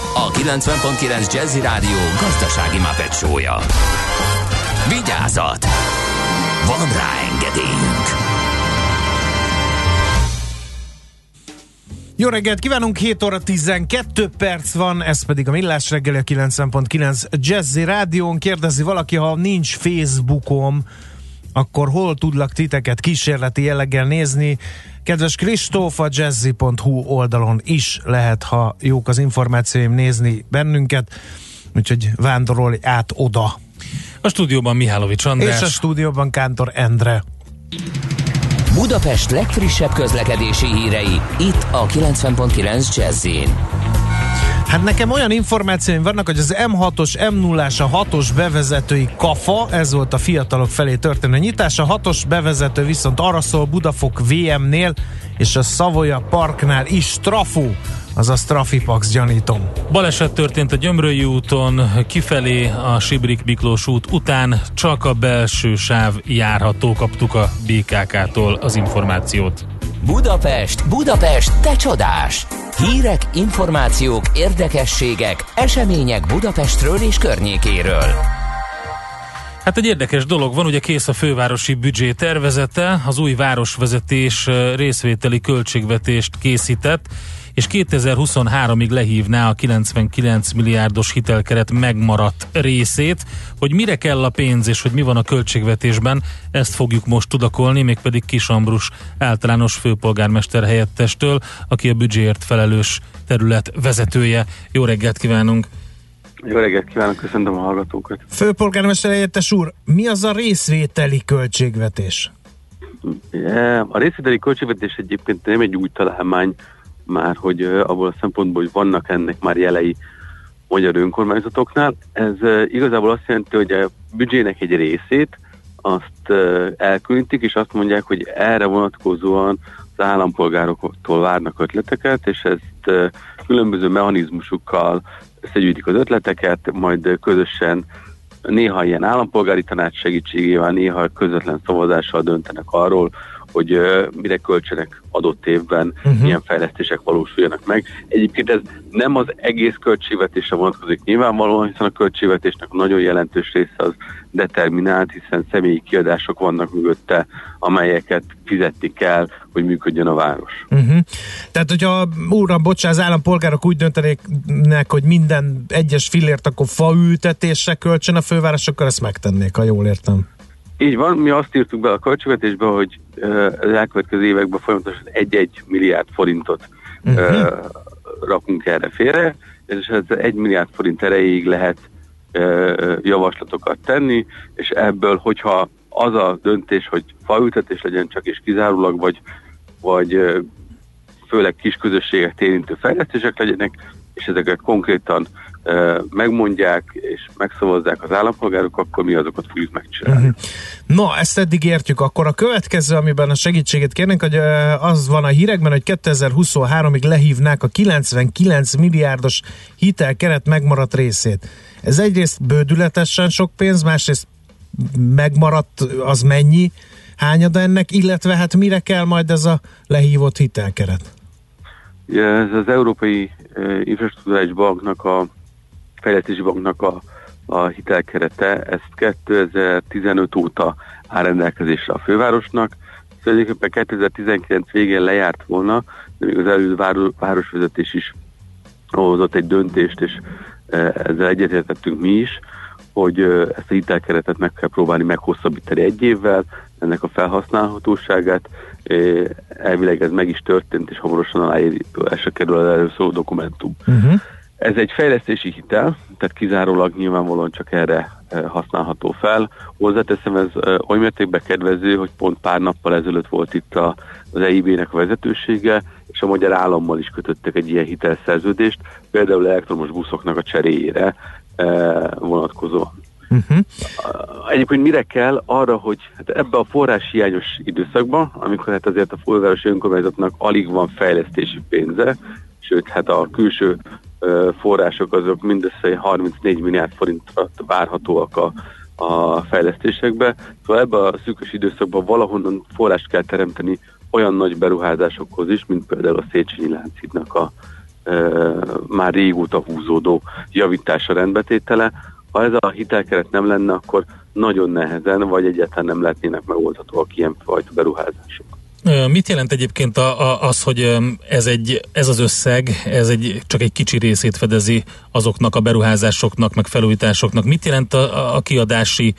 a 0.15 0.31
90.9 0.31 1.33
Jazzy 1.33 1.59
Rádió 1.59 1.97
gazdasági 2.19 2.77
mapetsója. 2.77 3.59
Vigyázat! 4.89 5.65
Van 6.65 6.87
rá 6.93 7.11
engedélyünk! 7.31 8.21
Jó 12.15 12.29
reggelt 12.29 12.59
kívánunk, 12.59 12.97
7 12.97 13.23
óra 13.23 13.39
12 13.39 14.29
perc 14.37 14.73
van, 14.73 15.03
ez 15.03 15.23
pedig 15.23 15.47
a 15.47 15.51
Millás 15.51 15.89
reggeli 15.89 16.17
a 16.17 16.23
90.9 16.23 17.23
Jazzy 17.31 17.83
Rádión. 17.83 18.37
Kérdezi 18.37 18.83
valaki, 18.83 19.15
ha 19.15 19.35
nincs 19.35 19.75
Facebookom, 19.77 20.83
akkor 21.53 21.89
hol 21.89 22.15
tudlak 22.15 22.53
titeket 22.53 22.99
kísérleti 22.99 23.61
jelleggel 23.61 24.05
nézni? 24.05 24.57
Kedves 25.03 25.35
Kristóf, 25.35 25.99
a 25.99 26.07
jazzy.hu 26.09 27.03
oldalon 27.05 27.61
is 27.63 27.99
lehet, 28.03 28.43
ha 28.43 28.75
jók 28.79 29.07
az 29.07 29.17
információim, 29.17 29.93
nézni 29.93 30.45
bennünket, 30.49 31.11
úgyhogy 31.75 32.09
vándorolj 32.15 32.77
át 32.81 33.11
oda. 33.15 33.59
A 34.21 34.29
stúdióban 34.29 34.75
Mihálovics 34.75 35.25
András. 35.25 35.55
És 35.55 35.61
a 35.61 35.69
stúdióban 35.69 36.29
Kántor 36.29 36.71
Endre. 36.75 37.23
Budapest 38.73 39.31
legfrissebb 39.31 39.93
közlekedési 39.93 40.65
hírei, 40.65 41.21
itt 41.39 41.65
a 41.71 41.85
90.9 41.85 42.95
jazz 42.95 43.25
Hát 44.71 44.83
nekem 44.83 45.11
olyan 45.11 45.31
információim 45.31 46.03
vannak, 46.03 46.25
hogy 46.25 46.37
az 46.37 46.55
M6-os, 46.57 47.13
M0-ás, 47.17 47.81
a 47.81 48.05
6-os 48.05 48.27
bevezetői 48.35 49.09
kafa, 49.17 49.67
ez 49.71 49.93
volt 49.93 50.13
a 50.13 50.17
fiatalok 50.17 50.69
felé 50.69 50.95
történő 50.95 51.37
nyitás, 51.37 51.79
a 51.79 51.85
6-os 51.85 52.21
bevezető 52.27 52.85
viszont 52.85 53.19
arra 53.19 53.41
szól 53.41 53.65
Budafok 53.65 54.19
VM-nél 54.19 54.93
és 55.37 55.55
a 55.55 55.61
Savoya 55.61 56.19
Parknál 56.29 56.85
is 56.85 57.15
trafó, 57.21 57.75
azaz 58.13 58.43
Trafipax 58.43 59.11
gyanítom. 59.11 59.69
Baleset 59.91 60.31
történt 60.31 60.71
a 60.71 60.75
Gyömrői 60.75 61.23
úton, 61.23 61.81
kifelé 62.07 62.67
a 62.67 62.99
Sibrik 62.99 63.43
Miklós 63.43 63.87
út 63.87 64.11
után 64.11 64.61
csak 64.73 65.05
a 65.05 65.13
belső 65.13 65.75
sáv 65.75 66.13
járható, 66.25 66.93
kaptuk 66.93 67.33
a 67.33 67.49
BKK-tól 67.67 68.53
az 68.53 68.75
információt. 68.75 69.65
Budapest, 70.05 70.89
Budapest, 70.89 71.59
te 71.61 71.75
csodás! 71.75 72.47
Hírek, 72.77 73.21
információk, 73.33 74.23
érdekességek, 74.35 75.43
események 75.55 76.25
Budapestről 76.27 76.97
és 77.01 77.17
környékéről. 77.17 78.13
Hát 79.63 79.77
egy 79.77 79.85
érdekes 79.85 80.25
dolog 80.25 80.55
van, 80.55 80.65
ugye 80.65 80.79
kész 80.79 81.07
a 81.07 81.13
fővárosi 81.13 81.73
büdzsé 81.73 82.11
tervezete, 82.11 83.01
az 83.05 83.17
új 83.17 83.33
városvezetés 83.33 84.49
részvételi 84.75 85.39
költségvetést 85.39 86.37
készített, 86.39 87.05
és 87.53 87.67
2023-ig 87.71 88.89
lehívná 88.89 89.49
a 89.49 89.53
99 89.53 90.51
milliárdos 90.51 91.11
hitelkeret 91.11 91.71
megmaradt 91.71 92.47
részét. 92.51 93.25
Hogy 93.59 93.73
mire 93.73 93.95
kell 93.95 94.23
a 94.23 94.29
pénz 94.29 94.67
és 94.67 94.81
hogy 94.81 94.91
mi 94.91 95.01
van 95.01 95.17
a 95.17 95.23
költségvetésben, 95.23 96.23
ezt 96.51 96.75
fogjuk 96.75 97.05
most 97.05 97.29
tudakolni, 97.29 97.81
mégpedig 97.81 98.25
Kis 98.25 98.49
Ambrus 98.49 98.89
általános 99.17 99.75
főpolgármester 99.75 100.63
helyettestől, 100.63 101.39
aki 101.67 101.89
a 101.89 101.93
büdzséért 101.93 102.43
felelős 102.43 102.99
terület 103.27 103.71
vezetője. 103.81 104.45
Jó 104.71 104.85
reggelt 104.85 105.17
kívánunk! 105.17 105.67
Jó 106.45 106.57
reggelt 106.57 106.87
kívánok, 106.87 107.15
köszöntöm 107.15 107.53
a 107.53 107.59
hallgatókat. 107.59 108.19
Főpolgármester 108.29 109.11
helyettes 109.11 109.51
úr, 109.51 109.73
mi 109.85 110.07
az 110.07 110.23
a 110.23 110.31
részvételi 110.31 111.21
költségvetés? 111.25 112.31
A 113.87 113.97
részvételi 113.97 114.39
költségvetés 114.39 114.95
egyébként 114.97 115.45
nem 115.45 115.61
egy 115.61 115.75
új 115.75 115.89
találmány, 115.93 116.55
már 117.11 117.35
hogy 117.35 117.63
abból 117.63 118.07
a 118.07 118.15
szempontból, 118.19 118.61
hogy 118.61 118.71
vannak 118.73 119.09
ennek 119.09 119.35
már 119.39 119.57
jelei 119.57 119.95
magyar 120.67 120.95
önkormányzatoknál. 120.95 121.93
Ez 122.13 122.33
igazából 122.65 123.09
azt 123.11 123.27
jelenti, 123.27 123.55
hogy 123.55 123.71
a 123.71 123.89
büdzsének 124.13 124.61
egy 124.61 124.75
részét 124.75 125.39
azt 125.75 126.29
elkülönítik, 126.77 127.41
és 127.41 127.55
azt 127.55 127.73
mondják, 127.73 128.03
hogy 128.03 128.27
erre 128.35 128.65
vonatkozóan 128.65 129.59
az 129.95 130.03
állampolgároktól 130.05 131.19
várnak 131.19 131.59
ötleteket, 131.59 132.27
és 132.27 132.43
ezt 132.43 133.11
különböző 133.47 133.87
mechanizmusokkal 133.87 135.01
összegyűjtik 135.41 135.87
az 135.87 135.95
ötleteket, 135.95 136.71
majd 136.71 137.17
közösen 137.21 137.85
néha 138.41 138.83
ilyen 138.83 139.03
állampolgári 139.03 139.63
tanács 139.63 139.95
segítségével, 139.95 140.71
néha 140.71 141.07
közvetlen 141.07 141.61
szavazással 141.65 142.21
döntenek 142.21 142.65
arról, 142.65 143.09
hogy 143.51 143.79
mire 144.21 144.37
költsenek 144.37 145.01
adott 145.11 145.45
évben, 145.45 145.93
uh-huh. 145.97 146.21
milyen 146.21 146.41
fejlesztések 146.45 146.99
valósuljanak 147.03 147.65
meg. 147.65 147.85
Egyébként 148.07 148.49
ez 148.49 148.59
nem 148.91 149.15
az 149.15 149.25
egész 149.35 149.75
költségvetésre 149.79 150.55
vonatkozik 150.55 151.03
nyilvánvalóan, 151.03 151.67
hiszen 151.67 151.87
a 151.87 151.91
költségvetésnek 151.91 152.67
a 152.71 152.75
nagyon 152.75 152.99
jelentős 152.99 153.51
része 153.53 153.73
az 153.77 153.93
determinált, 154.31 155.11
hiszen 155.11 155.45
személyi 155.51 155.83
kiadások 155.85 156.39
vannak 156.39 156.73
mögötte, 156.73 157.27
amelyeket 157.59 158.23
fizetni 158.45 158.93
kell, 158.93 159.27
hogy 159.53 159.65
működjön 159.65 160.07
a 160.07 160.13
város. 160.13 160.51
Uh-huh. 160.69 160.97
Tehát, 161.51 161.69
hogyha 161.69 162.07
úra, 162.29 162.57
bocsánat, 162.57 162.97
az 162.97 163.03
állampolgárok 163.03 163.65
úgy 163.65 163.75
döntenék, 163.75 164.19
hogy 164.87 165.03
minden 165.03 165.65
egyes 165.67 166.07
fillért 166.07 166.47
akkor 166.47 166.67
faültetésre 166.67 167.73
költsön 167.73 168.15
a 168.15 168.21
főváros, 168.21 168.67
akkor 168.67 168.85
ezt 168.85 169.01
megtennék, 169.01 169.55
ha 169.55 169.63
jól 169.63 169.85
értem. 169.85 170.27
Így 170.81 170.95
van, 170.95 171.17
mi 171.17 171.29
azt 171.29 171.55
írtuk 171.55 171.79
be 171.79 171.91
a 171.91 171.99
költségvetésbe, 171.99 172.65
hogy 172.65 172.99
az 173.59 173.71
elkövetkező 173.71 174.25
években 174.25 174.59
folyamatosan 174.59 175.03
1-1 175.13 175.47
milliárd 175.67 176.07
forintot 176.13 176.69
uh-huh. 177.03 177.65
rakunk 178.21 178.65
erre 178.65 178.89
félre, 178.89 179.35
és 179.65 179.87
ez 179.87 180.03
1 180.07 180.33
milliárd 180.33 180.69
forint 180.71 181.03
erejéig 181.03 181.45
lehet 181.45 181.77
javaslatokat 183.01 183.77
tenni, 183.85 184.25
és 184.55 184.69
ebből, 184.69 185.17
hogyha 185.17 185.69
az 185.89 186.13
a 186.13 186.39
döntés, 186.41 186.87
hogy 186.87 187.03
faültetés 187.25 187.81
legyen 187.81 188.07
csak 188.07 188.25
és 188.25 188.41
kizárólag, 188.43 188.99
vagy, 188.99 189.21
vagy 189.81 190.19
főleg 191.27 191.55
kis 191.55 191.75
közösségek 191.75 192.39
érintő 192.39 192.77
fejlesztések 192.79 193.39
legyenek, 193.39 193.71
és 194.13 194.25
ezeket 194.25 194.61
konkrétan 194.61 195.27
megmondják 196.09 196.83
és 196.93 197.29
megszavazzák 197.37 198.03
az 198.03 198.11
állampolgárok, 198.11 198.77
akkor 198.77 199.03
mi 199.03 199.13
azokat 199.13 199.45
fogjuk 199.47 199.71
megcsinálni. 199.71 200.27
Uh-huh. 200.27 200.41
No, 200.85 201.13
ezt 201.13 201.37
eddig 201.37 201.63
értjük. 201.63 201.99
Akkor 201.99 202.27
a 202.27 202.31
következő, 202.31 202.95
amiben 202.95 203.29
a 203.29 203.35
segítséget 203.35 203.93
kérnénk, 203.93 204.21
hogy 204.21 204.35
az 204.79 205.07
van 205.07 205.23
a 205.23 205.27
hírekben, 205.27 205.71
hogy 205.71 205.83
2023-ig 205.85 207.07
lehívnák 207.07 207.63
a 207.63 207.67
99 207.67 208.75
milliárdos 208.75 209.41
hitelkeret 209.75 210.47
megmaradt 210.47 210.95
részét. 210.95 211.47
Ez 211.81 211.99
egyrészt 211.99 212.43
bődületesen 212.43 213.29
sok 213.29 213.51
pénz, 213.55 213.83
másrészt 213.83 214.27
megmaradt 215.15 215.81
az 216.05 216.21
mennyi, 216.21 216.71
hányada 217.15 217.59
ennek, 217.59 217.91
illetve 217.91 218.35
hát 218.35 218.55
mire 218.55 218.79
kell 218.79 219.05
majd 219.05 219.29
ez 219.29 219.45
a 219.45 219.59
lehívott 219.87 220.37
hitelkeret? 220.37 221.01
Ez 222.07 222.53
az 222.53 222.67
Európai 222.67 223.31
Infrastruktúrális 223.83 224.53
Banknak 224.53 225.03
a 225.03 225.27
fejlesztési 226.01 226.41
banknak 226.41 226.81
a, 226.81 227.01
a 227.45 227.67
hitelkerete, 227.67 228.61
ezt 228.61 229.15
2015 229.23 230.35
óta 230.35 230.75
áll 231.07 231.23
rendelkezésre 231.23 231.93
a 231.93 231.99
fővárosnak, 231.99 232.71
tulajdonképpen 233.23 233.69
2019 233.69 234.71
végén 234.71 235.01
lejárt 235.01 235.43
volna, 235.47 235.83
de 236.17 236.25
még 236.25 236.37
az 236.37 236.47
előző 236.47 236.75
városvezetés 237.19 237.93
is 237.93 238.15
hozott 238.87 239.35
egy 239.35 239.47
döntést, 239.47 240.01
és 240.01 240.19
e, 240.69 240.77
ezzel 240.77 241.27
egyetértettünk 241.27 242.01
mi 242.01 242.09
is, 242.09 242.39
hogy 242.93 243.19
e, 243.19 243.41
ezt 243.41 243.69
a 243.69 243.73
hitelkeretet 243.73 244.37
meg 244.37 244.53
kell 244.53 244.69
próbálni 244.69 245.03
meghosszabbítani 245.03 245.81
egy 245.81 246.01
évvel, 246.01 246.43
ennek 246.79 247.03
a 247.03 247.07
felhasználhatóságát. 247.07 248.49
E, 248.83 248.95
elvileg 249.47 250.01
ez 250.01 250.11
meg 250.11 250.29
is 250.29 250.39
történt, 250.39 250.89
és 250.89 250.99
hamarosan 250.99 251.41
aláírásra 251.41 252.31
kerül 252.31 252.57
az 252.57 252.77
előszóló 252.77 253.11
dokumentum. 253.11 253.75
Uh-huh. 253.87 254.21
Ez 254.61 254.75
egy 254.75 254.91
fejlesztési 254.91 255.51
hitel, 255.51 255.97
tehát 256.17 256.35
kizárólag 256.35 256.97
nyilvánvalóan 256.97 257.51
csak 257.51 257.71
erre 257.71 258.11
e, 258.29 258.47
használható 258.47 259.11
fel. 259.11 259.49
Hozzáteszem, 259.77 260.35
ez 260.35 260.47
e, 260.61 260.79
oly 260.87 260.97
mértékben 260.97 261.41
kedvező, 261.45 261.95
hogy 261.95 262.09
pont 262.17 262.37
pár 262.41 262.59
nappal 262.59 262.95
ezelőtt 262.95 263.27
volt 263.27 263.53
itt 263.53 263.75
a, 263.75 263.95
az 264.33 264.41
EIB-nek 264.41 264.93
a 264.93 264.97
vezetősége, 264.97 265.81
és 266.11 266.21
a 266.21 266.27
magyar 266.27 266.53
állammal 266.53 266.99
is 266.99 267.07
kötöttek 267.07 267.55
egy 267.55 267.69
ilyen 267.69 267.85
hitelszerződést, 267.85 268.79
például 269.11 269.49
elektromos 269.49 269.89
buszoknak 269.89 270.37
a 270.37 270.43
cseréjére 270.43 271.15
e, 271.55 271.65
vonatkozóan. 272.15 272.91
Uh-huh. 273.29 273.57
Egyébként 274.49 274.83
mire 274.83 275.03
kell? 275.03 275.43
Arra, 275.45 275.77
hogy 275.77 275.99
hát 276.17 276.29
ebbe 276.29 276.57
a 276.57 276.63
forrás 276.63 277.09
hiányos 277.11 277.45
időszakban, 277.63 278.31
amikor 278.33 278.73
hát 278.73 278.85
azért 278.87 279.11
a 279.11 279.17
fővárosi 279.23 279.69
önkormányzatnak 279.69 280.33
alig 280.37 280.69
van 280.69 280.87
fejlesztési 280.87 281.61
pénze, 281.69 282.17
sőt, 282.59 282.87
hát 282.87 283.09
a 283.09 283.27
külső 283.31 283.77
források 284.59 285.13
azok 285.13 285.41
mindössze 285.41 285.97
34 285.97 286.59
milliárd 286.59 286.91
forintra 286.93 287.49
várhatóak 287.67 288.37
a, 288.37 288.53
a 288.95 289.41
fejlesztésekbe. 289.41 290.35
Szóval 290.65 290.81
ebbe 290.81 290.97
a 290.97 291.13
szűkös 291.23 291.53
időszakban 291.53 292.05
valahonnan 292.05 292.65
forrást 292.75 293.07
kell 293.07 293.23
teremteni 293.23 293.79
olyan 294.11 294.33
nagy 294.33 294.57
beruházásokhoz 294.57 295.49
is, 295.49 295.65
mint 295.65 295.85
például 295.85 296.17
a 296.17 296.25
Széchenyi 296.31 296.69
Láncidnak 296.69 297.33
a 297.33 297.51
ö, 298.03 298.59
már 298.87 299.13
régóta 299.13 299.63
húzódó 299.65 300.21
javítása 300.51 301.13
rendbetétele, 301.13 301.91
ha 302.31 302.43
ez 302.43 302.53
a 302.59 302.69
hitelkeret 302.69 303.31
nem 303.31 303.47
lenne, 303.47 303.73
akkor 303.73 304.05
nagyon 304.33 304.69
nehezen, 304.69 305.27
vagy 305.27 305.45
egyáltalán 305.45 305.85
nem 305.85 306.01
lehetnének 306.01 306.45
megoldhatóak 306.45 307.17
ilyen 307.17 307.35
fajta 307.43 307.69
beruházások. 307.73 308.45
Mit 309.07 309.29
jelent 309.29 309.51
egyébként 309.51 309.97
a, 309.97 310.21
a, 310.21 310.47
az, 310.47 310.63
hogy 310.63 310.97
ez, 311.29 311.45
egy, 311.45 311.81
ez 311.91 312.07
az 312.07 312.19
összeg, 312.19 312.69
ez 312.85 313.09
egy, 313.09 313.41
csak 313.47 313.61
egy 313.61 313.71
kicsi 313.71 313.97
részét 313.97 314.37
fedezi 314.37 314.83
azoknak 315.11 315.55
a 315.55 315.59
beruházásoknak, 315.59 316.53
meg 316.53 316.67
felújításoknak? 316.67 317.43
Mit 317.43 317.65
jelent 317.65 317.93
a, 317.93 318.35
a 318.35 318.41
kiadási 318.41 319.13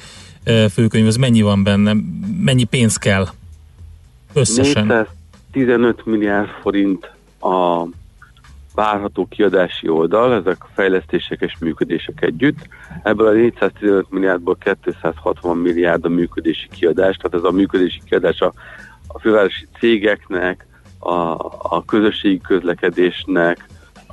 főkönyv? 0.73 1.07
Ez 1.07 1.17
mennyi 1.17 1.43
van 1.43 1.63
benne? 1.63 1.97
Mennyi 2.39 2.65
pénz 2.65 2.97
kell 2.97 3.29
összesen? 4.33 4.87
415 4.87 6.07
milliárd 6.07 6.49
forint 6.63 7.11
a 7.41 7.87
várható 8.75 9.27
kiadási 9.31 9.89
oldal, 9.89 10.35
ezek 10.35 10.57
fejlesztések 10.75 11.41
és 11.41 11.57
működések 11.61 12.23
együtt. 12.23 12.69
Ebből 13.03 13.27
a 13.27 13.33
415 13.33 14.11
milliárdból 14.11 14.57
260 14.81 15.57
milliárd 15.57 16.05
a 16.05 16.09
működési 16.09 16.69
kiadás, 16.71 17.17
tehát 17.17 17.35
ez 17.35 17.51
a 17.53 17.57
működési 17.57 18.01
kiadás 18.05 18.41
a, 18.41 18.53
a 19.13 19.19
fővárosi 19.19 19.69
cégeknek, 19.79 20.67
a, 20.99 21.13
a 21.63 21.85
közösségi 21.87 22.41
közlekedésnek, 22.41 23.67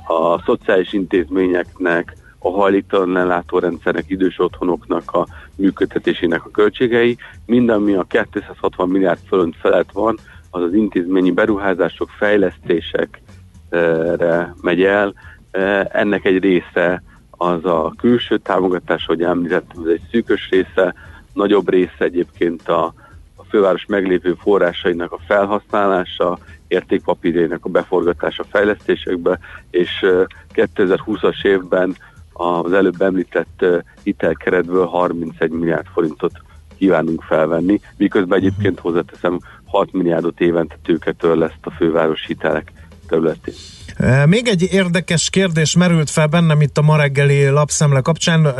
a 0.06 0.42
szociális 0.42 0.92
intézményeknek, 0.92 2.16
a 2.38 2.50
hajléktalan 2.50 3.16
ellátórendszernek, 3.16 4.04
idős 4.06 4.38
otthonoknak 4.38 5.12
a 5.12 5.26
működtetésének 5.56 6.44
a 6.44 6.50
költségei. 6.50 7.16
Minden, 7.46 7.76
ami 7.76 7.94
a 7.94 8.06
260 8.30 8.88
milliárd 8.88 9.18
fölött 9.26 9.56
felett 9.60 9.90
van, 9.92 10.18
az 10.50 10.62
az 10.62 10.74
intézményi 10.74 11.30
beruházások, 11.30 12.08
fejlesztések, 12.08 13.22
re 14.16 14.54
megy 14.62 14.82
el. 14.82 15.14
Ennek 15.92 16.24
egy 16.24 16.38
része 16.38 17.02
az 17.30 17.64
a 17.64 17.94
külső 17.98 18.38
támogatás, 18.38 19.06
hogy 19.06 19.22
említettem, 19.22 19.82
ez 19.82 19.90
egy 19.90 20.02
szűkös 20.10 20.48
része, 20.50 20.94
nagyobb 21.32 21.70
része 21.70 22.04
egyébként 22.04 22.68
a 22.68 22.94
főváros 23.50 23.86
meglévő 23.86 24.34
forrásainak 24.40 25.12
a 25.12 25.20
felhasználása, 25.26 26.38
értékpapírjainak 26.68 27.64
a 27.64 27.68
beforgatása 27.68 28.44
fejlesztésekbe, 28.50 29.38
és 29.70 30.06
2020-as 30.54 31.44
évben 31.44 31.96
az 32.32 32.72
előbb 32.72 33.02
említett 33.02 33.64
hitelkeretből 34.02 34.86
31 34.86 35.50
milliárd 35.50 35.86
forintot 35.92 36.32
kívánunk 36.78 37.22
felvenni, 37.22 37.80
miközben 37.96 38.38
egyébként 38.38 38.78
hozzáteszem 38.78 39.38
6 39.64 39.92
milliárdot 39.92 40.40
évente 40.40 40.76
tőketől 40.84 41.38
lesz 41.38 41.58
a 41.62 41.70
főváros 41.70 42.26
hitelek 42.26 42.72
területén. 43.08 43.54
Még 44.26 44.48
egy 44.48 44.68
érdekes 44.72 45.30
kérdés 45.30 45.76
merült 45.76 46.10
fel 46.10 46.26
bennem 46.26 46.60
itt 46.60 46.78
a 46.78 46.82
ma 46.82 46.96
reggeli 46.96 47.48
lapszemle 47.48 48.00
kapcsán, 48.00 48.54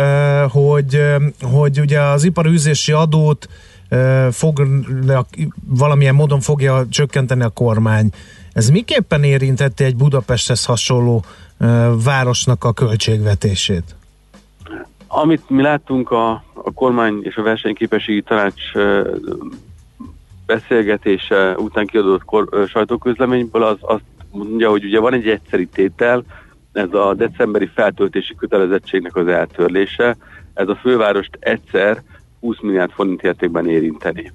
hogy, 0.48 1.02
hogy 1.40 1.80
ugye 1.80 2.00
az 2.00 2.24
iparűzési 2.24 2.92
adót 2.92 3.48
fog, 4.30 4.66
valamilyen 5.64 6.14
módon 6.14 6.40
fogja 6.40 6.86
csökkenteni 6.90 7.42
a 7.42 7.48
kormány. 7.48 8.10
Ez 8.52 8.68
miképpen 8.68 9.24
érintetti 9.24 9.84
egy 9.84 9.96
Budapesthez 9.96 10.64
hasonló 10.64 11.24
városnak 12.04 12.64
a 12.64 12.72
költségvetését? 12.72 13.94
Amit 15.06 15.50
mi 15.50 15.62
láttunk 15.62 16.10
a, 16.10 16.30
a 16.54 16.72
kormány 16.74 17.20
és 17.22 17.36
a 17.36 17.42
versenyképességi 17.42 18.22
tanács 18.22 18.62
beszélgetése 20.46 21.56
után 21.56 21.86
kiadott 21.86 22.24
kor, 22.24 22.48
sajtóközleményből, 22.68 23.62
az 23.62 23.76
azt 23.80 24.02
mondja, 24.30 24.70
hogy 24.70 24.84
ugye 24.84 25.00
van 25.00 25.14
egy 25.14 25.28
egyszeri 25.28 25.66
tétel, 25.66 26.24
ez 26.72 26.92
a 26.92 27.14
decemberi 27.14 27.70
feltöltési 27.74 28.34
kötelezettségnek 28.34 29.16
az 29.16 29.26
eltörlése, 29.26 30.16
ez 30.54 30.68
a 30.68 30.76
fővárost 30.76 31.36
egyszer 31.40 32.02
20 32.40 32.60
milliárd 32.60 32.90
forint 32.90 33.22
értékben 33.22 33.68
érinteni. 33.68 34.32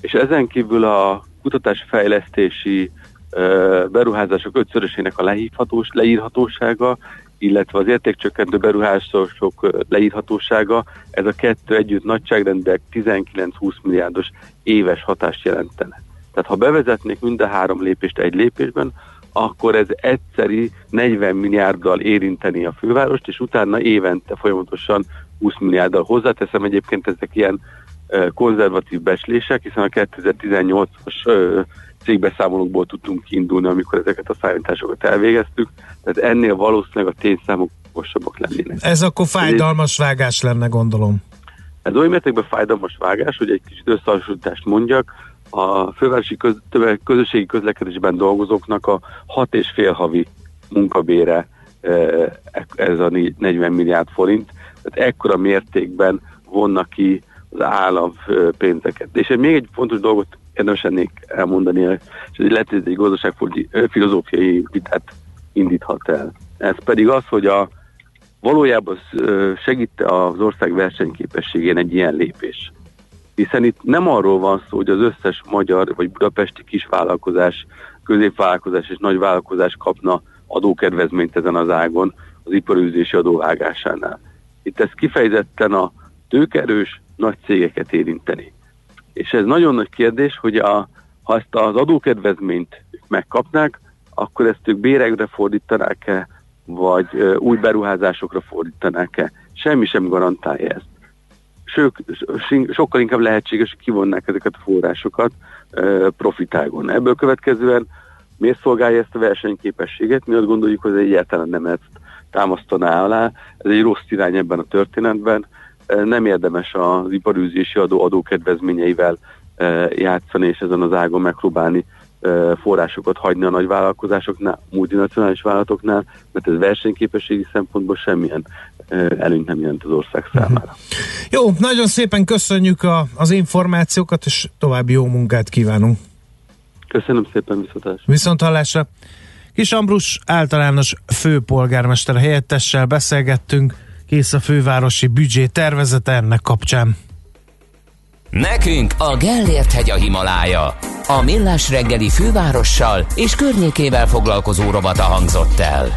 És 0.00 0.12
ezen 0.12 0.46
kívül 0.46 0.84
a 0.84 1.24
kutatásfejlesztési 1.42 2.90
beruházások 3.90 4.56
ötszörösének 4.56 5.18
a 5.18 5.22
lehívhatós, 5.22 5.88
leírhatósága, 5.92 6.98
illetve 7.38 7.78
az 7.78 7.86
értékcsökkentő 7.86 8.56
beruházások 8.56 9.84
leírhatósága, 9.88 10.84
ez 11.10 11.26
a 11.26 11.32
kettő 11.32 11.76
együtt 11.76 12.04
nagyságrendek 12.04 12.80
19-20 12.92 13.50
milliárdos 13.82 14.30
éves 14.62 15.02
hatást 15.02 15.44
jelentene. 15.44 16.02
Tehát 16.32 16.48
ha 16.48 16.56
bevezetnék 16.56 17.20
mind 17.20 17.40
a 17.40 17.46
három 17.46 17.82
lépést 17.82 18.18
egy 18.18 18.34
lépésben, 18.34 18.92
akkor 19.32 19.74
ez 19.74 19.86
egyszeri 19.90 20.70
40 20.90 21.36
milliárddal 21.36 22.00
érinteni 22.00 22.64
a 22.64 22.72
fővárost, 22.78 23.28
és 23.28 23.40
utána 23.40 23.80
évente 23.80 24.36
folyamatosan 24.36 25.04
20 25.40 25.52
milliárddal 25.58 26.02
hozzáteszem. 26.02 26.64
Egyébként 26.64 27.06
ezek 27.08 27.30
ilyen 27.32 27.60
konzervatív 28.34 29.00
becslések, 29.00 29.62
hiszen 29.62 29.82
a 29.82 29.88
2018-as 29.88 31.66
cégbeszámolókból 32.04 32.86
tudtunk 32.86 33.24
kiindulni, 33.24 33.66
amikor 33.66 33.98
ezeket 33.98 34.30
a 34.30 34.34
számításokat 34.40 35.04
elvégeztük, 35.04 35.68
tehát 36.02 36.30
ennél 36.30 36.56
valószínűleg 36.56 37.14
a 37.16 37.20
tényszámok 37.20 37.70
magasabbak 37.92 38.38
lennének. 38.38 38.78
Ez 38.80 39.02
akkor 39.02 39.26
fájdalmas 39.26 39.96
vágás 39.96 40.42
lenne, 40.42 40.66
gondolom. 40.66 41.22
Ez 41.82 41.94
oly 41.94 42.08
mértékben 42.08 42.44
fájdalmas 42.44 42.96
vágás, 42.98 43.36
hogy 43.36 43.50
egy 43.50 43.62
kicsit 43.68 43.88
összehasonlítást 43.88 44.64
mondjak, 44.64 45.12
a 45.50 45.92
fővárosi 45.92 46.36
köz, 46.36 46.62
közösségi 47.04 47.46
közlekedésben 47.46 48.16
dolgozóknak 48.16 48.86
a 48.86 49.00
hat 49.26 49.54
és 49.54 49.70
fél 49.74 49.92
havi 49.92 50.26
munkabére 50.68 51.48
ez 52.74 52.98
a 52.98 53.10
40 53.38 53.72
milliárd 53.72 54.08
forint, 54.08 54.50
tehát 54.82 55.08
ekkora 55.08 55.36
mértékben 55.36 56.20
vonnak 56.44 56.90
ki 56.90 57.22
az 57.50 57.60
állam 57.60 58.14
pénzeket. 58.58 59.08
És 59.12 59.34
még 59.38 59.54
egy 59.54 59.68
fontos 59.72 60.00
dolgot 60.00 60.38
érdemes 60.54 60.84
ennék 60.84 61.10
elmondani, 61.26 61.80
és 61.80 61.98
lehet, 62.36 62.68
hogy 62.68 62.82
egy 62.84 62.94
gazdaságfilozófiai 62.94 64.64
vitát 64.70 65.12
indíthat 65.52 66.08
el. 66.08 66.32
Ez 66.58 66.74
pedig 66.84 67.08
az, 67.08 67.22
hogy 67.28 67.46
a 67.46 67.68
valójában 68.40 68.98
segít 69.64 70.02
az 70.02 70.40
ország 70.40 70.74
versenyképességén 70.74 71.76
egy 71.76 71.94
ilyen 71.94 72.14
lépés 72.14 72.72
hiszen 73.40 73.64
itt 73.64 73.82
nem 73.82 74.08
arról 74.08 74.38
van 74.38 74.62
szó, 74.68 74.76
hogy 74.76 74.88
az 74.88 74.98
összes 74.98 75.42
magyar 75.50 75.94
vagy 75.94 76.10
budapesti 76.10 76.64
kisvállalkozás, 76.64 77.66
középvállalkozás 78.04 78.88
és 78.88 78.96
nagyvállalkozás 78.98 79.74
kapna 79.78 80.22
adókedvezményt 80.46 81.36
ezen 81.36 81.54
az 81.56 81.70
ágon 81.70 82.14
az 82.42 82.52
iparűzési 82.52 83.16
adóvágásánál. 83.16 84.20
Itt 84.70 84.80
ez 84.80 84.90
kifejezetten 84.94 85.72
a 85.72 85.92
tőkerős 86.28 87.00
nagy 87.16 87.36
cégeket 87.44 87.92
érinteni. 87.92 88.52
És 89.12 89.32
ez 89.32 89.44
nagyon 89.44 89.74
nagy 89.74 89.88
kérdés, 89.88 90.38
hogy 90.38 90.56
a, 90.56 90.88
ha 91.22 91.36
ezt 91.36 91.54
az 91.54 91.76
adókedvezményt 91.76 92.84
megkapnák, 93.08 93.80
akkor 94.14 94.46
ezt 94.46 94.68
ők 94.68 94.78
bérekre 94.78 95.26
fordítanák-e, 95.26 96.28
vagy 96.64 97.06
új 97.38 97.56
beruházásokra 97.56 98.40
fordítanák-e. 98.40 99.32
Semmi 99.52 99.86
sem 99.86 100.08
garantálja 100.08 100.68
ezt 100.68 100.88
sők, 101.64 101.96
sokkal 102.72 103.00
inkább 103.00 103.20
lehetséges, 103.20 103.70
hogy 103.70 103.84
kivonnák 103.84 104.28
ezeket 104.28 104.54
a 104.54 104.62
forrásokat 104.62 105.32
profitágon. 106.16 106.90
Ebből 106.90 107.14
következően 107.14 107.86
miért 108.36 108.60
szolgálja 108.60 108.98
ezt 108.98 109.14
a 109.14 109.18
versenyképességet? 109.18 110.26
Mi 110.26 110.34
azt 110.34 110.46
gondoljuk, 110.46 110.82
hogy 110.82 110.92
ez 110.92 110.98
egyáltalán 110.98 111.48
nem 111.48 111.66
ezt 111.66 111.99
támasztaná 112.30 113.04
alá. 113.04 113.32
Ez 113.58 113.70
egy 113.70 113.82
rossz 113.82 114.08
irány 114.08 114.36
ebben 114.36 114.58
a 114.58 114.64
történetben. 114.68 115.46
Nem 116.04 116.26
érdemes 116.26 116.74
az 116.74 117.12
iparűzési 117.12 117.78
adó 117.78 118.02
adókedvezményeivel 118.02 119.18
játszani, 119.96 120.46
és 120.46 120.58
ezen 120.58 120.82
az 120.82 120.92
ágon 120.92 121.20
megpróbálni 121.20 121.84
forrásokat 122.62 123.16
hagyni 123.16 123.44
a 123.44 123.50
nagy 123.50 123.66
vállalkozásoknál, 123.66 124.62
multinacionális 124.70 125.42
vállalatoknál, 125.42 126.04
mert 126.32 126.48
ez 126.48 126.58
versenyképességi 126.58 127.46
szempontból 127.52 127.96
semmilyen 127.96 128.46
előnyt 129.18 129.46
nem 129.46 129.60
jelent 129.60 129.84
az 129.84 129.90
ország 129.90 130.24
számára. 130.32 130.76
Jó, 131.30 131.50
nagyon 131.58 131.86
szépen 131.86 132.24
köszönjük 132.24 132.82
a, 132.82 133.04
az 133.14 133.30
információkat, 133.30 134.24
és 134.24 134.48
további 134.58 134.92
jó 134.92 135.06
munkát 135.06 135.48
kívánunk. 135.48 135.98
Köszönöm 136.88 137.26
szépen, 137.32 137.60
viszontlátásra. 137.60 138.12
Viszont 138.12 138.40
hallásra. 138.40 138.86
Kis 139.54 139.72
Ambrus 139.72 140.18
általános 140.26 140.94
főpolgármester 141.06 142.16
helyettessel 142.16 142.84
beszélgettünk, 142.84 143.74
kész 144.06 144.32
a 144.32 144.40
fővárosi 144.40 145.06
büdzsé 145.06 145.46
tervezete 145.46 146.12
ennek 146.12 146.40
kapcsán. 146.40 146.96
Nekünk 148.30 148.94
a 148.98 149.16
Gellért 149.16 149.72
hegy 149.72 149.90
a 149.90 149.94
Himalája. 149.94 150.78
A 151.06 151.22
Millás 151.22 151.70
reggeli 151.70 152.08
fővárossal 152.08 153.06
és 153.14 153.34
környékével 153.34 154.06
foglalkozó 154.06 154.70
robata 154.70 155.02
hangzott 155.02 155.58
el. 155.58 155.88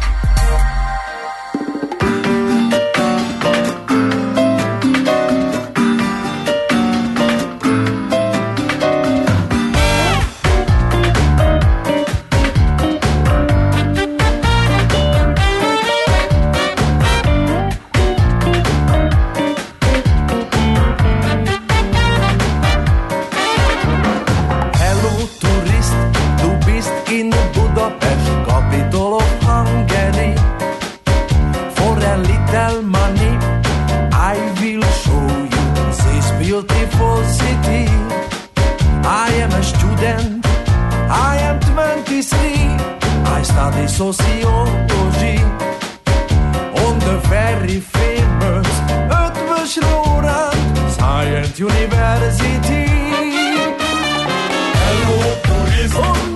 University. 51.84 52.86
Hello, 54.80 55.40
tourism. 55.44 56.02
Oh. 56.02 56.33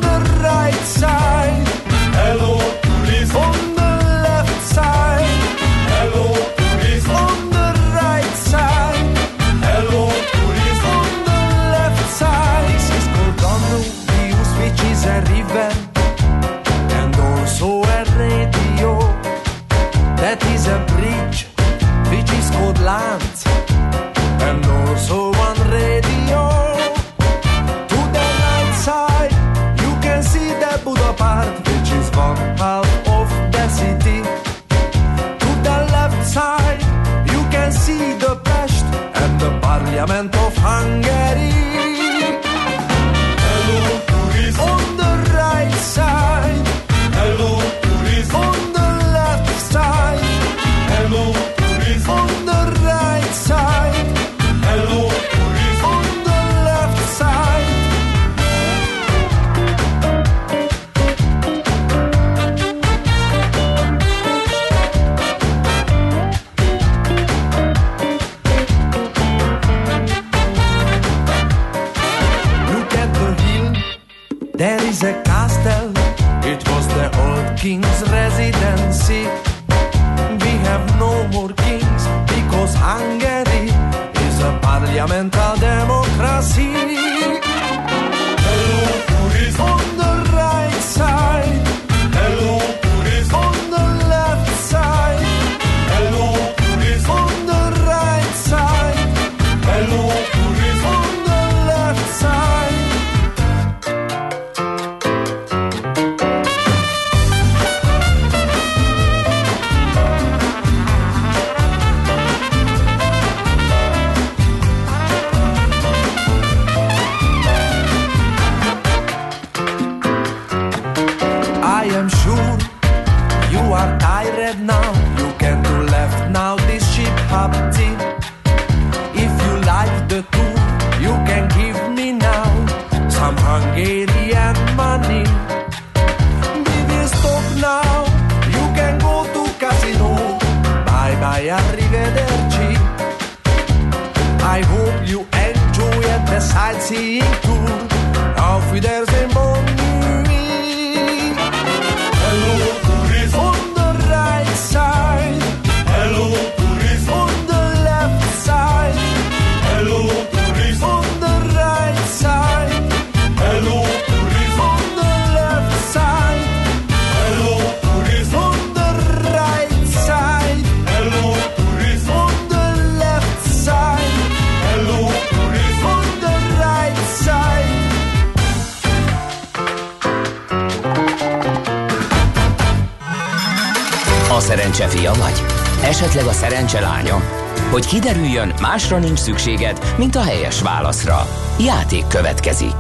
Szerencse 184.79 184.99
fia 184.99 185.13
vagy? 185.13 185.43
Esetleg 185.83 186.27
a 186.27 186.33
szerencse 186.33 186.81
lánya? 186.81 187.23
Hogy 187.71 187.87
kiderüljön, 187.87 188.53
másra 188.61 188.99
nincs 188.99 189.19
szükséged, 189.19 189.95
mint 189.97 190.17
a 190.17 190.23
helyes 190.23 190.63
válaszra. 190.63 191.27
Játék 191.61 192.07
következik. 192.07 192.75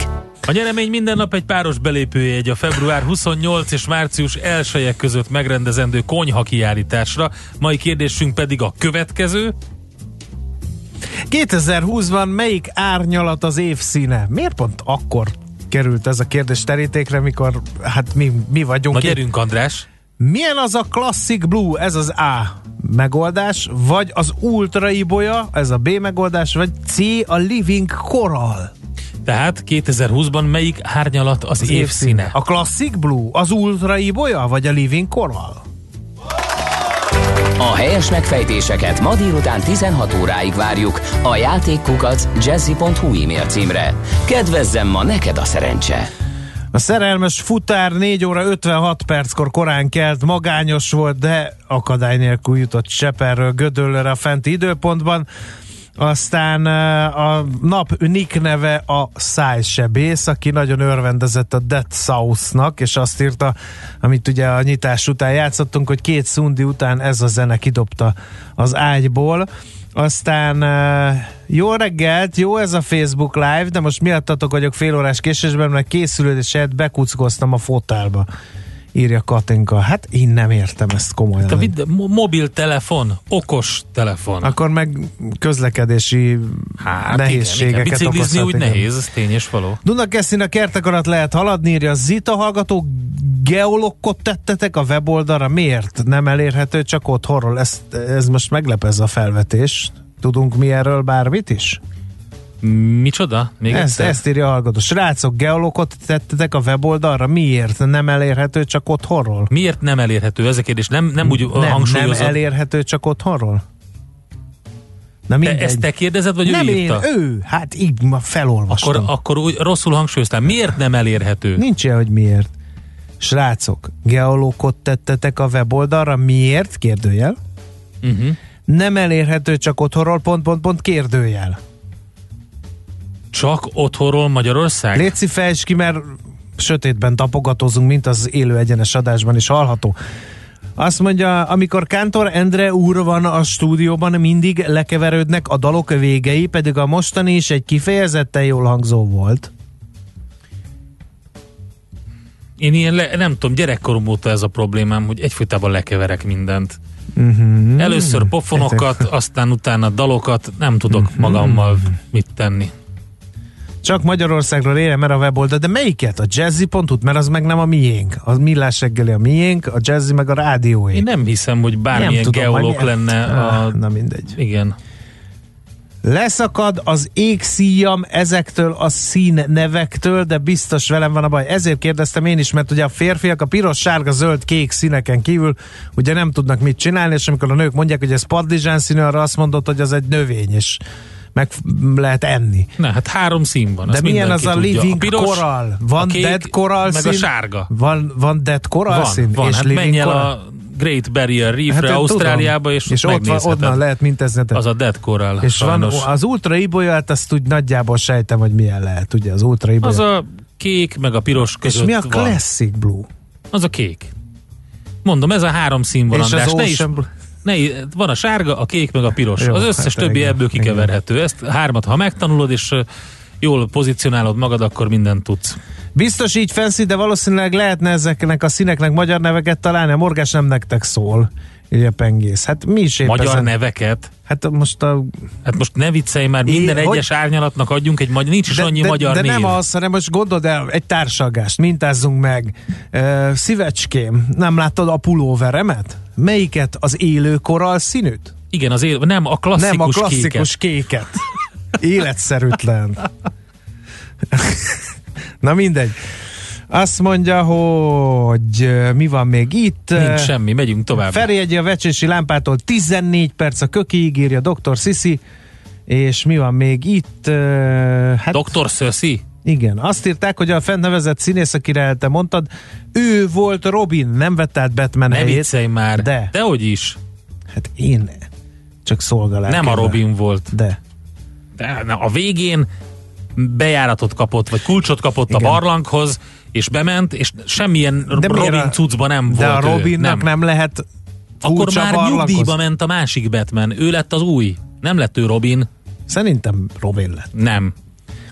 A 0.46 0.52
nyeremény 0.52 0.90
minden 0.90 1.16
nap 1.16 1.34
egy 1.34 1.44
páros 1.44 1.78
belépőjegy 1.78 2.48
a 2.48 2.54
február 2.54 3.02
28 3.02 3.72
és 3.72 3.86
március 3.86 4.34
1 4.34 4.96
között 4.96 5.30
megrendezendő 5.30 6.00
konyha 6.06 6.42
kiállításra. 6.42 7.30
Mai 7.60 7.76
kérdésünk 7.76 8.34
pedig 8.34 8.62
a 8.62 8.72
következő. 8.78 9.54
2020-ban 11.30 12.34
melyik 12.34 12.66
árnyalat 12.74 13.44
az 13.44 13.56
év 13.56 13.78
színe? 13.78 14.26
Miért 14.28 14.54
pont 14.54 14.82
akkor 14.84 15.26
került 15.68 16.06
ez 16.06 16.20
a 16.20 16.24
kérdés 16.24 16.64
terítékre, 16.64 17.20
mikor 17.20 17.60
hát 17.82 18.14
mi, 18.14 18.32
mi 18.48 18.62
vagyunk 18.62 18.96
Na 18.96 19.02
itt. 19.02 19.14
gyerünk 19.14 19.36
András! 19.36 19.88
Milyen 20.20 20.56
az 20.56 20.74
a 20.74 20.82
Classic 20.90 21.46
Blue? 21.46 21.80
Ez 21.80 21.94
az 21.94 22.08
A 22.08 22.60
megoldás, 22.90 23.68
vagy 23.72 24.10
az 24.14 24.32
Ultra 24.40 24.90
Ibolya, 24.90 25.48
ez 25.52 25.70
a 25.70 25.76
B 25.76 25.88
megoldás, 25.88 26.54
vagy 26.54 26.70
C 26.86 26.98
a 27.26 27.36
Living 27.36 27.92
Coral? 27.92 28.72
Tehát 29.24 29.64
2020-ban 29.66 30.50
melyik 30.50 30.78
árnyalat 30.82 31.44
az, 31.44 31.60
az 31.60 31.70
évszíne? 31.70 32.30
A 32.32 32.42
Classic 32.42 32.96
Blue, 32.96 33.28
az 33.32 33.50
Ultra 33.50 33.96
Ibolya, 33.96 34.46
vagy 34.48 34.66
a 34.66 34.70
Living 34.70 35.08
Coral? 35.08 35.62
A 37.58 37.74
helyes 37.74 38.10
megfejtéseket 38.10 39.00
ma 39.00 39.14
délután 39.14 39.60
16 39.60 40.14
óráig 40.20 40.54
várjuk 40.54 41.00
a 41.22 41.36
játékkukac 41.36 42.28
jazzy.hu 42.44 43.22
e-mail 43.22 43.46
címre. 43.46 43.94
Kedvezzem 44.26 44.88
ma 44.88 45.04
neked 45.04 45.38
a 45.38 45.44
szerencse! 45.44 46.27
A 46.70 46.78
szerelmes 46.78 47.40
futár 47.40 47.92
4 47.92 48.24
óra 48.24 48.42
56 48.42 49.02
perckor 49.02 49.50
korán 49.50 49.88
kelt, 49.88 50.24
magányos 50.24 50.90
volt, 50.90 51.18
de 51.18 51.56
akadály 51.66 52.16
nélkül 52.16 52.58
jutott 52.58 52.84
Cseperről 52.84 53.52
Gödöllőre 53.52 54.10
a 54.10 54.14
fenti 54.14 54.50
időpontban. 54.50 55.26
Aztán 55.96 56.66
eh, 56.66 57.18
a 57.18 57.44
nap 57.62 57.96
Nick 57.98 58.40
neve 58.40 58.74
a 58.74 59.08
szájsebész, 59.14 60.26
aki 60.26 60.50
nagyon 60.50 60.80
örvendezett 60.80 61.54
a 61.54 61.58
Dead 61.58 61.92
South-nak, 61.92 62.80
és 62.80 62.96
azt 62.96 63.22
írta, 63.22 63.54
amit 64.00 64.28
ugye 64.28 64.46
a 64.46 64.62
nyitás 64.62 65.08
után 65.08 65.32
játszottunk, 65.32 65.88
hogy 65.88 66.00
két 66.00 66.26
szundi 66.26 66.62
után 66.62 67.00
ez 67.00 67.20
a 67.20 67.26
zene 67.26 67.56
kidobta 67.56 68.14
az 68.54 68.76
ágyból. 68.76 69.48
Aztán 69.98 70.64
jó 71.46 71.74
reggelt, 71.74 72.36
jó 72.36 72.56
ez 72.56 72.72
a 72.72 72.80
Facebook 72.80 73.34
Live, 73.34 73.66
de 73.70 73.80
most 73.80 74.00
miattatok 74.00 74.50
vagyok 74.50 74.74
fél 74.74 74.96
órás 74.96 75.20
késésben, 75.20 75.70
mert 75.70 75.88
készülődéset 75.88 76.74
bekuckoztam 76.74 77.52
a 77.52 77.56
fotelba 77.56 78.26
írja 78.92 79.22
Katinka. 79.22 79.78
Hát 79.78 80.06
én 80.10 80.28
nem 80.28 80.50
értem 80.50 80.88
ezt 80.94 81.14
komolyan. 81.14 81.48
Te 81.48 81.56
vidd, 81.56 81.80
mo- 81.86 82.08
mobiltelefon, 82.08 83.18
okos 83.28 83.82
telefon. 83.92 84.42
Akkor 84.42 84.68
meg 84.68 84.98
közlekedési 85.38 86.38
Hát 86.84 87.16
nehézségeket 87.16 87.86
igen, 87.86 87.98
igen. 87.98 88.10
Biciklizni 88.10 88.40
úgy 88.40 88.54
igen. 88.54 88.68
nehéz, 88.68 88.96
ez 88.96 89.10
tény 89.14 89.30
és 89.30 89.50
való. 89.50 89.78
Dunakeszin 89.82 90.40
a 90.40 90.46
kertek 90.46 90.86
alatt 90.86 91.06
lehet 91.06 91.32
haladni, 91.32 91.70
írja 91.70 91.94
Zita 91.94 92.36
hallgató. 92.36 92.86
Geolokkot 93.42 94.22
tettetek 94.22 94.76
a 94.76 94.82
weboldalra, 94.82 95.48
miért 95.48 96.02
nem 96.04 96.28
elérhető 96.28 96.82
csak 96.82 97.08
otthonról? 97.08 97.58
Ez, 97.58 97.82
ez 97.90 98.28
most 98.28 98.50
meglep 98.50 98.84
ez 98.84 98.98
a 99.00 99.06
felvetés. 99.06 99.92
Tudunk 100.20 100.56
mi 100.56 100.72
erről 100.72 101.02
bármit 101.02 101.50
is? 101.50 101.80
Micsoda? 103.02 103.52
Még 103.58 103.72
ezt, 103.72 103.82
egyszer? 103.82 104.08
ezt 104.08 104.26
írja 104.26 104.46
a 104.46 104.50
hallgató. 104.50 104.80
Srácok, 104.80 105.36
geolokot 105.36 105.94
tettetek 106.06 106.54
a 106.54 106.60
weboldalra, 106.66 107.26
miért 107.26 107.78
nem 107.78 108.08
elérhető 108.08 108.64
csak 108.64 108.88
otthonról? 108.88 109.46
Miért 109.50 109.80
nem 109.80 109.98
elérhető 109.98 110.46
ez 110.46 110.58
a 110.58 110.62
kérdés? 110.62 110.88
Nem, 110.88 111.10
nem 111.14 111.30
úgy 111.30 111.40
nem, 111.40 111.60
nem 111.60 111.70
hangsúlyozod. 111.70 112.26
elérhető 112.26 112.82
csak 112.82 113.06
otthonról? 113.06 113.62
Na 115.26 115.34
te, 115.34 115.36
mindegy. 115.36 115.60
ezt 115.60 115.78
te 115.78 115.90
kérdezed, 115.90 116.34
vagy 116.34 116.50
nem 116.50 116.68
ő 116.68 116.70
én, 116.70 116.76
írta? 116.76 117.00
ő. 117.16 117.40
Hát 117.44 117.74
így 117.74 118.02
ma 118.02 118.18
felolvastam. 118.18 118.94
Akkor, 118.94 119.12
akkor 119.12 119.38
úgy 119.38 119.56
rosszul 119.58 119.94
hangsúlyoztál. 119.94 120.40
Miért 120.40 120.76
nem 120.76 120.94
elérhető? 120.94 121.56
Nincs 121.56 121.84
ilyen, 121.84 121.96
hogy 121.96 122.08
miért. 122.08 122.50
Srácok, 123.16 123.90
geolókot 124.04 124.74
tettetek 124.74 125.38
a 125.38 125.46
weboldalra, 125.52 126.16
miért? 126.16 126.76
Kérdőjel. 126.76 127.36
Uh-huh. 128.02 128.36
Nem 128.64 128.96
elérhető 128.96 129.56
csak 129.56 129.80
otthonról, 129.80 130.18
pont, 130.18 130.42
pont, 130.42 130.60
pont, 130.60 130.80
kérdőjel. 130.80 131.58
Csak 133.38 133.68
otthonról 133.72 134.28
Magyarország? 134.28 134.98
Léci 134.98 135.26
fejtsd 135.26 135.64
ki, 135.64 135.74
mert 135.74 135.98
sötétben 136.56 137.16
tapogatózunk, 137.16 137.88
mint 137.88 138.06
az 138.06 138.28
élő 138.32 138.56
egyenes 138.56 138.94
adásban 138.94 139.36
is 139.36 139.46
hallható. 139.46 139.94
Azt 140.74 140.98
mondja, 141.00 141.42
amikor 141.42 141.86
Kántor 141.86 142.30
Endre 142.32 142.72
úr 142.72 143.04
van 143.04 143.24
a 143.24 143.42
stúdióban, 143.42 144.20
mindig 144.20 144.64
lekeverődnek 144.66 145.48
a 145.48 145.56
dalok 145.56 145.90
végei, 145.90 146.46
pedig 146.46 146.76
a 146.76 146.86
mostani 146.86 147.34
is 147.34 147.50
egy 147.50 147.64
kifejezetten 147.64 148.44
jól 148.44 148.64
hangzó 148.64 149.08
volt. 149.08 149.52
Én 152.56 152.74
ilyen, 152.74 152.94
le, 152.94 153.16
nem 153.16 153.32
tudom, 153.32 153.54
gyerekkorom 153.54 154.06
óta 154.06 154.30
ez 154.30 154.42
a 154.42 154.48
problémám, 154.48 155.06
hogy 155.06 155.20
egyfolytában 155.20 155.70
lekeverek 155.70 156.24
mindent. 156.24 156.80
Uh-huh. 157.16 157.82
Először 157.82 158.28
pofonokat, 158.28 159.02
aztán 159.02 159.50
utána 159.50 159.88
dalokat, 159.88 160.52
nem 160.58 160.78
tudok 160.78 161.16
magammal 161.16 161.78
mit 162.10 162.26
tenni. 162.34 162.70
Csak 163.80 164.02
Magyarországról 164.02 164.78
érem 164.78 165.02
el 165.02 165.10
a 165.10 165.16
weboldal, 165.16 165.58
de 165.58 165.66
melyiket? 165.66 166.20
A 166.20 166.24
jazzy.hu, 166.26 166.96
mert 167.02 167.16
az 167.16 167.28
meg 167.28 167.44
nem 167.44 167.58
a 167.58 167.64
miénk. 167.64 168.16
A 168.24 168.38
millás 168.38 168.80
reggeli 168.80 169.10
a 169.10 169.18
miénk, 169.18 169.66
a 169.66 169.78
jazzy 169.80 170.12
meg 170.12 170.30
a 170.30 170.34
rádióé. 170.34 170.94
Én 170.94 171.02
nem 171.02 171.24
hiszem, 171.24 171.60
hogy 171.60 171.78
bármilyen 171.78 172.12
Nem 172.12 172.22
tudom, 172.22 172.42
geológ 172.42 172.80
lenne 172.80 173.22
a... 173.24 173.70
Na 173.76 173.88
mindegy. 173.88 174.34
Igen. 174.36 174.74
Leszakad 176.02 176.80
az 176.84 177.10
égszíjam 177.12 178.04
ezektől 178.08 178.72
a 178.72 178.88
szín 178.88 179.44
nevektől, 179.48 180.24
de 180.24 180.38
biztos 180.38 180.88
velem 180.88 181.12
van 181.12 181.24
a 181.24 181.28
baj. 181.28 181.46
Ezért 181.48 181.78
kérdeztem 181.78 182.24
én 182.26 182.38
is, 182.38 182.52
mert 182.52 182.70
ugye 182.70 182.84
a 182.84 182.88
férfiak 182.88 183.42
a 183.42 183.46
piros, 183.46 183.78
sárga, 183.78 184.10
zöld, 184.10 184.44
kék 184.44 184.70
színeken 184.70 185.22
kívül 185.22 185.54
ugye 185.96 186.12
nem 186.12 186.30
tudnak 186.30 186.60
mit 186.60 186.76
csinálni, 186.76 187.14
és 187.14 187.28
amikor 187.28 187.50
a 187.50 187.54
nők 187.54 187.72
mondják, 187.72 187.98
hogy 187.98 188.12
ez 188.12 188.22
padlizsán 188.22 188.78
színű, 188.78 189.00
arra 189.00 189.22
azt 189.22 189.36
mondod, 189.36 189.66
hogy 189.66 189.80
az 189.80 189.92
egy 189.92 190.04
növény, 190.04 190.54
és 190.54 190.78
meg 191.38 191.50
lehet 191.96 192.24
enni. 192.24 192.66
Na, 192.76 192.90
hát 192.92 193.06
három 193.06 193.42
szín 193.42 193.74
van. 193.74 193.90
De 193.90 194.00
milyen 194.00 194.30
az 194.30 194.46
a 194.46 194.52
tudja. 194.52 194.70
living 194.70 194.92
a 194.94 194.96
piros, 194.96 195.24
coral? 195.36 195.76
Van 195.80 196.02
a 196.08 196.12
kék, 196.12 196.22
dead 196.22 196.48
coral 196.50 196.90
meg 196.92 197.02
szín? 197.02 197.10
a 197.10 197.14
sárga. 197.14 197.66
Van, 197.68 198.12
van 198.16 198.40
dead 198.42 198.66
coral 198.68 198.96
Van, 199.00 199.10
szín? 199.10 199.32
van. 199.32 199.48
És 199.48 199.54
Hát 199.54 199.64
living 199.64 199.80
menj 199.84 199.98
el 199.98 200.04
coral? 200.06 200.30
a 200.30 200.46
Great 200.78 201.12
Barrier 201.12 201.54
Reefre, 201.54 201.88
Hát 201.88 201.96
Ausztráliába, 201.96 202.72
és, 202.72 202.84
tudom. 202.84 203.20
és 203.22 203.28
ott 203.28 203.42
van, 203.44 203.52
onnan 203.52 203.78
lehet 203.78 204.00
mintezni. 204.00 204.42
Az 204.48 204.66
a 204.66 204.72
dead 204.72 205.00
coral, 205.00 205.38
És 205.42 205.54
sajnos. 205.54 206.02
van 206.02 206.12
az 206.12 206.22
ultra 206.22 206.56
ibolyát, 206.56 207.10
azt 207.10 207.32
úgy 207.32 207.42
nagyjából 207.42 207.96
sejtem, 207.96 208.38
hogy 208.38 208.52
milyen 208.52 208.82
lehet, 208.82 209.14
ugye 209.14 209.32
az 209.32 209.42
ultra 209.42 209.72
ibolya. 209.72 209.94
Az 209.94 209.98
a 210.00 210.24
kék, 210.56 210.98
meg 210.98 211.14
a 211.14 211.20
piros 211.20 211.56
között 211.56 211.80
És 211.80 211.86
mi 211.86 211.92
a 211.92 212.00
van. 212.00 212.10
classic 212.10 212.78
blue? 212.78 213.02
Az 213.50 213.64
a 213.64 213.68
kék. 213.68 214.06
Mondom, 215.02 215.32
ez 215.32 215.42
a 215.42 215.50
három 215.50 215.82
szín 215.82 216.08
van, 216.08 216.18
És 216.18 216.24
az. 216.24 216.52
Ne 216.52 216.64
is, 216.64 216.72
Ocean 216.72 216.92
Blue- 216.92 217.10
ne, 217.42 217.54
van 217.96 218.08
a 218.08 218.14
sárga, 218.14 218.58
a 218.58 218.66
kék, 218.66 218.92
meg 218.92 219.04
a 219.04 219.10
piros. 219.10 219.46
Jó, 219.46 219.54
az 219.54 219.62
összes 219.62 219.94
hát 219.94 220.04
többi 220.04 220.18
igen, 220.18 220.28
ebből 220.28 220.48
kikeverhető. 220.48 221.22
Ezt 221.22 221.44
hármat, 221.44 221.84
ha 221.84 221.96
megtanulod, 221.96 222.50
és 222.50 222.74
jól 223.38 223.68
pozícionálod 223.68 224.36
magad, 224.36 224.60
akkor 224.60 224.88
mindent 224.88 225.22
tudsz. 225.22 225.56
Biztos 225.92 226.34
így 226.34 226.52
fancy, 226.52 226.84
de 226.84 226.96
valószínűleg 226.96 227.52
lehetne 227.52 227.90
ezeknek 227.90 228.42
a 228.42 228.48
színeknek 228.48 228.92
magyar 228.92 229.20
neveket 229.20 229.58
találni, 229.58 229.92
a 229.92 229.96
morgás 229.96 230.30
nem 230.30 230.44
nektek 230.44 230.82
szól. 230.82 231.30
Így 231.70 231.84
a 231.84 231.90
pengész. 231.90 232.44
Hát 232.44 232.64
mi 232.66 232.80
is 232.80 232.98
épp 232.98 233.06
Magyar 233.06 233.26
ezen... 233.26 233.42
neveket. 233.42 234.10
Hát 234.24 234.50
most 234.50 234.82
a... 234.82 235.04
Hát 235.44 235.56
most 235.56 235.76
ne 235.76 235.90
viccelj 235.90 236.26
már, 236.26 236.44
minden 236.44 236.76
É, 236.76 236.84
hogy- 236.84 236.96
egyes 236.96 237.10
árnyalatnak 237.10 237.70
adjunk 237.70 238.00
egy 238.00 238.08
magyar, 238.08 238.30
nincs 238.32 238.48
is 238.48 238.56
de, 238.56 238.62
annyi 238.62 238.80
de, 238.80 238.88
magyar 238.88 239.14
de 239.14 239.20
név. 239.20 239.30
nem 239.30 239.44
az, 239.44 239.70
hanem 239.70 239.90
most 239.90 240.10
gondold 240.10 240.44
el, 240.44 240.70
egy 240.70 240.82
társalgást, 240.84 241.58
mintázzunk 241.58 242.20
meg. 242.20 242.54
Uh, 242.92 243.32
szívecském, 243.32 244.26
nem 244.36 244.56
láttad 244.56 244.88
a 244.88 244.96
pulóveremet? 244.96 245.96
Melyiket? 246.20 246.76
Az 246.80 247.02
élő 247.02 247.36
koral 247.36 247.78
színűt? 247.78 248.34
Igen, 248.50 248.72
az 248.72 248.82
él, 248.82 248.98
nem 248.98 249.26
a 249.26 249.36
klasszikus, 249.36 249.76
nem 249.76 249.80
a 249.80 249.90
klasszikus 249.90 250.56
kéket. 250.56 251.06
kéket. 251.10 251.92
Életszerűtlen. 251.92 252.98
Na 255.40 255.54
mindegy. 255.54 255.90
Azt 256.66 257.02
mondja, 257.02 257.42
hogy 257.42 258.70
mi 258.94 259.06
van 259.06 259.26
még 259.26 259.52
itt? 259.52 259.88
Nincs 259.88 260.20
semmi, 260.20 260.52
megyünk 260.52 260.84
tovább. 260.84 261.12
Ferjegyi 261.12 261.56
a 261.56 261.62
vecsési 261.62 262.06
lámpától 262.06 262.58
14 262.58 263.32
perc 263.32 263.60
a 263.60 263.66
kökiig 263.66 264.16
írja 264.16 264.40
Dr. 264.40 264.76
Sisi, 264.76 265.20
és 265.84 266.24
mi 266.24 266.38
van 266.38 266.54
még 266.54 266.84
itt? 266.84 267.26
Hát 268.16 268.36
Dr. 268.36 268.70
Szöszi? 268.70 269.20
Igen, 269.44 269.78
azt 269.78 270.06
írták, 270.06 270.36
hogy 270.36 270.50
a 270.50 270.60
fent 270.60 270.80
nevezett 270.80 271.18
színész, 271.18 271.54
akire 271.54 271.94
te 271.94 272.08
mondtad, 272.08 272.46
ő 272.92 273.28
volt 273.28 273.64
Robin, 273.64 274.08
nem 274.08 274.34
vett 274.34 274.58
át 274.58 274.72
Batman 274.74 275.08
Ne 275.08 275.16
helyét. 275.16 275.72
már. 275.72 276.02
De. 276.02 276.28
Dehogy 276.32 276.62
is. 276.62 276.98
Hát 277.54 277.70
én 277.76 278.10
csak 278.84 279.00
szolgálás. 279.00 279.52
Nem 279.52 279.66
a 279.66 279.74
Robin 279.74 280.14
volt. 280.14 280.54
De. 280.54 280.80
De 281.56 281.82
na, 281.86 281.96
a 281.98 282.08
végén 282.08 282.66
bejáratot 283.34 284.14
kapott, 284.14 284.48
vagy 284.48 284.62
kulcsot 284.62 285.00
kapott 285.00 285.28
Igen. 285.30 285.44
a 285.44 285.48
barlanghoz, 285.50 286.20
és 286.52 286.68
bement, 286.68 287.12
és 287.12 287.32
semmilyen 287.44 288.04
De 288.20 288.26
Robin 288.26 288.52
a- 288.52 288.68
cuccba 288.68 289.06
nem 289.06 289.32
De 289.32 289.46
volt 289.52 289.64
a 289.64 289.68
ő. 289.68 289.72
Robinnak 289.76 290.16
nem, 290.16 290.26
nem 290.26 290.42
lehet 290.42 290.86
Akkor 291.40 291.74
már 291.74 291.94
barlanghoz? 291.94 292.28
nyugdíjba 292.28 292.56
ment 292.56 292.82
a 292.82 292.86
másik 292.86 293.28
Batman. 293.30 293.80
Ő 293.80 293.90
lett 293.90 294.12
az 294.12 294.22
új. 294.22 294.56
Nem 294.80 294.98
lett 294.98 295.16
ő 295.16 295.26
Robin. 295.26 295.68
Szerintem 296.04 296.68
Robin 296.80 297.10
lett. 297.10 297.30
Nem. 297.32 297.72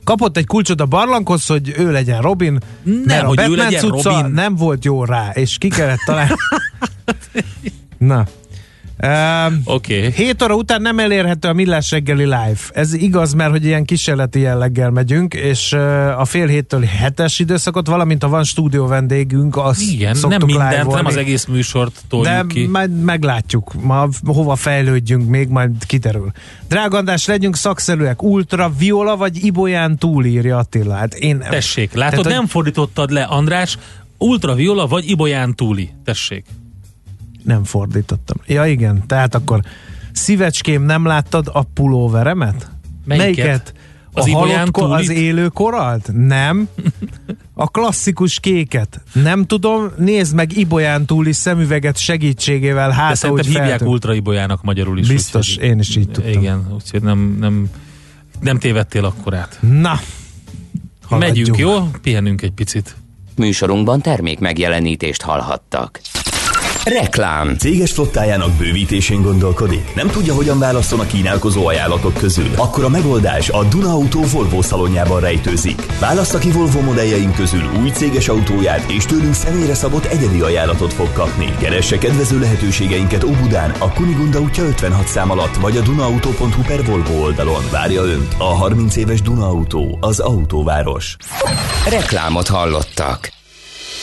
Kapott 0.06 0.36
egy 0.36 0.46
kulcsot 0.46 0.80
a 0.80 0.86
barlanghoz, 0.86 1.46
hogy 1.46 1.74
ő 1.76 1.92
legyen 1.92 2.22
Robin, 2.22 2.58
mert 3.04 3.22
a 3.22 3.26
hogy 3.26 3.38
ő 3.38 3.46
Batman 3.46 3.64
legyen 3.64 3.80
cucca 3.80 4.10
Robin. 4.10 4.32
nem 4.32 4.56
volt 4.56 4.84
jó 4.84 5.04
rá, 5.04 5.30
és 5.34 5.58
ki 5.58 5.68
kellett 5.68 5.98
találni. 6.06 6.34
Na. 7.98 8.24
Um, 9.02 9.60
Oké. 9.64 9.96
Okay. 9.96 10.12
7 10.12 10.42
óra 10.42 10.54
után 10.54 10.82
nem 10.82 10.98
elérhető 10.98 11.48
a 11.48 11.52
Millás 11.52 11.90
reggeli 11.90 12.24
live. 12.24 12.58
Ez 12.72 12.92
igaz, 12.92 13.32
mert 13.32 13.50
hogy 13.50 13.64
ilyen 13.64 13.84
kísérleti 13.84 14.40
jelleggel 14.40 14.90
megyünk, 14.90 15.34
és 15.34 15.72
uh, 15.72 16.20
a 16.20 16.24
fél 16.24 16.46
héttől 16.46 16.82
hetes 16.82 17.38
időszakot, 17.38 17.86
valamint 17.86 18.22
ha 18.22 18.28
van 18.28 18.44
stúdió 18.44 18.86
vendégünk, 18.86 19.56
azt 19.56 19.80
Igen, 19.80 20.16
nem 20.28 20.40
mindent, 20.46 20.92
nem 20.92 21.06
az 21.06 21.16
egész 21.16 21.44
műsort 21.44 22.00
toljuk 22.08 22.28
De 22.28 22.44
ki. 22.48 22.66
majd 22.66 23.02
meglátjuk, 23.02 23.72
ma 23.82 24.08
hova 24.24 24.56
fejlődjünk, 24.56 25.28
még 25.28 25.48
majd 25.48 25.70
kiterül. 25.86 26.32
Drága 26.68 26.96
András, 26.96 27.26
legyünk 27.26 27.56
szakszerűek, 27.56 28.22
ultra, 28.22 28.72
viola 28.78 29.16
vagy 29.16 29.44
ibolyán 29.44 29.98
túlírja 29.98 30.58
Attila. 30.58 30.94
Hát 30.94 31.14
én, 31.14 31.38
Tessék, 31.50 31.92
látod, 31.92 32.22
Tehát, 32.22 32.38
nem 32.38 32.46
fordítottad 32.46 33.10
le, 33.10 33.22
András, 33.22 33.78
ultraviola 34.18 34.86
vagy 34.86 35.10
ibolyán 35.10 35.54
túli. 35.54 35.90
Tessék. 36.04 36.44
Nem 37.46 37.64
fordítottam. 37.64 38.36
Ja 38.46 38.66
igen, 38.66 39.06
tehát 39.06 39.34
akkor 39.34 39.60
szívecském, 40.12 40.82
nem 40.82 41.04
láttad 41.06 41.50
a 41.52 41.62
pulóveremet? 41.62 42.70
Melyiket? 43.04 43.72
A 44.12 44.18
Az 44.20 44.26
ibolyán 44.26 44.56
halott 44.58 44.70
ko- 44.70 44.90
az 44.92 45.08
élő 45.10 45.48
koralt? 45.48 46.10
Nem. 46.12 46.68
A 47.54 47.66
klasszikus 47.68 48.40
kéket. 48.40 49.00
Nem 49.12 49.44
tudom, 49.46 49.90
nézd 49.98 50.34
meg 50.34 50.56
Ibolyán 50.56 51.06
túli 51.06 51.32
szemüveget 51.32 51.96
segítségével, 51.96 52.88
De 52.88 52.94
hát 52.94 53.16
szerintem 53.16 53.44
hívják 53.46 53.68
feltűnt. 53.68 53.90
ultra 53.90 54.14
ibolyának 54.14 54.62
magyarul 54.62 54.98
is. 54.98 55.08
Biztos, 55.08 55.48
úgyhogy- 55.50 55.64
én 55.64 55.78
is 55.78 55.96
így 55.96 56.08
tudtam. 56.10 56.32
Igen, 56.32 56.66
úgyhogy 56.74 57.02
nem, 57.02 57.36
nem, 57.40 57.70
nem 58.40 58.58
tévedtél 58.58 59.04
akkorát. 59.04 59.58
Na, 59.60 60.00
Haladjunk. 61.06 61.36
Megyünk, 61.56 61.58
jó? 61.58 61.90
Pihenünk 62.02 62.42
egy 62.42 62.52
picit. 62.52 62.96
Műsorunkban 63.36 64.00
termék 64.00 64.38
megjelenítést 64.38 65.22
hallhattak. 65.22 66.00
Reklám. 66.86 67.56
Céges 67.56 67.92
flottájának 67.92 68.52
bővítésén 68.52 69.22
gondolkodik? 69.22 69.94
Nem 69.94 70.08
tudja, 70.08 70.34
hogyan 70.34 70.58
válasszon 70.58 71.00
a 71.00 71.06
kínálkozó 71.06 71.66
ajánlatok 71.66 72.14
közül? 72.14 72.50
Akkor 72.56 72.84
a 72.84 72.88
megoldás 72.88 73.48
a 73.48 73.64
Duna 73.64 73.90
Auto 73.90 74.20
Volvo 74.20 74.62
szalonjában 74.62 75.20
rejtőzik. 75.20 75.82
Válassza 76.00 76.38
ki 76.38 76.50
Volvo 76.50 76.80
modelljeink 76.80 77.34
közül 77.34 77.70
új 77.80 77.90
céges 77.90 78.28
autóját, 78.28 78.90
és 78.90 79.04
tőlünk 79.04 79.34
személyre 79.34 79.74
szabott 79.74 80.04
egyedi 80.04 80.40
ajánlatot 80.40 80.92
fog 80.92 81.12
kapni. 81.12 81.54
Keresse 81.58 81.98
kedvező 81.98 82.38
lehetőségeinket 82.38 83.24
Óbudán, 83.24 83.70
a 83.78 83.92
Kunigunda 83.92 84.40
útja 84.40 84.64
56 84.64 85.06
szám 85.06 85.30
alatt, 85.30 85.56
vagy 85.56 85.76
a 85.76 85.82
dunaauto.hu 85.82 86.62
per 86.66 86.84
Volvo 86.84 87.22
oldalon. 87.22 87.64
Várja 87.70 88.02
Önt 88.02 88.34
a 88.38 88.54
30 88.54 88.96
éves 88.96 89.22
Duna 89.22 89.46
Auto, 89.46 89.96
az 90.00 90.18
autóváros. 90.18 91.16
Reklámot 91.88 92.48
hallottak. 92.48 93.35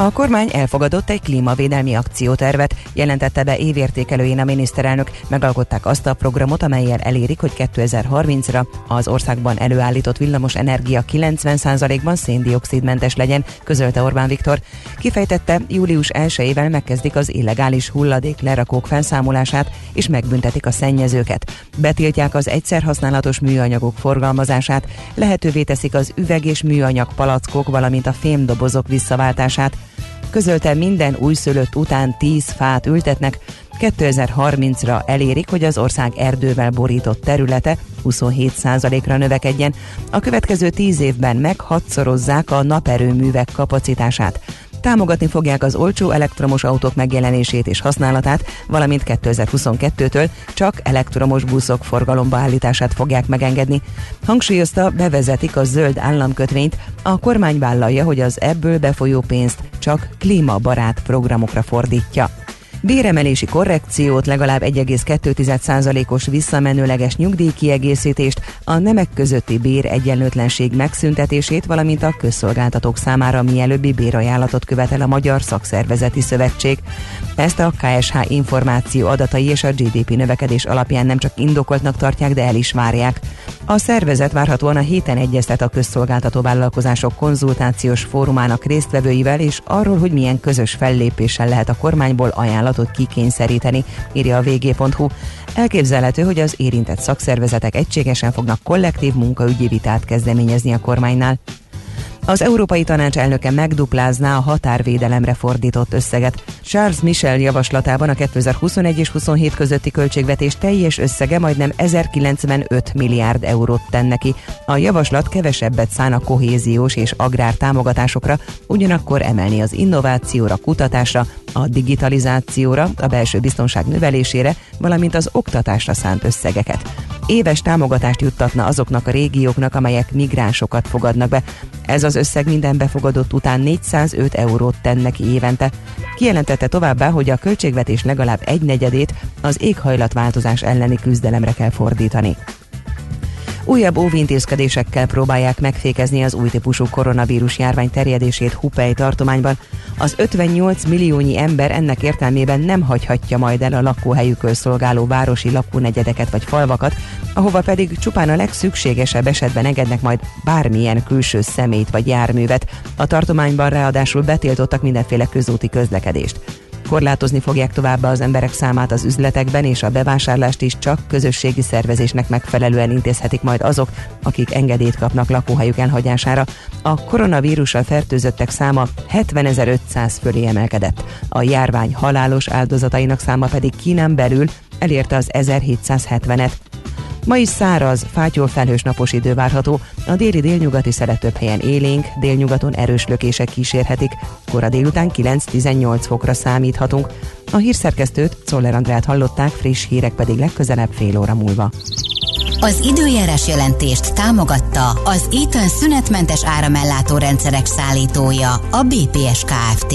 A 0.00 0.10
kormány 0.10 0.48
elfogadott 0.52 1.10
egy 1.10 1.20
klímavédelmi 1.20 1.94
akciótervet, 1.94 2.74
jelentette 2.92 3.42
be 3.42 3.56
évértékelőjén 3.56 4.38
a 4.38 4.44
miniszterelnök. 4.44 5.10
Megalkották 5.28 5.86
azt 5.86 6.06
a 6.06 6.14
programot, 6.14 6.62
amelyel 6.62 6.98
elérik, 6.98 7.40
hogy 7.40 7.52
2030-ra 7.56 8.66
az 8.88 9.08
országban 9.08 9.58
előállított 9.58 10.16
villamos 10.16 10.56
energia 10.56 11.04
90%-ban 11.12 12.16
széndiokszidmentes 12.16 13.16
legyen, 13.16 13.44
közölte 13.64 14.02
Orbán 14.02 14.28
Viktor. 14.28 14.60
Kifejtette, 14.98 15.60
július 15.68 16.10
1-ével 16.14 16.70
megkezdik 16.70 17.16
az 17.16 17.34
illegális 17.34 17.88
hulladék 17.88 18.40
lerakók 18.40 18.86
felszámolását, 18.86 19.70
és 19.92 20.08
megbüntetik 20.08 20.66
a 20.66 20.70
szennyezőket. 20.70 21.66
Betiltják 21.76 22.34
az 22.34 22.48
egyszerhasználatos 22.48 23.40
műanyagok 23.40 23.98
forgalmazását, 23.98 24.86
lehetővé 25.14 25.62
teszik 25.62 25.94
az 25.94 26.12
üveg 26.14 26.44
és 26.44 26.62
műanyag 26.62 27.14
palackok, 27.14 27.68
valamint 27.68 28.06
a 28.06 28.12
fémdobozok 28.12 28.88
visszaváltását. 28.88 29.76
Közölte 30.30 30.74
minden 30.74 31.16
újszülött 31.18 31.76
után 31.76 32.16
10 32.18 32.44
fát 32.44 32.86
ültetnek, 32.86 33.38
2030-ra 33.80 35.02
elérik, 35.06 35.50
hogy 35.50 35.64
az 35.64 35.78
ország 35.78 36.12
erdővel 36.16 36.70
borított 36.70 37.20
területe 37.20 37.76
27%-ra 38.04 39.16
növekedjen. 39.16 39.74
A 40.10 40.20
következő 40.20 40.70
10 40.70 41.00
évben 41.00 41.36
meghatszorozzák 41.36 42.50
a 42.50 42.62
naperőművek 42.62 43.48
kapacitását. 43.52 44.40
Támogatni 44.80 45.26
fogják 45.26 45.62
az 45.62 45.74
olcsó 45.74 46.10
elektromos 46.10 46.64
autók 46.64 46.94
megjelenését 46.94 47.66
és 47.66 47.80
használatát, 47.80 48.44
valamint 48.66 49.02
2022-től 49.06 50.28
csak 50.54 50.74
elektromos 50.82 51.44
buszok 51.44 51.84
forgalomba 51.84 52.36
állítását 52.36 52.94
fogják 52.94 53.26
megengedni. 53.26 53.82
Hangsúlyozta, 54.26 54.90
bevezetik 54.90 55.56
a 55.56 55.64
zöld 55.64 55.98
államkötvényt, 55.98 56.76
a 57.02 57.18
kormány 57.18 57.58
vállalja, 57.58 58.04
hogy 58.04 58.20
az 58.20 58.40
ebből 58.40 58.78
befolyó 58.78 59.20
pénzt 59.20 59.58
csak 59.78 60.08
klímabarát 60.18 61.02
programokra 61.02 61.62
fordítja. 61.62 62.39
Béremelési 62.82 63.46
korrekciót, 63.46 64.26
legalább 64.26 64.62
1,2%-os 64.62 66.26
visszamenőleges 66.26 67.16
nyugdíjkiegészítést, 67.16 68.40
a 68.64 68.78
nemek 68.78 69.08
közötti 69.14 69.58
bér 69.58 69.86
egyenlőtlenség 69.86 70.72
megszüntetését, 70.72 71.64
valamint 71.64 72.02
a 72.02 72.14
közszolgáltatók 72.18 72.96
számára 72.96 73.42
mielőbbi 73.42 73.92
bérajánlatot 73.92 74.64
követel 74.64 75.00
a 75.00 75.06
Magyar 75.06 75.42
Szakszervezeti 75.42 76.20
Szövetség. 76.20 76.78
Ezt 77.36 77.58
a 77.58 77.72
KSH 77.80 78.30
információ 78.30 79.06
adatai 79.06 79.44
és 79.44 79.64
a 79.64 79.72
GDP 79.72 80.10
növekedés 80.10 80.64
alapján 80.64 81.06
nem 81.06 81.18
csak 81.18 81.32
indokoltnak 81.36 81.96
tartják, 81.96 82.34
de 82.34 82.44
el 82.44 82.54
is 82.54 82.72
várják. 82.72 83.20
A 83.64 83.78
szervezet 83.78 84.32
várhatóan 84.32 84.76
a 84.76 84.80
héten 84.80 85.16
egyeztet 85.16 85.62
a 85.62 85.68
közszolgáltató 85.68 86.40
vállalkozások 86.40 87.16
konzultációs 87.16 88.02
fórumának 88.02 88.64
résztvevőivel 88.64 89.40
és 89.40 89.60
arról, 89.64 89.98
hogy 89.98 90.12
milyen 90.12 90.40
közös 90.40 90.72
fellépéssel 90.72 91.48
lehet 91.48 91.68
a 91.68 91.76
kormányból 91.76 92.28
ajánlatot 92.70 92.90
kikényszeríteni, 92.90 93.84
írja 94.12 94.36
a 94.36 94.42
vg.hu. 94.42 95.06
Elképzelhető, 95.54 96.22
hogy 96.22 96.38
az 96.38 96.54
érintett 96.56 97.00
szakszervezetek 97.00 97.74
egységesen 97.74 98.32
fognak 98.32 98.62
kollektív 98.62 99.14
munkaügyi 99.14 99.68
vitát 99.68 100.04
kezdeményezni 100.04 100.72
a 100.72 100.80
kormánynál. 100.80 101.38
Az 102.30 102.42
Európai 102.42 102.84
Tanács 102.84 103.18
elnöke 103.18 103.50
megduplázná 103.50 104.36
a 104.36 104.40
határvédelemre 104.40 105.34
fordított 105.34 105.92
összeget. 105.92 106.44
Charles 106.62 107.00
Michel 107.00 107.38
javaslatában 107.38 108.08
a 108.08 108.14
2021 108.14 108.98
és 108.98 109.08
27 109.08 109.54
közötti 109.54 109.90
költségvetés 109.90 110.56
teljes 110.58 110.98
összege 110.98 111.38
majdnem 111.38 111.72
1095 111.76 112.94
milliárd 112.94 113.44
eurót 113.44 113.80
tenne 113.90 114.16
ki. 114.16 114.34
A 114.66 114.76
javaslat 114.76 115.28
kevesebbet 115.28 115.90
szán 115.90 116.12
a 116.12 116.18
kohéziós 116.18 116.96
és 116.96 117.14
agrár 117.16 117.54
támogatásokra, 117.54 118.38
ugyanakkor 118.66 119.22
emelni 119.22 119.60
az 119.60 119.72
innovációra, 119.72 120.56
kutatásra, 120.56 121.26
a 121.52 121.68
digitalizációra, 121.68 122.90
a 122.96 123.06
belső 123.06 123.38
biztonság 123.38 123.86
növelésére, 123.86 124.54
valamint 124.78 125.14
az 125.14 125.28
oktatásra 125.32 125.94
szánt 125.94 126.24
összegeket. 126.24 126.82
Éves 127.26 127.62
támogatást 127.62 128.20
juttatna 128.20 128.66
azoknak 128.66 129.06
a 129.06 129.10
régióknak, 129.10 129.74
amelyek 129.74 130.12
migránsokat 130.12 130.88
fogadnak 130.88 131.28
be. 131.28 131.42
Ez 131.86 132.04
az 132.04 132.16
összeg 132.20 132.46
minden 132.46 132.76
befogadott 132.76 133.32
után 133.32 133.60
405 133.60 134.34
eurót 134.34 134.74
tenne 134.82 135.10
ki 135.10 135.24
évente. 135.24 135.70
Kijelentette 136.16 136.66
továbbá, 136.66 137.10
hogy 137.10 137.30
a 137.30 137.36
költségvetés 137.36 138.04
legalább 138.04 138.40
egy 138.44 138.62
negyedét 138.62 139.14
az 139.40 139.62
éghajlatváltozás 139.62 140.62
elleni 140.62 140.96
küzdelemre 140.96 141.52
kell 141.52 141.70
fordítani. 141.70 142.36
Újabb 143.70 143.98
óvintézkedésekkel 143.98 145.06
próbálják 145.06 145.60
megfékezni 145.60 146.22
az 146.22 146.34
új 146.34 146.48
típusú 146.48 146.84
koronavírus 146.90 147.58
járvány 147.58 147.90
terjedését 147.90 148.52
Hupei 148.52 148.94
tartományban. 148.94 149.58
Az 149.98 150.14
58 150.16 150.84
milliónyi 150.84 151.38
ember 151.38 151.70
ennek 151.70 152.02
értelmében 152.02 152.60
nem 152.60 152.80
hagyhatja 152.80 153.38
majd 153.38 153.62
el 153.62 153.72
a 153.72 153.80
lakóhelyükről 153.80 154.54
szolgáló 154.54 155.06
városi 155.06 155.50
lakónegyedeket 155.50 156.30
vagy 156.30 156.44
falvakat, 156.44 156.94
ahova 157.34 157.60
pedig 157.60 157.98
csupán 157.98 158.28
a 158.28 158.36
legszükségesebb 158.36 159.26
esetben 159.26 159.64
engednek 159.64 160.00
majd 160.00 160.20
bármilyen 160.44 161.04
külső 161.04 161.40
szemét 161.40 161.90
vagy 161.90 162.06
járművet. 162.06 162.66
A 162.96 163.06
tartományban 163.06 163.68
ráadásul 163.68 164.22
betiltottak 164.22 164.82
mindenféle 164.82 165.26
közúti 165.26 165.68
közlekedést. 165.68 166.40
Korlátozni 166.90 167.40
fogják 167.40 167.72
továbbá 167.72 168.10
az 168.10 168.20
emberek 168.20 168.52
számát 168.52 168.92
az 168.92 169.04
üzletekben, 169.04 169.64
és 169.64 169.82
a 169.82 169.90
bevásárlást 169.90 170.62
is 170.62 170.78
csak 170.78 171.00
közösségi 171.08 171.62
szervezésnek 171.62 172.28
megfelelően 172.28 172.90
intézhetik 172.90 173.42
majd 173.42 173.62
azok, 173.62 173.88
akik 174.22 174.54
engedélyt 174.54 174.96
kapnak 174.96 175.28
lakóhelyük 175.28 175.78
elhagyására. 175.78 176.44
A 176.82 177.04
koronavírussal 177.04 177.82
fertőzöttek 177.82 178.50
száma 178.50 178.86
70.500 179.12 180.12
fölé 180.20 180.46
emelkedett. 180.46 181.04
A 181.28 181.42
járvány 181.42 181.94
halálos 181.94 182.48
áldozatainak 182.48 183.20
száma 183.20 183.46
pedig 183.46 183.76
Kínán 183.76 184.14
belül 184.14 184.44
elérte 184.78 185.16
az 185.16 185.30
1770-et. 185.32 186.52
Ma 187.26 187.36
is 187.36 187.48
száraz, 187.48 188.06
fátyol 188.12 188.48
felhős 188.48 188.82
napos 188.82 189.12
idő 189.12 189.34
várható, 189.34 189.80
a 190.06 190.16
déli 190.16 190.40
délnyugati 190.40 190.90
szelet 190.90 191.20
több 191.20 191.36
helyen 191.36 191.60
élénk, 191.60 192.06
délnyugaton 192.20 192.74
erős 192.74 193.06
lökések 193.06 193.48
kísérhetik, 193.48 194.10
kora 194.50 194.68
délután 194.68 195.10
9-18 195.14 195.98
fokra 196.00 196.34
számíthatunk. 196.34 197.06
A 197.52 197.56
hírszerkesztőt, 197.56 198.36
Czoller 198.44 198.74
Andrát 198.74 199.04
hallották, 199.04 199.50
friss 199.50 199.86
hírek 199.88 200.12
pedig 200.12 200.38
legközelebb 200.38 200.90
fél 200.92 201.18
óra 201.18 201.34
múlva. 201.34 201.70
Az 202.60 202.80
időjárás 202.84 203.48
jelentést 203.48 204.14
támogatta 204.14 204.88
az 204.90 205.28
Eaton 205.32 205.68
szünetmentes 205.68 206.44
áramellátó 206.44 207.16
rendszerek 207.16 207.66
szállítója, 207.66 208.52
a 208.70 208.82
BPS 208.82 209.44
Kft. 209.44 209.94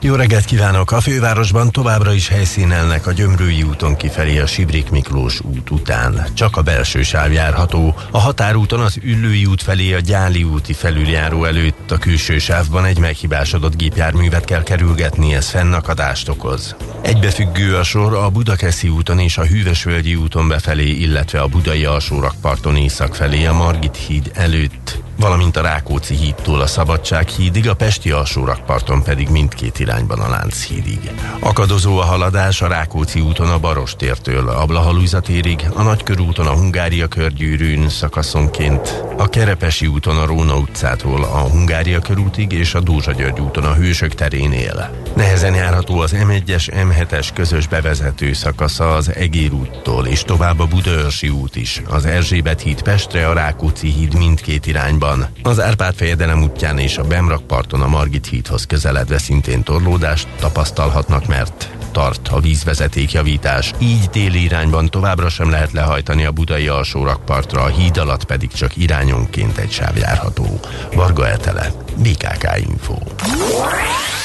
jó 0.00 0.14
reggelt 0.14 0.44
kívánok! 0.44 0.92
A 0.92 1.00
fővárosban 1.00 1.70
továbbra 1.70 2.12
is 2.12 2.28
helyszínelnek 2.28 3.06
a 3.06 3.12
Gyömrői 3.12 3.62
úton 3.62 3.96
kifelé 3.96 4.38
a 4.38 4.46
Sibrik 4.46 4.90
Miklós 4.90 5.40
út 5.40 5.70
után. 5.70 6.26
Csak 6.34 6.56
a 6.56 6.62
belső 6.62 7.02
sáv 7.02 7.32
járható. 7.32 7.94
A 8.10 8.18
határúton 8.18 8.80
az 8.80 8.98
Üllői 9.02 9.44
út 9.44 9.62
felé 9.62 9.94
a 9.94 9.98
Gyáli 9.98 10.42
úti 10.42 10.72
felüljáró 10.72 11.44
előtt 11.44 11.90
a 11.90 11.98
külső 11.98 12.38
sávban 12.38 12.84
egy 12.84 12.98
meghibásodott 12.98 13.76
gépjárművet 13.76 14.44
kell 14.44 14.62
kerülgetni, 14.62 15.34
ez 15.34 15.48
fennakadást 15.48 16.28
okoz. 16.28 16.76
Egybefüggő 17.02 17.76
a 17.76 17.82
sor 17.82 18.14
a 18.14 18.30
Budakeszi 18.30 18.88
úton 18.88 19.18
és 19.18 19.38
a 19.38 19.44
Hűvösvölgyi 19.44 20.14
úton 20.14 20.48
befelé, 20.48 20.90
illetve 20.90 21.40
a 21.40 21.46
Budai 21.46 21.84
alsórakparton 21.84 22.76
észak 22.76 23.14
felé 23.14 23.44
a 23.44 23.52
Margit 23.52 23.96
híd 23.96 24.30
előtt 24.34 25.06
valamint 25.18 25.56
a 25.56 25.62
Rákóczi 25.62 26.14
hídtól 26.14 26.60
a 26.60 26.66
Szabadság 26.66 27.28
hídig, 27.28 27.68
a 27.68 27.74
Pesti 27.74 28.10
alsórakparton 28.10 29.02
pedig 29.02 29.28
mindkét 29.28 29.78
irányban 29.78 30.20
a 30.20 30.28
Lánchídig. 30.28 31.10
Akadozó 31.40 31.98
a 31.98 32.04
haladás 32.04 32.62
a 32.62 32.66
Rákóczi 32.66 33.20
úton 33.20 33.50
a 33.50 33.58
Barostértől 33.58 34.48
a 34.48 34.66
Blahalújza 34.66 35.20
térig, 35.20 35.68
a 35.74 35.82
Nagykörúton 35.82 36.46
a 36.46 36.54
Hungária 36.54 37.08
körgyűrűn 37.08 37.88
szakaszonként, 37.88 39.04
a 39.16 39.28
Kerepesi 39.28 39.86
úton 39.86 40.18
a 40.18 40.26
Róna 40.26 40.56
utcától 40.56 41.22
a 41.22 41.38
Hungária 41.38 42.00
körútig 42.00 42.52
és 42.52 42.74
a 42.74 42.80
Dózsa 42.80 43.12
György 43.12 43.40
úton 43.40 43.64
a 43.64 43.74
Hősök 43.74 44.14
terénél. 44.14 44.90
Nehezen 45.16 45.54
járható 45.54 45.98
az 45.98 46.14
M1-es, 46.16 46.68
M7-es 46.70 47.28
közös 47.34 47.66
bevezető 47.66 48.32
szakasza 48.32 48.94
az 48.94 49.14
Egér 49.14 49.52
úttól 49.52 50.06
és 50.06 50.22
tovább 50.22 50.60
a 50.60 50.66
Budaörsi 50.66 51.28
út 51.28 51.56
is, 51.56 51.82
az 51.88 52.04
Erzsébet 52.04 52.60
híd 52.60 52.82
Pestre, 52.82 53.28
a 53.28 53.32
Rákóczi 53.32 53.88
híd 53.88 54.14
mindkét 54.14 54.66
irányban 54.66 55.07
Budapestban. 55.08 55.28
Az 55.42 55.60
Árpád 55.60 55.94
fejedelem 55.94 56.42
útján 56.42 56.78
és 56.78 56.98
a 56.98 57.02
Bemrakparton 57.02 57.82
a 57.82 57.88
Margit 57.88 58.26
hídhoz 58.26 58.66
közeledve 58.66 59.18
szintén 59.18 59.62
torlódást 59.62 60.28
tapasztalhatnak, 60.40 61.26
mert 61.26 61.70
tart 61.92 62.28
a 62.28 62.40
vízvezeték 62.40 63.12
javítás. 63.12 63.72
Így 63.78 64.10
téli 64.10 64.42
irányban 64.42 64.88
továbbra 64.88 65.28
sem 65.28 65.50
lehet 65.50 65.72
lehajtani 65.72 66.24
a 66.24 66.32
budai 66.32 66.68
alsó 66.68 67.04
rakpartra, 67.04 67.62
a 67.62 67.66
híd 67.66 67.96
alatt 67.96 68.24
pedig 68.24 68.50
csak 68.50 68.76
irányonként 68.76 69.58
egy 69.58 69.70
sáv 69.70 69.96
járható. 69.96 70.60
Varga 70.94 71.28
Etele, 71.28 71.70
BKK 71.96 72.48
Info. 72.68 72.94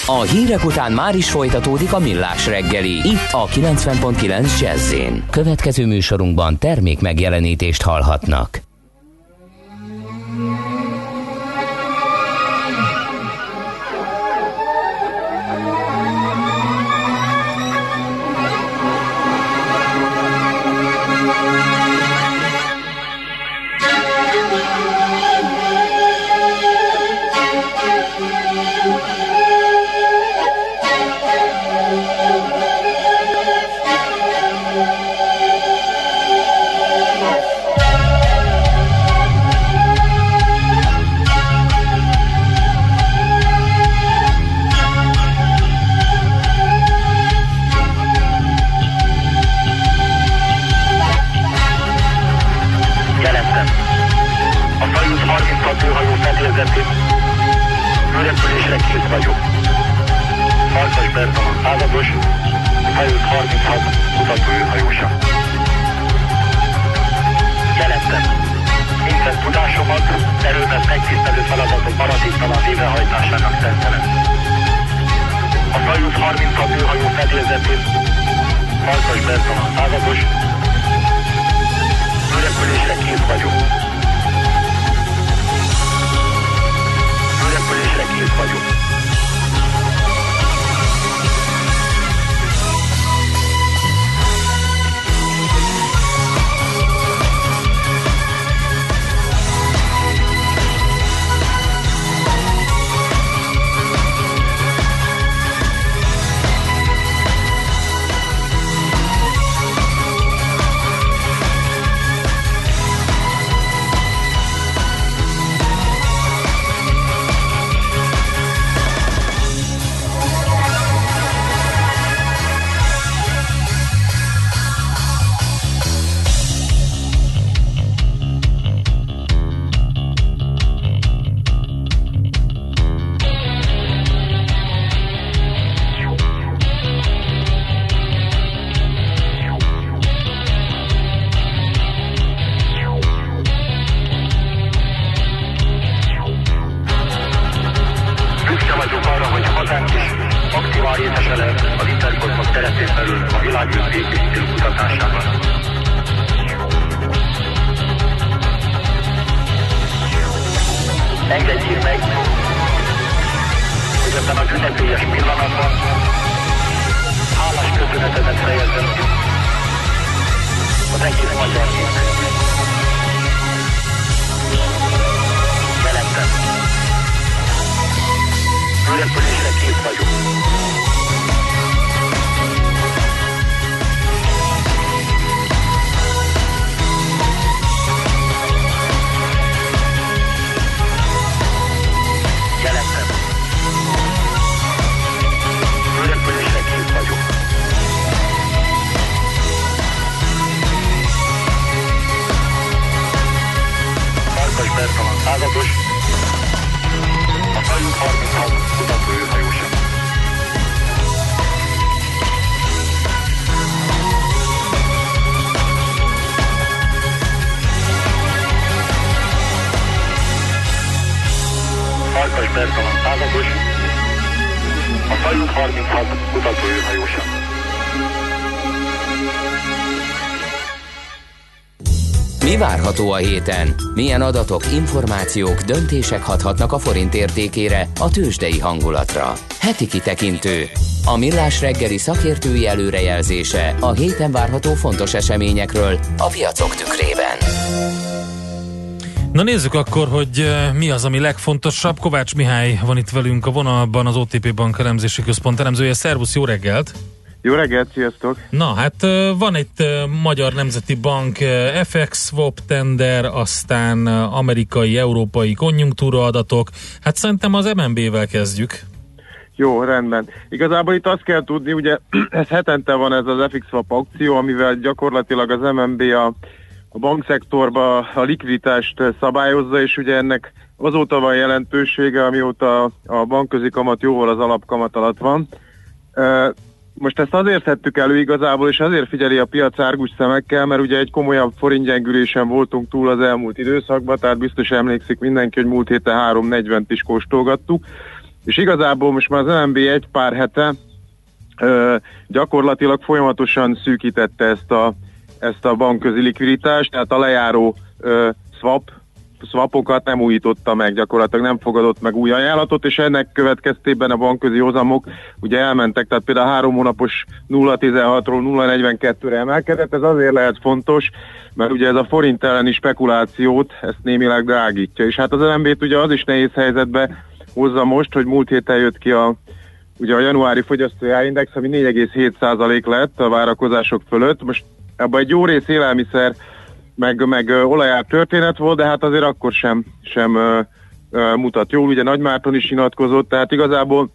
A 0.05 0.21
hírek 0.21 0.65
után 0.65 0.91
már 0.91 1.15
is 1.15 1.29
folytatódik 1.29 1.93
a 1.93 1.99
millás 1.99 2.47
reggeli, 2.47 2.91
itt 2.91 3.31
a 3.31 3.47
90.9 3.47 4.59
jazz 4.59 4.93
Következő 5.29 5.85
műsorunkban 5.85 6.57
termék 6.57 6.99
megjelenítést 6.99 7.81
hallhatnak. 7.81 8.61
menekült 58.73 59.07
vagyok. 59.09 59.39
Farkas 60.73 61.09
Bertalan 61.13 61.57
százados, 61.63 62.07
hajót 62.95 63.21
36 63.21 63.79
kutatóőhajósa. 64.17 65.07
Jelentem. 67.79 68.23
Minden 69.07 69.35
tudásomat, 69.43 70.05
erőmet 70.45 70.87
megtisztelő 70.87 71.41
feladatok 71.41 71.97
maradéktalan 71.97 72.61
végrehajtásának 72.67 73.53
szentelem. 73.61 74.03
A 75.75 75.79
Sajusz 75.85 76.13
36 76.13 76.81
hajó 76.81 77.07
fedélzetén 77.17 77.81
Farkas 78.85 79.19
Bertalan 79.25 79.69
százados, 79.75 80.19
a 233.13 233.17
héten? 233.17 233.75
Milyen 233.93 234.21
adatok, 234.21 234.71
információk, 234.73 235.61
döntések 235.61 236.23
hathatnak 236.23 236.71
a 236.71 236.79
forint 236.79 237.13
értékére, 237.13 237.89
a 237.99 238.09
tőzsdei 238.09 238.59
hangulatra? 238.59 239.33
Heti 239.59 239.87
kitekintő. 239.87 240.69
A 241.05 241.17
millás 241.17 241.61
reggeli 241.61 241.97
szakértői 241.97 242.67
előrejelzése 242.67 243.75
a 243.79 243.91
héten 243.91 244.31
várható 244.31 244.73
fontos 244.73 245.13
eseményekről 245.13 245.99
a 246.17 246.27
piacok 246.27 246.75
tükrében. 246.75 247.37
Na 249.31 249.43
nézzük 249.43 249.73
akkor, 249.73 250.07
hogy 250.07 250.47
mi 250.73 250.89
az, 250.89 251.05
ami 251.05 251.19
legfontosabb. 251.19 251.99
Kovács 251.99 252.35
Mihály 252.35 252.79
van 252.85 252.97
itt 252.97 253.09
velünk 253.09 253.45
a 253.45 253.51
vonalban, 253.51 254.07
az 254.07 254.15
OTP 254.15 254.53
Bank 254.53 254.79
elemzési 254.79 255.23
központ 255.23 255.59
elemzője. 255.59 255.93
Szervusz, 255.93 256.35
jó 256.35 256.45
reggelt! 256.45 256.93
Jó 257.45 257.53
reggelt, 257.53 257.91
sziasztok! 257.91 258.37
Na 258.49 258.73
hát 258.73 258.95
van 259.37 259.55
egy 259.55 259.67
eh, 259.77 260.07
Magyar 260.23 260.53
Nemzeti 260.53 260.95
Bank 260.95 261.37
FX 261.83 262.27
swap 262.27 262.59
tender, 262.67 263.25
aztán 263.25 264.07
amerikai, 264.07 264.97
európai 264.97 265.53
konjunktúra 265.53 266.23
adatok. 266.23 266.69
Hát 267.01 267.15
szerintem 267.15 267.53
az 267.53 267.73
MNB-vel 267.73 268.27
kezdjük. 268.27 268.71
Jó, 269.55 269.83
rendben. 269.83 270.27
Igazából 270.49 270.93
itt 270.93 271.07
azt 271.07 271.23
kell 271.23 271.43
tudni, 271.43 271.73
ugye 271.73 271.97
ez 272.29 272.47
hetente 272.47 272.93
van 272.93 273.13
ez 273.13 273.25
az 273.25 273.51
FX 273.51 273.67
Swap 273.67 273.91
aukció, 273.91 274.35
amivel 274.35 274.75
gyakorlatilag 274.75 275.51
az 275.51 275.73
MNB 275.73 276.01
a, 276.01 276.25
a 276.89 276.99
bankszektorba 276.99 277.97
a 277.97 278.21
likviditást 278.21 279.01
szabályozza, 279.19 279.81
és 279.81 279.97
ugye 279.97 280.15
ennek 280.15 280.53
azóta 280.77 281.19
van 281.19 281.35
jelentősége, 281.35 282.25
amióta 282.25 282.83
a 283.05 283.25
bankközi 283.25 283.69
kamat 283.69 284.01
jóval 284.01 284.29
az 284.29 284.39
alapkamat 284.39 284.95
alatt 284.95 285.17
van. 285.17 285.47
Most 286.93 287.19
ezt 287.19 287.33
azért 287.33 287.63
szedtük 287.63 287.97
elő 287.97 288.19
igazából, 288.19 288.69
és 288.69 288.79
azért 288.79 289.07
figyeli 289.07 289.37
a 289.37 289.45
piac 289.45 289.79
árgus 289.79 290.11
szemekkel, 290.17 290.65
mert 290.65 290.81
ugye 290.81 290.97
egy 290.97 291.11
komolyabb 291.11 291.53
forintgyengülésen 291.57 292.47
voltunk 292.47 292.89
túl 292.89 293.09
az 293.09 293.19
elmúlt 293.19 293.57
időszakban, 293.57 294.17
tehát 294.17 294.37
biztos 294.37 294.71
emlékszik 294.71 295.19
mindenki, 295.19 295.59
hogy 295.59 295.69
múlt 295.69 295.87
héten 295.87 296.35
3.40-t 296.35 296.85
is 296.87 297.01
kóstolgattuk, 297.01 297.85
és 298.45 298.57
igazából 298.57 299.11
most 299.11 299.29
már 299.29 299.47
az 299.47 299.65
MNB 299.65 299.77
egy 299.77 300.07
pár 300.11 300.33
hete 300.33 300.73
ö, 301.57 301.95
gyakorlatilag 302.27 303.01
folyamatosan 303.01 303.79
szűkítette 303.83 304.45
ezt 304.45 304.71
a, 304.71 304.93
ezt 305.39 305.65
a 305.65 305.75
bankközi 305.75 306.21
likviditást, 306.21 306.91
tehát 306.91 307.11
a 307.11 307.19
lejáró 307.19 307.75
ö, 307.99 308.29
swap, 308.59 308.91
swapokat 309.47 310.05
nem 310.05 310.21
újította 310.21 310.73
meg, 310.75 310.93
gyakorlatilag 310.93 311.45
nem 311.45 311.57
fogadott 311.57 312.01
meg 312.01 312.15
új 312.15 312.31
ajánlatot, 312.31 312.85
és 312.85 312.97
ennek 312.97 313.31
következtében 313.33 314.11
a 314.11 314.17
bankközi 314.17 314.57
hozamok 314.57 315.05
ugye 315.39 315.57
elmentek, 315.59 316.07
tehát 316.07 316.23
például 316.23 316.47
három 316.47 316.73
hónapos 316.73 317.25
0,16-ról 317.49 318.23
0,42-re 318.25 319.37
emelkedett, 319.37 319.93
ez 319.93 320.01
azért 320.01 320.33
lehet 320.33 320.57
fontos, 320.61 321.09
mert 321.55 321.71
ugye 321.71 321.87
ez 321.87 321.95
a 321.95 322.05
forint 322.09 322.43
elleni 322.43 322.71
spekulációt, 322.71 323.71
ezt 323.81 324.03
némileg 324.03 324.45
drágítja, 324.45 325.05
és 325.05 325.15
hát 325.15 325.31
az 325.31 325.57
MNB-t 325.57 325.81
ugye 325.81 325.97
az 325.97 326.11
is 326.11 326.23
nehéz 326.23 326.51
helyzetbe 326.53 327.25
hozza 327.53 327.83
most, 327.83 328.13
hogy 328.13 328.25
múlt 328.25 328.49
héten 328.49 328.77
jött 328.77 328.97
ki 328.97 329.11
a, 329.11 329.35
ugye 329.97 330.15
a 330.15 330.19
januári 330.19 330.61
fogyasztói 330.61 331.09
árindex, 331.09 331.55
ami 331.55 331.69
4,7% 331.71 332.85
lett 332.85 333.19
a 333.19 333.29
várakozások 333.29 334.01
fölött. 334.09 334.43
Most 334.43 334.63
ebben 334.95 335.19
egy 335.19 335.29
jó 335.29 335.45
rész 335.45 335.67
élelmiszer, 335.67 336.35
meg, 336.95 337.27
meg 337.27 337.49
olajár 337.49 338.05
történet 338.09 338.57
volt, 338.57 338.77
de 338.77 338.85
hát 338.85 339.03
azért 339.03 339.23
akkor 339.23 339.51
sem, 339.51 339.85
sem 340.01 340.37
mutat 341.35 341.71
jól. 341.71 341.87
Ugye 341.87 342.03
Nagy 342.03 342.19
Márton 342.19 342.55
is 342.55 342.69
nyilatkozott, 342.69 343.29
tehát 343.29 343.51
igazából 343.51 344.11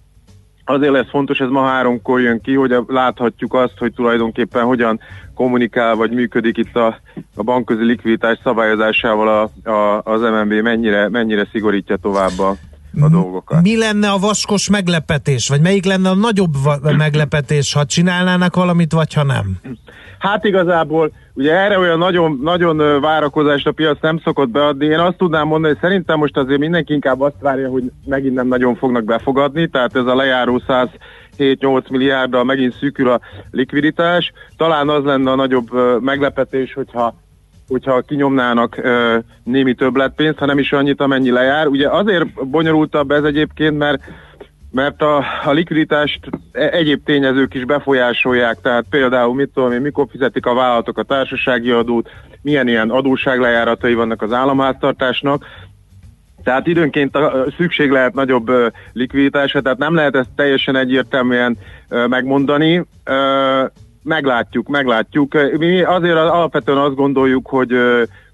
azért 0.65 0.93
lesz 0.93 1.09
fontos, 1.09 1.41
ez 1.41 1.49
ma 1.49 1.67
háromkor 1.67 2.21
jön 2.21 2.41
ki, 2.41 2.55
hogy 2.55 2.77
láthatjuk 2.87 3.55
azt, 3.55 3.79
hogy 3.79 3.93
tulajdonképpen 3.93 4.65
hogyan 4.65 5.01
kommunikál, 5.35 5.95
vagy 5.95 6.11
működik 6.11 6.57
itt 6.57 6.77
a, 6.77 7.01
a 7.37 7.43
bankközi 7.43 7.85
likviditás 7.85 8.39
szabályozásával 8.45 9.29
a, 9.29 9.71
a, 9.71 10.01
az 10.05 10.21
MNB, 10.21 10.53
mennyire, 10.53 11.09
mennyire 11.09 11.47
szigorítja 11.53 11.97
tovább 11.97 12.39
a, 12.39 12.57
a 13.03 13.09
dolgokat. 13.09 13.63
Mi 13.63 13.77
lenne 13.77 14.11
a 14.11 14.19
vaskos 14.19 14.69
meglepetés, 14.71 15.49
vagy 15.49 15.61
melyik 15.61 15.85
lenne 15.85 16.09
a 16.09 16.15
nagyobb 16.15 16.55
meglepetés, 16.97 17.73
ha 17.73 17.85
csinálnának 17.85 18.57
valamit, 18.57 18.93
vagy 18.93 19.15
ha 19.15 19.25
nem? 19.25 19.61
Hát 20.19 20.45
igazából 20.45 21.13
ugye 21.35 21.53
erre 21.53 21.79
olyan 21.79 21.99
nagyon, 21.99 22.41
nagyon 22.43 23.01
várakozást 23.01 23.67
a 23.67 23.73
piac 23.73 24.01
nem 24.01 24.21
szokott 24.25 24.49
beadni. 24.49 24.85
Én 24.85 24.99
azt 24.99 25.17
tudnám 25.17 25.47
mondani, 25.47 25.73
hogy 25.73 25.83
szerintem 25.83 26.19
most 26.19 26.37
azért 26.37 26.61
mindenki 26.61 26.93
inkább 26.93 27.21
azt 27.21 27.41
várja, 27.41 27.69
hogy 27.69 27.85
megint 28.05 28.35
nem 28.35 28.47
nagyon 28.47 28.77
fognak 28.77 29.05
befogadni, 29.05 29.69
tehát 29.69 29.97
ez 29.97 30.07
a 30.07 30.15
lejáró 30.15 30.63
107-8 31.39 31.91
milliárddal 31.91 32.45
megint 32.45 32.77
szűkül 32.79 33.09
a 33.11 33.21
likviditás. 33.51 34.33
Talán 34.57 34.89
az 34.89 35.05
lenne 35.05 35.31
a 35.31 35.35
nagyobb 35.35 35.69
meglepetés, 36.01 36.73
hogyha 36.73 37.15
hogyha 37.69 38.01
kinyomnának 38.01 38.77
ö, 38.77 39.19
némi 39.45 39.75
többletpénzt, 39.75 40.39
ha 40.39 40.47
nem 40.47 40.59
is 40.59 40.73
annyit, 40.73 41.01
amennyi 41.01 41.31
lejár. 41.31 41.67
Ugye 41.67 41.89
azért 41.89 42.49
bonyolultabb 42.49 43.11
ez 43.11 43.25
egyébként, 43.25 43.79
mert 43.79 44.03
mert 44.71 45.03
a, 45.03 45.25
a 45.45 45.51
likviditást 45.51 46.21
e- 46.53 46.71
egyéb 46.71 47.05
tényezők 47.05 47.55
is 47.55 47.65
befolyásolják, 47.65 48.61
tehát 48.61 48.85
például 48.91 49.35
mit 49.35 49.51
tudom 49.55 49.73
én, 49.73 49.81
mikor 49.81 50.07
fizetik 50.11 50.47
a 50.47 50.55
vállalatok 50.55 50.99
a 50.99 51.03
társasági 51.03 51.71
adót, 51.71 52.11
milyen 52.43 52.69
ilyen 52.69 52.91
adósságlejáratai 52.91 53.95
vannak 53.95 54.23
az 54.23 54.33
államháztartásnak, 54.33 55.45
tehát 56.45 56.67
időnként 56.67 57.17
a, 57.17 57.45
szükség 57.57 57.91
lehet 57.91 58.15
nagyobb 58.15 58.51
likviditásra, 58.93 59.61
tehát 59.61 59.79
nem 59.79 59.95
lehet 59.95 60.17
ezt 60.17 60.31
teljesen 60.37 60.77
egyértelműen 60.77 61.57
megmondani. 61.89 62.85
Meglátjuk, 64.09 64.69
meglátjuk. 64.69 65.35
Mi 65.59 65.83
azért 65.83 66.17
alapvetően 66.17 66.79
azt 66.79 66.95
gondoljuk, 66.95 67.47
hogy, 67.47 67.73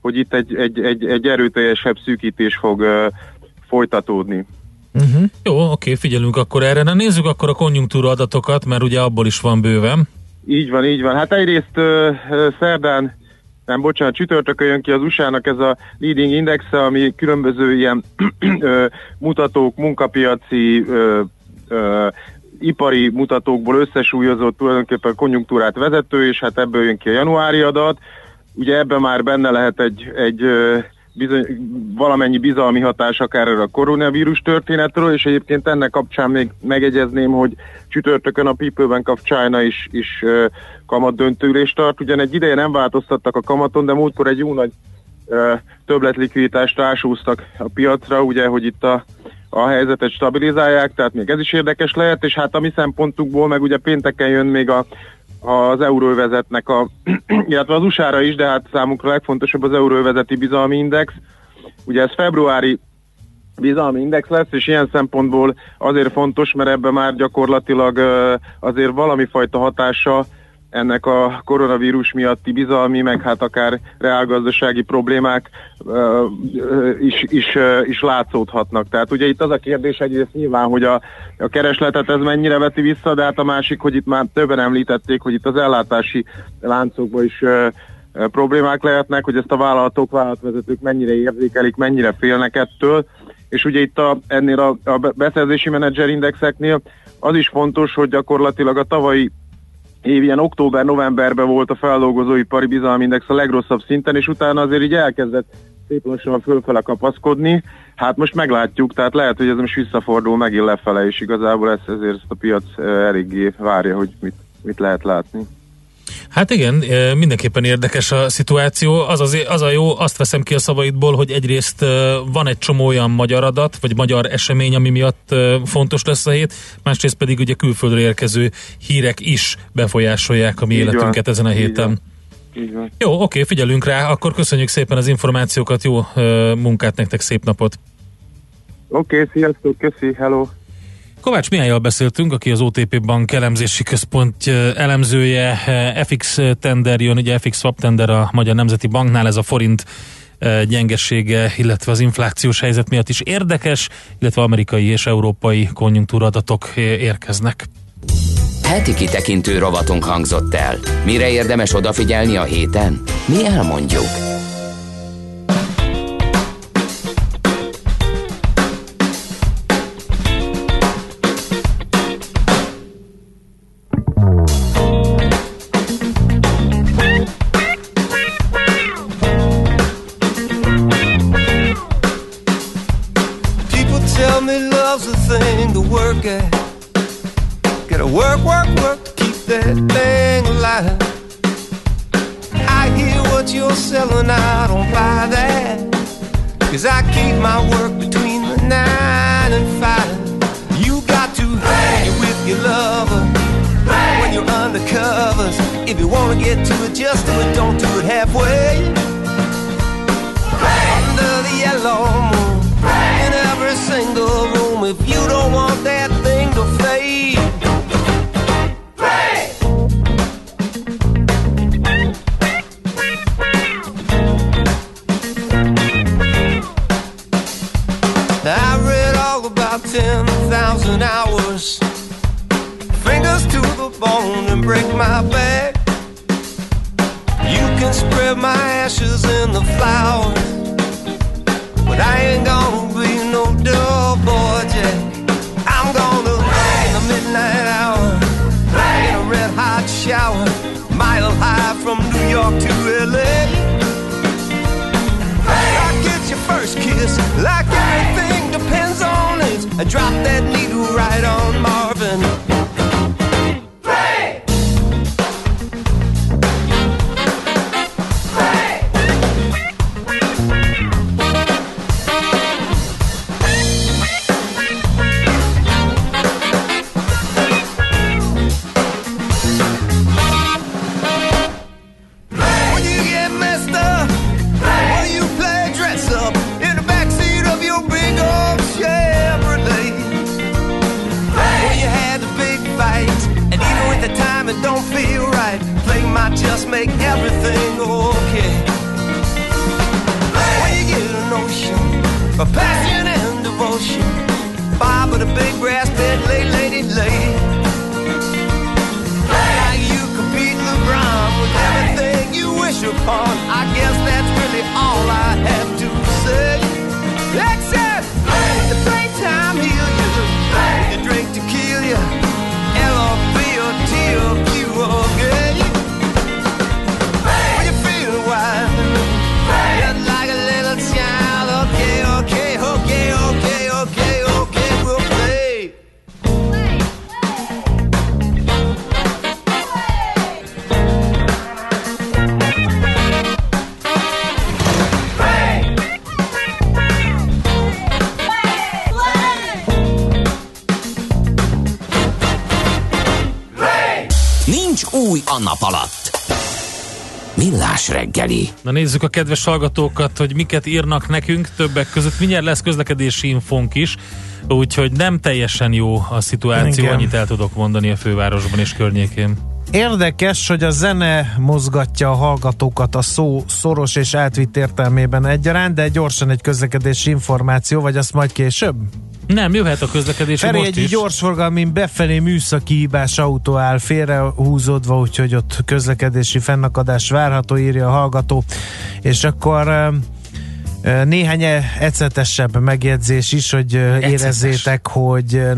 hogy 0.01 0.17
itt 0.17 0.35
egy, 0.35 0.55
egy, 0.55 0.81
egy, 0.81 1.05
egy 1.05 1.27
erőteljesebb 1.27 1.97
szűkítés 2.05 2.57
fog 2.57 2.85
folytatódni. 3.69 4.47
Uh-huh. 4.95 5.23
Jó, 5.43 5.71
oké, 5.71 5.95
figyelünk 5.95 6.37
akkor 6.37 6.63
erre. 6.63 6.83
Na 6.83 6.95
nézzük 6.95 7.27
akkor 7.27 7.49
a 7.49 7.53
konjunktúra 7.53 8.09
adatokat, 8.09 8.65
mert 8.65 8.83
ugye 8.83 9.01
abból 9.01 9.27
is 9.27 9.41
van 9.41 9.61
bőven. 9.61 10.09
Így 10.47 10.71
van, 10.71 10.85
így 10.85 11.03
van. 11.03 11.15
Hát 11.15 11.33
egyrészt 11.33 11.71
ö, 11.75 12.11
ö, 12.31 12.49
szerdán, 12.59 13.17
nem 13.67 13.81
bocsánat, 13.81 14.15
csütörtökön 14.15 14.67
jön 14.67 14.83
ki 14.83 14.91
az 14.91 15.03
USA-nak 15.03 15.47
ez 15.47 15.59
a 15.59 15.77
leading 15.99 16.33
indexe, 16.33 16.85
ami 16.85 17.15
különböző 17.17 17.75
ilyen 17.75 18.05
ö, 18.59 18.87
mutatók, 19.19 19.77
munkapiaci, 19.77 20.85
ö, 20.89 21.21
ö, 21.69 22.09
ipari 22.61 23.09
mutatókból 23.09 23.77
összesúlyozott 23.77 24.57
tulajdonképpen 24.57 25.15
konjunktúrát 25.15 25.77
vezető, 25.77 26.29
és 26.29 26.41
hát 26.41 26.59
ebből 26.59 26.85
jön 26.85 26.99
ki 26.99 27.09
a 27.09 27.13
januári 27.13 27.61
adat. 27.61 27.99
Ugye 28.55 28.79
ebben 28.79 29.01
már 29.01 29.23
benne 29.23 29.51
lehet 29.51 29.81
egy, 29.81 30.13
egy 30.17 30.43
bizony, 31.13 31.47
valamennyi 31.95 32.39
bizalmi 32.39 32.81
hatás 32.81 33.21
akár 33.21 33.49
erre 33.49 33.63
a 33.63 33.67
koronavírus 33.67 34.41
történetről, 34.41 35.13
és 35.13 35.25
egyébként 35.25 35.69
ennek 35.69 35.91
kapcsán 35.91 36.31
még 36.31 36.51
megegyezném, 36.61 37.31
hogy 37.31 37.53
csütörtökön 37.89 38.47
a 38.47 38.53
People 38.53 38.87
Bank 38.87 39.09
of 39.09 39.23
China 39.23 39.63
is, 39.63 39.89
is 39.91 40.25
kamat 40.87 41.15
döntőülést 41.15 41.77
tart. 41.77 42.01
Ugyan 42.01 42.21
egy 42.21 42.35
ideje 42.35 42.55
nem 42.55 42.73
változtattak 42.73 43.37
a 43.37 43.43
kamaton, 43.43 43.87
de 43.87 43.93
múltkor 43.93 44.27
egy 44.27 44.39
jó 44.39 44.55
nagy 44.55 44.71
többletlikviditást 45.87 46.77
rásúztak 46.77 47.43
a 47.59 47.69
piacra, 47.75 48.23
ugye, 48.23 48.47
hogy 48.47 48.65
itt 48.65 48.85
a, 48.85 49.05
a 49.55 49.67
helyzetet 49.67 50.11
stabilizálják, 50.11 50.95
tehát 50.95 51.15
még 51.15 51.31
ez 51.31 51.39
is 51.39 51.53
érdekes 51.53 51.95
lehet, 51.95 52.25
és 52.25 52.35
hát 52.35 52.55
a 52.55 52.61
mi 52.61 52.73
szempontunkból 52.75 53.49
meg 53.49 53.63
ugye 53.63 53.77
pénteken 53.77 54.29
jön 54.29 54.47
még 54.47 54.71
a 54.71 54.87
az 55.41 55.81
euróvezetnek 55.81 56.69
a, 56.69 56.89
illetve 57.49 57.75
az 57.75 57.83
USA-ra 57.83 58.21
is, 58.21 58.35
de 58.35 58.47
hát 58.47 58.67
számunkra 58.73 59.09
legfontosabb 59.09 59.63
az 59.63 59.73
euróvezeti 59.73 60.37
bizalmi 60.37 60.77
index. 60.77 61.13
Ugye 61.85 62.03
ez 62.03 62.15
februári 62.15 62.79
bizalmi 63.61 64.01
index 64.01 64.29
lesz, 64.29 64.47
és 64.51 64.67
ilyen 64.67 64.89
szempontból 64.93 65.55
azért 65.79 66.13
fontos, 66.13 66.53
mert 66.53 66.71
ebben 66.71 66.93
már 66.93 67.15
gyakorlatilag 67.15 67.99
azért 68.61 68.93
valami 68.93 69.27
fajta 69.27 69.59
hatása 69.59 70.25
ennek 70.75 71.07
a 71.07 71.43
koronavírus 71.45 72.13
miatti 72.13 72.53
bizalmi, 72.53 73.01
meg 73.01 73.21
hát 73.21 73.43
akár 73.43 73.81
reálgazdasági 73.99 74.83
problémák 74.83 75.51
uh, 75.79 76.31
is, 77.01 77.25
is, 77.29 77.55
uh, 77.55 77.89
is 77.89 78.01
látszódhatnak. 78.01 78.89
Tehát 78.89 79.13
ugye 79.13 79.27
itt 79.27 79.41
az 79.41 79.51
a 79.51 79.57
kérdés 79.57 79.99
egyrészt 79.99 80.33
nyilván, 80.33 80.69
hogy 80.69 80.83
a, 80.83 81.01
a 81.39 81.49
keresletet 81.49 82.09
ez 82.09 82.21
mennyire 82.21 82.59
veti 82.59 82.81
vissza, 82.81 83.15
de 83.15 83.23
hát 83.23 83.39
a 83.39 83.45
másik, 83.45 83.81
hogy 83.81 83.95
itt 83.95 84.07
már 84.07 84.27
többen 84.33 84.59
említették, 84.59 85.21
hogy 85.21 85.33
itt 85.33 85.47
az 85.47 85.57
ellátási 85.57 86.25
láncokban 86.61 87.25
is 87.25 87.45
problémák 88.13 88.83
lehetnek, 88.83 89.25
hogy 89.25 89.37
ezt 89.37 89.53
a 89.53 89.57
vállalatok, 89.57 90.11
vállalatvezetők 90.11 90.81
mennyire 90.81 91.15
érzékelik, 91.15 91.77
mennyire 91.77 92.15
félnek 92.19 92.57
ettől, 92.57 93.07
és 93.49 93.65
ugye 93.65 93.81
itt 93.81 93.99
a, 93.99 94.19
ennél 94.27 94.61
a, 94.61 94.91
a 94.91 95.13
beszerzési 95.15 95.71
menedzserindexeknél 95.71 96.81
az 97.19 97.37
is 97.37 97.49
fontos, 97.49 97.95
hogy 97.95 98.09
gyakorlatilag 98.09 98.77
a 98.77 98.83
tavalyi 98.85 99.31
év 100.05 100.23
ilyen 100.23 100.39
október-novemberben 100.39 101.47
volt 101.47 101.71
a 101.71 101.75
feldolgozóipari 101.75 102.67
bizalmindex 102.67 103.25
a 103.29 103.35
legrosszabb 103.35 103.83
szinten, 103.87 104.17
és 104.17 104.29
utána 104.29 104.61
azért 104.61 104.83
így 104.83 104.95
elkezdett 104.95 105.55
szép 105.89 106.05
lassan 106.07 106.41
fölfele 106.41 106.81
kapaszkodni. 106.81 107.63
Hát 107.95 108.17
most 108.17 108.35
meglátjuk, 108.35 108.93
tehát 108.93 109.15
lehet, 109.15 109.37
hogy 109.37 109.49
ez 109.49 109.57
most 109.57 109.75
visszafordul 109.75 110.37
megint 110.37 110.65
lefele, 110.65 111.07
és 111.07 111.21
igazából 111.21 111.71
ez, 111.71 111.79
ezért 111.87 112.15
ezt 112.15 112.25
a 112.29 112.35
piac 112.35 112.65
eh, 112.77 113.07
eléggé 113.07 113.53
várja, 113.59 113.97
hogy 113.97 114.11
mit, 114.21 114.35
mit 114.63 114.79
lehet 114.79 115.05
látni. 115.05 115.41
Hát 116.29 116.51
igen, 116.51 116.75
mindenképpen 117.17 117.65
érdekes 117.65 118.13
a 118.13 118.29
szituáció. 118.29 119.01
Az, 119.01 119.21
az, 119.21 119.39
az 119.49 119.63
a 119.63 119.71
jó, 119.71 119.99
azt 119.99 120.17
veszem 120.17 120.43
ki 120.43 120.55
a 120.55 120.59
szavaidból, 120.59 121.15
hogy 121.17 121.31
egyrészt 121.31 121.85
van 122.33 122.47
egy 122.47 122.59
csomó 122.59 122.87
olyan 122.87 123.11
magyar 123.11 123.45
adat, 123.45 123.79
vagy 123.81 123.97
magyar 123.97 124.27
esemény, 124.27 124.75
ami 124.75 124.91
miatt 124.91 125.35
fontos 125.65 126.05
lesz 126.05 126.27
a 126.27 126.31
hét, 126.31 126.55
másrészt 126.83 127.15
pedig 127.15 127.39
ugye 127.39 127.55
külföldről 127.55 128.01
érkező 128.01 128.51
hírek 128.87 129.21
is 129.21 129.57
befolyásolják 129.73 130.61
a 130.61 130.67
mi 130.67 130.75
Így 130.75 130.85
van, 130.85 130.95
életünket 130.95 131.29
ezen 131.29 131.47
a 131.47 131.51
így 131.51 131.57
héten. 131.57 131.87
van. 131.87 132.01
Így 132.63 132.73
van. 132.73 132.91
Jó, 132.99 133.23
oké, 133.23 133.43
figyelünk 133.43 133.85
rá, 133.85 134.11
akkor 134.11 134.35
köszönjük 134.35 134.69
szépen 134.69 134.97
az 134.97 135.07
információkat, 135.07 135.85
jó 135.85 136.01
munkát 136.57 136.97
nektek, 136.97 137.21
szép 137.21 137.45
napot! 137.45 137.79
Oké, 138.89 139.21
okay, 139.21 139.29
sziasztok, 139.33 139.79
köszi, 139.79 140.15
hello! 140.15 140.47
Kovács 141.25 141.51
Mihályjal 141.51 141.79
beszéltünk, 141.79 142.33
aki 142.33 142.51
az 142.51 142.61
OTP 142.61 143.01
Bank 143.01 143.33
elemzési 143.33 143.83
központ 143.83 144.47
elemzője. 144.77 145.55
FX 146.07 146.39
tender 146.61 147.01
jön, 147.01 147.17
ugye 147.17 147.39
FX 147.39 147.59
swap 147.59 147.81
tender 147.81 148.11
a 148.11 148.31
Magyar 148.33 148.55
Nemzeti 148.55 148.87
Banknál, 148.87 149.27
ez 149.27 149.37
a 149.37 149.43
forint 149.43 149.85
gyengesége, 150.69 151.53
illetve 151.57 151.93
az 151.93 152.01
inflációs 152.01 152.61
helyzet 152.61 152.91
miatt 152.91 153.09
is 153.09 153.21
érdekes, 153.21 153.89
illetve 154.19 154.43
amerikai 154.43 154.85
és 154.85 155.07
európai 155.07 155.69
konjunktúradatok 155.73 156.73
érkeznek. 156.77 157.67
Heti 158.63 158.95
kitekintő 158.95 159.59
rovatunk 159.59 160.05
hangzott 160.05 160.55
el. 160.55 160.79
Mire 161.05 161.31
érdemes 161.31 161.75
odafigyelni 161.75 162.37
a 162.37 162.45
héten? 162.45 163.03
Mi 163.27 163.47
elmondjuk. 163.47 164.34
Upon. 312.87 313.29
I 313.49 313.65
guess 313.75 314.04
nap 355.45 355.63
alatt. 355.63 356.23
Millás 357.35 357.89
reggeli. 357.89 358.49
Na 358.63 358.71
nézzük 358.71 359.03
a 359.03 359.09
kedves 359.09 359.45
hallgatókat, 359.45 360.19
hogy 360.19 360.35
miket 360.35 360.67
írnak 360.67 361.09
nekünk, 361.09 361.49
többek 361.57 361.91
között 361.91 362.19
mindjárt 362.19 362.45
lesz 362.45 362.61
közlekedési 362.61 363.29
infónk 363.29 363.75
is, 363.75 363.97
úgyhogy 364.49 364.93
nem 364.93 365.21
teljesen 365.21 365.73
jó 365.73 366.05
a 366.11 366.21
szituáció, 366.21 366.85
Igen. 366.85 366.97
annyit 366.97 367.15
el 367.15 367.27
tudok 367.27 367.55
mondani 367.55 367.91
a 367.91 367.97
fővárosban 367.97 368.59
és 368.59 368.73
környékén. 368.73 369.54
Érdekes, 369.71 370.49
hogy 370.49 370.63
a 370.63 370.71
zene 370.71 371.35
mozgatja 371.39 372.11
a 372.11 372.15
hallgatókat 372.15 372.95
a 372.95 373.03
szó 373.03 373.45
szoros 373.49 373.97
és 373.97 374.15
átvitt 374.15 374.57
értelmében 374.57 375.27
egyaránt, 375.27 375.75
de 375.75 375.89
gyorsan 375.89 376.31
egy 376.31 376.41
közlekedési 376.41 377.11
információ, 377.11 377.81
vagy 377.81 377.97
azt 377.97 378.13
majd 378.13 378.33
később? 378.33 378.77
Nem, 379.27 379.55
jöhet 379.55 379.83
a 379.83 379.89
közlekedés 379.91 380.41
Feri 380.41 380.57
most 380.57 380.69
egy 380.69 380.77
is. 380.77 380.91
gyorsforgalmin 380.91 381.73
befelé 381.73 382.19
műszaki 382.19 382.75
hibás 382.75 383.19
autó 383.19 383.57
áll 383.57 383.79
félrehúzódva, 383.79 384.99
úgyhogy 384.99 385.35
ott 385.35 385.63
közlekedési 385.65 386.39
fennakadás 386.39 387.11
várható, 387.11 387.57
írja 387.57 387.87
a 387.87 387.91
hallgató. 387.91 388.45
És 389.01 389.25
akkor 389.25 389.67
ö, 389.69 389.89
ö, 390.83 391.05
néhány 391.05 391.43
e- 391.43 391.65
ecetesebb 391.81 392.61
megjegyzés 392.61 393.33
is, 393.33 393.51
hogy 393.51 393.75
ö, 393.75 393.99
érezzétek, 393.99 394.87
hogy 394.89 395.35
ö, 395.35 395.55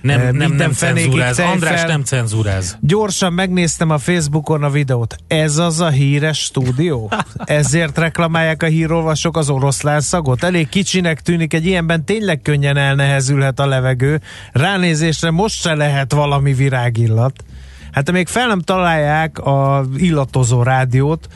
nem 0.00 0.20
Nem, 0.20 0.36
nem, 0.36 0.52
nem 0.52 0.72
cenzúráz. 0.72 1.36
tejfel. 1.36 1.54
András 1.54 1.82
nem 1.84 2.02
cenzúráz. 2.02 2.78
Gyorsan 2.80 3.32
megnéztem 3.32 3.90
a 3.90 3.98
Facebookon 3.98 4.62
a 4.62 4.70
videót. 4.70 5.16
Ez 5.26 5.56
az 5.56 5.80
a 5.80 5.88
híres 5.88 6.38
stúdió? 6.38 7.12
Ezért 7.44 7.98
reklamálják 7.98 8.62
a 8.62 8.66
hírolvasók 8.66 9.36
az 9.36 9.50
oroszlán 9.50 10.00
szagot? 10.00 10.42
Elég 10.42 10.68
kicsinek 10.68 11.20
tűnik, 11.20 11.54
egy 11.54 11.66
ilyenben 11.66 12.04
tényleg 12.04 12.42
könnyen 12.42 12.76
elnehezülhet 12.76 13.60
a 13.60 13.66
levegő. 13.66 14.20
Ránézésre 14.52 15.30
most 15.30 15.60
se 15.60 15.74
lehet 15.74 16.12
valami 16.12 16.52
virágillat. 16.52 17.44
Hát 17.92 18.12
még 18.12 18.28
fel 18.28 18.46
nem 18.46 18.60
találják 18.60 19.38
a 19.38 19.84
illatozó 19.96 20.62
rádiót, 20.62 21.26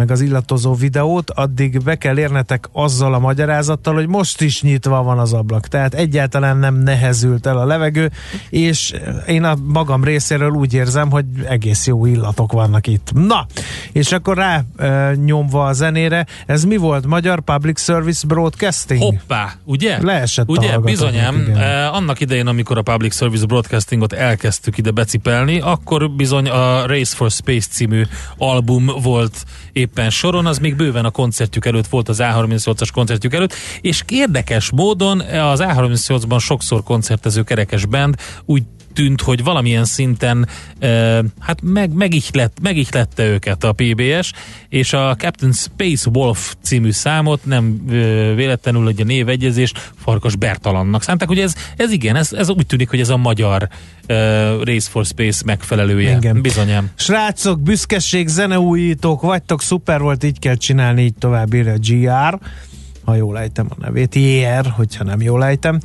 meg 0.00 0.10
az 0.10 0.20
illatozó 0.20 0.74
videót, 0.74 1.30
addig 1.30 1.82
be 1.82 1.96
kell 1.96 2.18
érnetek 2.18 2.68
azzal 2.72 3.14
a 3.14 3.18
magyarázattal, 3.18 3.94
hogy 3.94 4.06
most 4.06 4.40
is 4.40 4.62
nyitva 4.62 5.02
van 5.02 5.18
az 5.18 5.32
ablak. 5.32 5.68
Tehát 5.68 5.94
egyáltalán 5.94 6.56
nem 6.56 6.74
nehezült 6.74 7.46
el 7.46 7.58
a 7.58 7.64
levegő, 7.64 8.10
és 8.50 8.94
én 9.26 9.44
a 9.44 9.56
magam 9.64 10.04
részéről 10.04 10.50
úgy 10.50 10.74
érzem, 10.74 11.10
hogy 11.10 11.24
egész 11.48 11.86
jó 11.86 12.06
illatok 12.06 12.52
vannak 12.52 12.86
itt. 12.86 13.10
Na, 13.12 13.46
és 13.92 14.12
akkor 14.12 14.36
rá 14.36 14.62
e, 14.76 15.14
nyomva 15.24 15.66
a 15.66 15.72
zenére, 15.72 16.26
ez 16.46 16.64
mi 16.64 16.76
volt? 16.76 17.06
Magyar 17.06 17.40
Public 17.40 17.80
Service 17.80 18.26
Broadcasting? 18.26 19.02
Hoppá, 19.02 19.52
ugye? 19.64 20.02
Leesett 20.02 20.48
Ugye, 20.48 20.78
bizonyám, 20.78 21.52
eh, 21.54 21.94
annak 21.94 22.20
idején, 22.20 22.46
amikor 22.46 22.78
a 22.78 22.82
Public 22.82 23.16
Service 23.16 23.46
Broadcastingot 23.46 24.12
elkezdtük 24.12 24.78
ide 24.78 24.90
becipelni, 24.90 25.60
akkor 25.60 26.10
bizony 26.10 26.48
a 26.48 26.86
Race 26.86 27.16
for 27.16 27.30
Space 27.30 27.66
című 27.70 28.02
album 28.36 28.90
volt 29.02 29.44
éppen 29.72 30.10
soron, 30.10 30.46
az 30.46 30.58
még 30.58 30.76
bőven 30.76 31.04
a 31.04 31.10
koncertjük 31.10 31.66
előtt 31.66 31.86
volt, 31.86 32.08
az 32.08 32.18
A38-as 32.20 32.88
koncertjük 32.92 33.34
előtt, 33.34 33.54
és 33.80 34.02
érdekes 34.08 34.70
módon 34.70 35.20
az 35.20 35.60
A38-ban 35.62 36.40
sokszor 36.40 36.82
koncertező 36.82 37.42
kerekes 37.42 37.86
band 37.86 38.14
úgy 38.44 38.62
tűnt, 38.92 39.20
hogy 39.20 39.44
valamilyen 39.44 39.84
szinten 39.84 40.48
hát 41.38 41.60
meg, 41.62 41.92
megihlett, 41.92 42.58
megihlette 42.62 43.24
őket 43.24 43.64
a 43.64 43.72
PBS, 43.72 44.32
és 44.68 44.92
a 44.92 45.14
Captain 45.16 45.52
Space 45.52 46.10
Wolf 46.12 46.54
című 46.62 46.90
számot 46.90 47.44
nem 47.44 47.86
véletlenül, 48.34 48.84
hogy 48.84 49.00
a 49.00 49.04
névegyezést 49.04 49.92
Farkas 49.96 50.36
Bertalannak 50.36 51.02
szánták, 51.02 51.28
hogy 51.28 51.38
ez, 51.38 51.54
ez 51.76 51.90
igen, 51.90 52.16
ez, 52.16 52.32
ez 52.32 52.50
úgy 52.50 52.66
tűnik, 52.66 52.88
hogy 52.90 53.00
ez 53.00 53.08
a 53.08 53.16
magyar 53.16 53.68
uh, 54.08 54.16
Race 54.62 54.90
for 54.90 55.04
Space 55.04 55.42
megfelelője. 55.46 56.16
Igen. 56.16 56.40
Bizonyám. 56.42 56.90
Srácok, 56.94 57.60
büszkeség, 57.60 58.28
zeneújítók 58.28 59.20
vagytok, 59.20 59.62
szuper 59.62 60.00
volt, 60.00 60.24
így 60.24 60.38
kell 60.38 60.54
csinálni, 60.54 61.02
így 61.02 61.14
tovább 61.14 61.54
írja 61.54 61.74
GR, 61.78 62.38
ha 63.04 63.14
jól 63.14 63.38
ejtem 63.38 63.66
a 63.68 63.74
nevét, 63.78 64.14
JR, 64.14 64.66
hogyha 64.76 65.04
nem 65.04 65.20
jól 65.20 65.44
ejtem. 65.44 65.80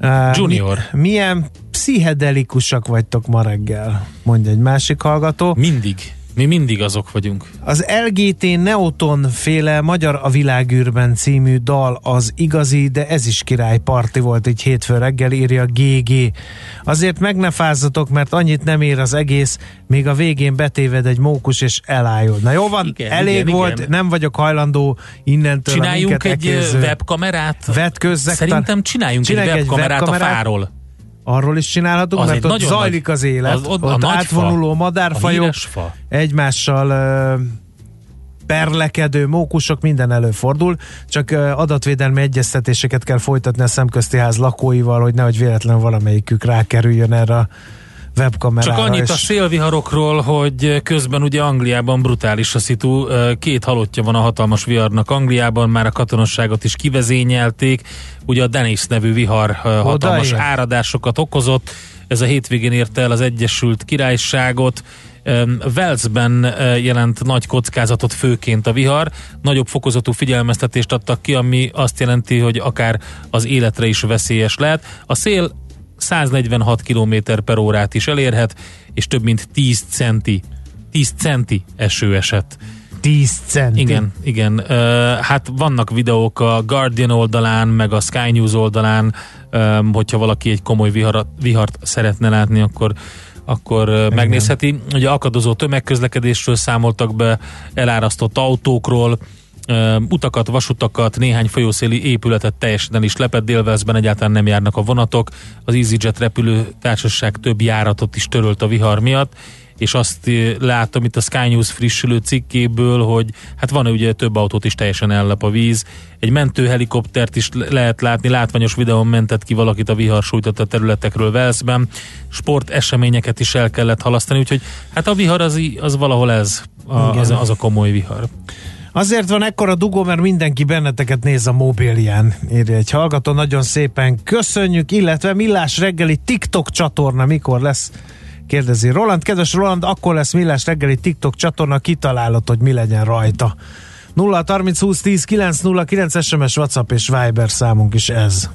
Uh, 0.00 0.36
Junior. 0.36 0.78
Mi, 0.92 1.00
milyen 1.00 1.46
pszichedelikusak 1.70 2.86
vagytok 2.86 3.26
ma 3.26 3.42
reggel, 3.42 4.06
mondja 4.22 4.50
egy 4.50 4.58
másik 4.58 5.02
hallgató. 5.02 5.54
Mindig. 5.58 5.96
Mi 6.40 6.46
mindig 6.46 6.82
azok 6.82 7.12
vagyunk. 7.12 7.44
Az 7.60 7.86
LGT 8.06 8.62
Neoton 8.62 9.26
féle 9.30 9.80
Magyar 9.80 10.20
a 10.22 10.30
világűrben 10.30 11.14
című 11.14 11.56
dal 11.56 12.00
az 12.02 12.32
igazi, 12.36 12.88
de 12.88 13.06
ez 13.08 13.26
is 13.26 13.42
király 13.42 13.78
parti 13.78 14.20
volt 14.20 14.46
egy 14.46 14.62
hétfő 14.62 14.98
reggel, 14.98 15.32
írja 15.32 15.64
GG. 15.66 16.12
Azért 16.84 17.18
meg 17.18 17.36
ne 17.36 17.50
fázzatok, 17.50 18.08
mert 18.08 18.32
annyit 18.32 18.64
nem 18.64 18.80
ér 18.80 18.98
az 18.98 19.14
egész, 19.14 19.58
még 19.86 20.06
a 20.06 20.14
végén 20.14 20.56
betéved 20.56 21.06
egy 21.06 21.18
mókus 21.18 21.60
és 21.60 21.80
elájul. 21.84 22.38
Na 22.42 22.52
jó 22.52 22.68
van, 22.68 22.86
Igen, 22.86 23.10
elég 23.10 23.40
igen, 23.40 23.54
volt, 23.54 23.78
igen. 23.78 23.90
nem 23.90 24.08
vagyok 24.08 24.36
hajlandó 24.36 24.98
innentől 25.24 25.74
Csináljunk 25.74 26.24
egy 26.24 26.30
ekéző 26.30 26.78
webkamerát? 26.78 27.74
Vetkőzzek. 27.74 28.34
Szerintem 28.34 28.82
csináljunk 28.82 29.24
Csináljunk 29.24 29.56
egy 29.56 29.62
egy 29.62 29.68
webkamerát, 29.68 30.00
webkamerát. 30.00 30.32
a 30.32 30.34
fáról. 30.34 30.78
Arról 31.30 31.56
is 31.56 31.66
csinálhatunk, 31.66 32.22
Az 32.22 32.28
mert 32.28 32.44
ott 32.44 32.60
zajlik 32.60 33.06
nagy- 33.06 33.14
az 33.16 33.22
élet. 33.22 33.54
az- 33.54 33.66
ott 33.66 33.82
ott 33.82 34.02
a 34.02 34.08
átvonuló 34.08 34.68
fa. 34.70 34.74
madárfajok 34.76 35.48
A 35.48 35.52
fa. 35.52 35.94
egymással 36.08 36.90
ö, 36.90 37.34
perlekedő 38.46 39.26
mókusok, 39.26 39.80
minden 39.80 40.12
előfordul, 40.12 40.76
csak 41.08 41.30
adatvédelmi 41.54 42.20
egyeztetéseket 42.20 43.04
kell 43.04 43.18
folytatni 43.18 43.62
a 43.62 43.66
szemközti 43.66 44.16
ház 44.16 44.36
lakóival, 44.36 45.00
hogy 45.00 45.14
nehogy 45.14 45.38
véletlenül 45.38 45.80
valamelyikük 45.80 46.44
rákerüljön 46.44 47.12
erre 47.12 47.36
a 47.36 47.48
webkamerára. 48.20 48.76
Csak 48.76 48.86
annyit 48.86 49.02
és 49.02 49.10
a 49.10 49.14
szélviharokról, 49.14 50.20
hogy 50.20 50.82
közben 50.82 51.22
ugye 51.22 51.42
Angliában 51.42 52.02
brutális 52.02 52.54
a 52.54 52.58
szitu, 52.58 53.06
két 53.38 53.64
halottja 53.64 54.02
van 54.02 54.14
a 54.14 54.20
hatalmas 54.20 54.64
viharnak 54.64 55.10
Angliában, 55.10 55.70
már 55.70 55.86
a 55.86 55.90
katonasságot 55.90 56.64
is 56.64 56.76
kivezényelték, 56.76 57.82
ugye 58.26 58.42
a 58.42 58.46
Dennis 58.46 58.86
nevű 58.86 59.12
vihar 59.12 59.50
hatalmas 59.52 60.32
Odaér. 60.32 60.46
áradásokat 60.46 61.18
okozott, 61.18 61.70
ez 62.08 62.20
a 62.20 62.24
hétvégén 62.24 62.72
érte 62.72 63.00
el 63.00 63.10
az 63.10 63.20
Egyesült 63.20 63.84
Királyságot, 63.84 64.82
ö, 65.22 66.76
jelent 66.76 67.24
nagy 67.24 67.46
kockázatot 67.46 68.12
főként 68.12 68.66
a 68.66 68.72
vihar, 68.72 69.10
nagyobb 69.42 69.66
fokozatú 69.66 70.12
figyelmeztetést 70.12 70.92
adtak 70.92 71.22
ki, 71.22 71.34
ami 71.34 71.70
azt 71.72 72.00
jelenti, 72.00 72.38
hogy 72.38 72.58
akár 72.58 73.00
az 73.30 73.46
életre 73.46 73.86
is 73.86 74.00
veszélyes 74.00 74.56
lehet. 74.56 74.84
A 75.06 75.14
szél 75.14 75.59
146 76.00 76.82
km 76.82 77.14
per 77.44 77.58
órát 77.58 77.94
is 77.94 78.06
elérhet, 78.06 78.54
és 78.94 79.06
több 79.06 79.22
mint 79.22 79.48
10 79.52 79.84
centi, 79.88 80.42
10 80.90 81.12
centi 81.16 81.64
eső 81.76 82.16
esett. 82.16 82.56
10 83.00 83.40
centi. 83.46 83.80
Igen, 83.80 84.12
igen. 84.22 84.64
Ö, 84.68 84.74
hát 85.20 85.50
vannak 85.56 85.90
videók 85.90 86.40
a 86.40 86.62
Guardian 86.66 87.10
oldalán, 87.10 87.68
meg 87.68 87.92
a 87.92 88.00
Sky 88.00 88.30
News 88.30 88.54
oldalán, 88.54 89.14
ö, 89.50 89.80
hogyha 89.92 90.18
valaki 90.18 90.50
egy 90.50 90.62
komoly 90.62 90.90
viharat, 90.90 91.26
vihart 91.40 91.78
szeretne 91.82 92.28
látni, 92.28 92.60
akkor 92.60 92.92
akkor 93.44 93.88
ö, 93.88 94.08
megnézheti. 94.08 94.80
Ugye 94.94 95.10
akadozó 95.10 95.52
tömegközlekedésről 95.52 96.54
számoltak 96.56 97.16
be, 97.16 97.38
elárasztott 97.74 98.38
autókról, 98.38 99.18
utakat, 100.08 100.46
vasutakat, 100.46 101.18
néhány 101.18 101.48
folyószéli 101.48 102.04
épületet 102.04 102.54
teljesen 102.54 102.94
el 102.94 103.02
is 103.02 103.16
lepett, 103.16 103.44
Délvelszben 103.44 103.96
egyáltalán 103.96 104.32
nem 104.32 104.46
járnak 104.46 104.76
a 104.76 104.82
vonatok, 104.82 105.30
az 105.64 105.74
EasyJet 105.74 106.18
repülőtársaság 106.18 107.36
több 107.36 107.60
járatot 107.60 108.16
is 108.16 108.26
törölt 108.26 108.62
a 108.62 108.66
vihar 108.66 108.98
miatt, 108.98 109.32
és 109.80 109.94
azt 109.94 110.30
látom 110.58 111.04
itt 111.04 111.16
a 111.16 111.20
Sky 111.20 111.48
News 111.48 111.70
frissülő 111.70 112.16
cikkéből, 112.16 113.04
hogy 113.04 113.30
hát 113.56 113.70
van 113.70 113.86
ugye 113.86 114.12
több 114.12 114.36
autót 114.36 114.64
is 114.64 114.74
teljesen 114.74 115.10
ellep 115.10 115.42
a 115.42 115.50
víz, 115.50 115.84
egy 116.18 116.30
mentőhelikoptert 116.30 117.36
is 117.36 117.48
le- 117.52 117.66
lehet 117.70 118.00
látni, 118.00 118.28
látványos 118.28 118.74
videón 118.74 119.06
mentett 119.06 119.44
ki 119.44 119.54
valakit 119.54 119.88
a 119.88 119.94
vihar 119.94 120.22
sújtotta 120.22 120.64
területekről 120.64 121.30
Velszben, 121.30 121.88
sport 122.28 122.70
eseményeket 122.70 123.40
is 123.40 123.54
el 123.54 123.70
kellett 123.70 124.02
halasztani, 124.02 124.38
úgyhogy 124.38 124.60
hát 124.94 125.06
a 125.06 125.14
vihar 125.14 125.40
az, 125.40 125.60
az 125.80 125.96
valahol 125.96 126.32
ez, 126.32 126.62
a, 126.86 126.98
az, 126.98 127.30
az 127.30 127.50
a 127.50 127.54
komoly 127.54 127.90
vihar. 127.90 128.28
Azért 128.92 129.28
van 129.28 129.42
ekkora 129.42 129.74
dugó, 129.74 130.04
mert 130.04 130.20
mindenki 130.20 130.64
benneteket 130.64 131.24
néz 131.24 131.46
a 131.46 131.52
mobilján, 131.52 132.34
írja 132.52 132.76
egy 132.76 132.90
hallgató. 132.90 133.32
Nagyon 133.32 133.62
szépen 133.62 134.22
köszönjük, 134.22 134.92
illetve 134.92 135.34
Millás 135.34 135.78
reggeli 135.78 136.16
TikTok 136.16 136.70
csatorna 136.70 137.26
mikor 137.26 137.60
lesz? 137.60 137.92
Kérdezi 138.46 138.90
Roland. 138.90 139.22
Kedves 139.22 139.52
Roland, 139.52 139.84
akkor 139.84 140.14
lesz 140.14 140.32
Millás 140.32 140.66
reggeli 140.66 140.96
TikTok 140.96 141.34
csatorna, 141.34 141.78
kitalálod, 141.78 142.48
hogy 142.48 142.58
mi 142.58 142.72
legyen 142.72 143.04
rajta. 143.04 143.54
0 144.14 144.44
30 144.46 144.80
20 144.80 145.00
10 145.00 145.24
9 145.24 145.60
0 145.60 145.84
9 145.84 146.24
SMS, 146.24 146.56
WhatsApp 146.56 146.92
és 146.92 147.08
Viber 147.08 147.50
számunk 147.50 147.94
is 147.94 148.08
ez. 148.08 148.50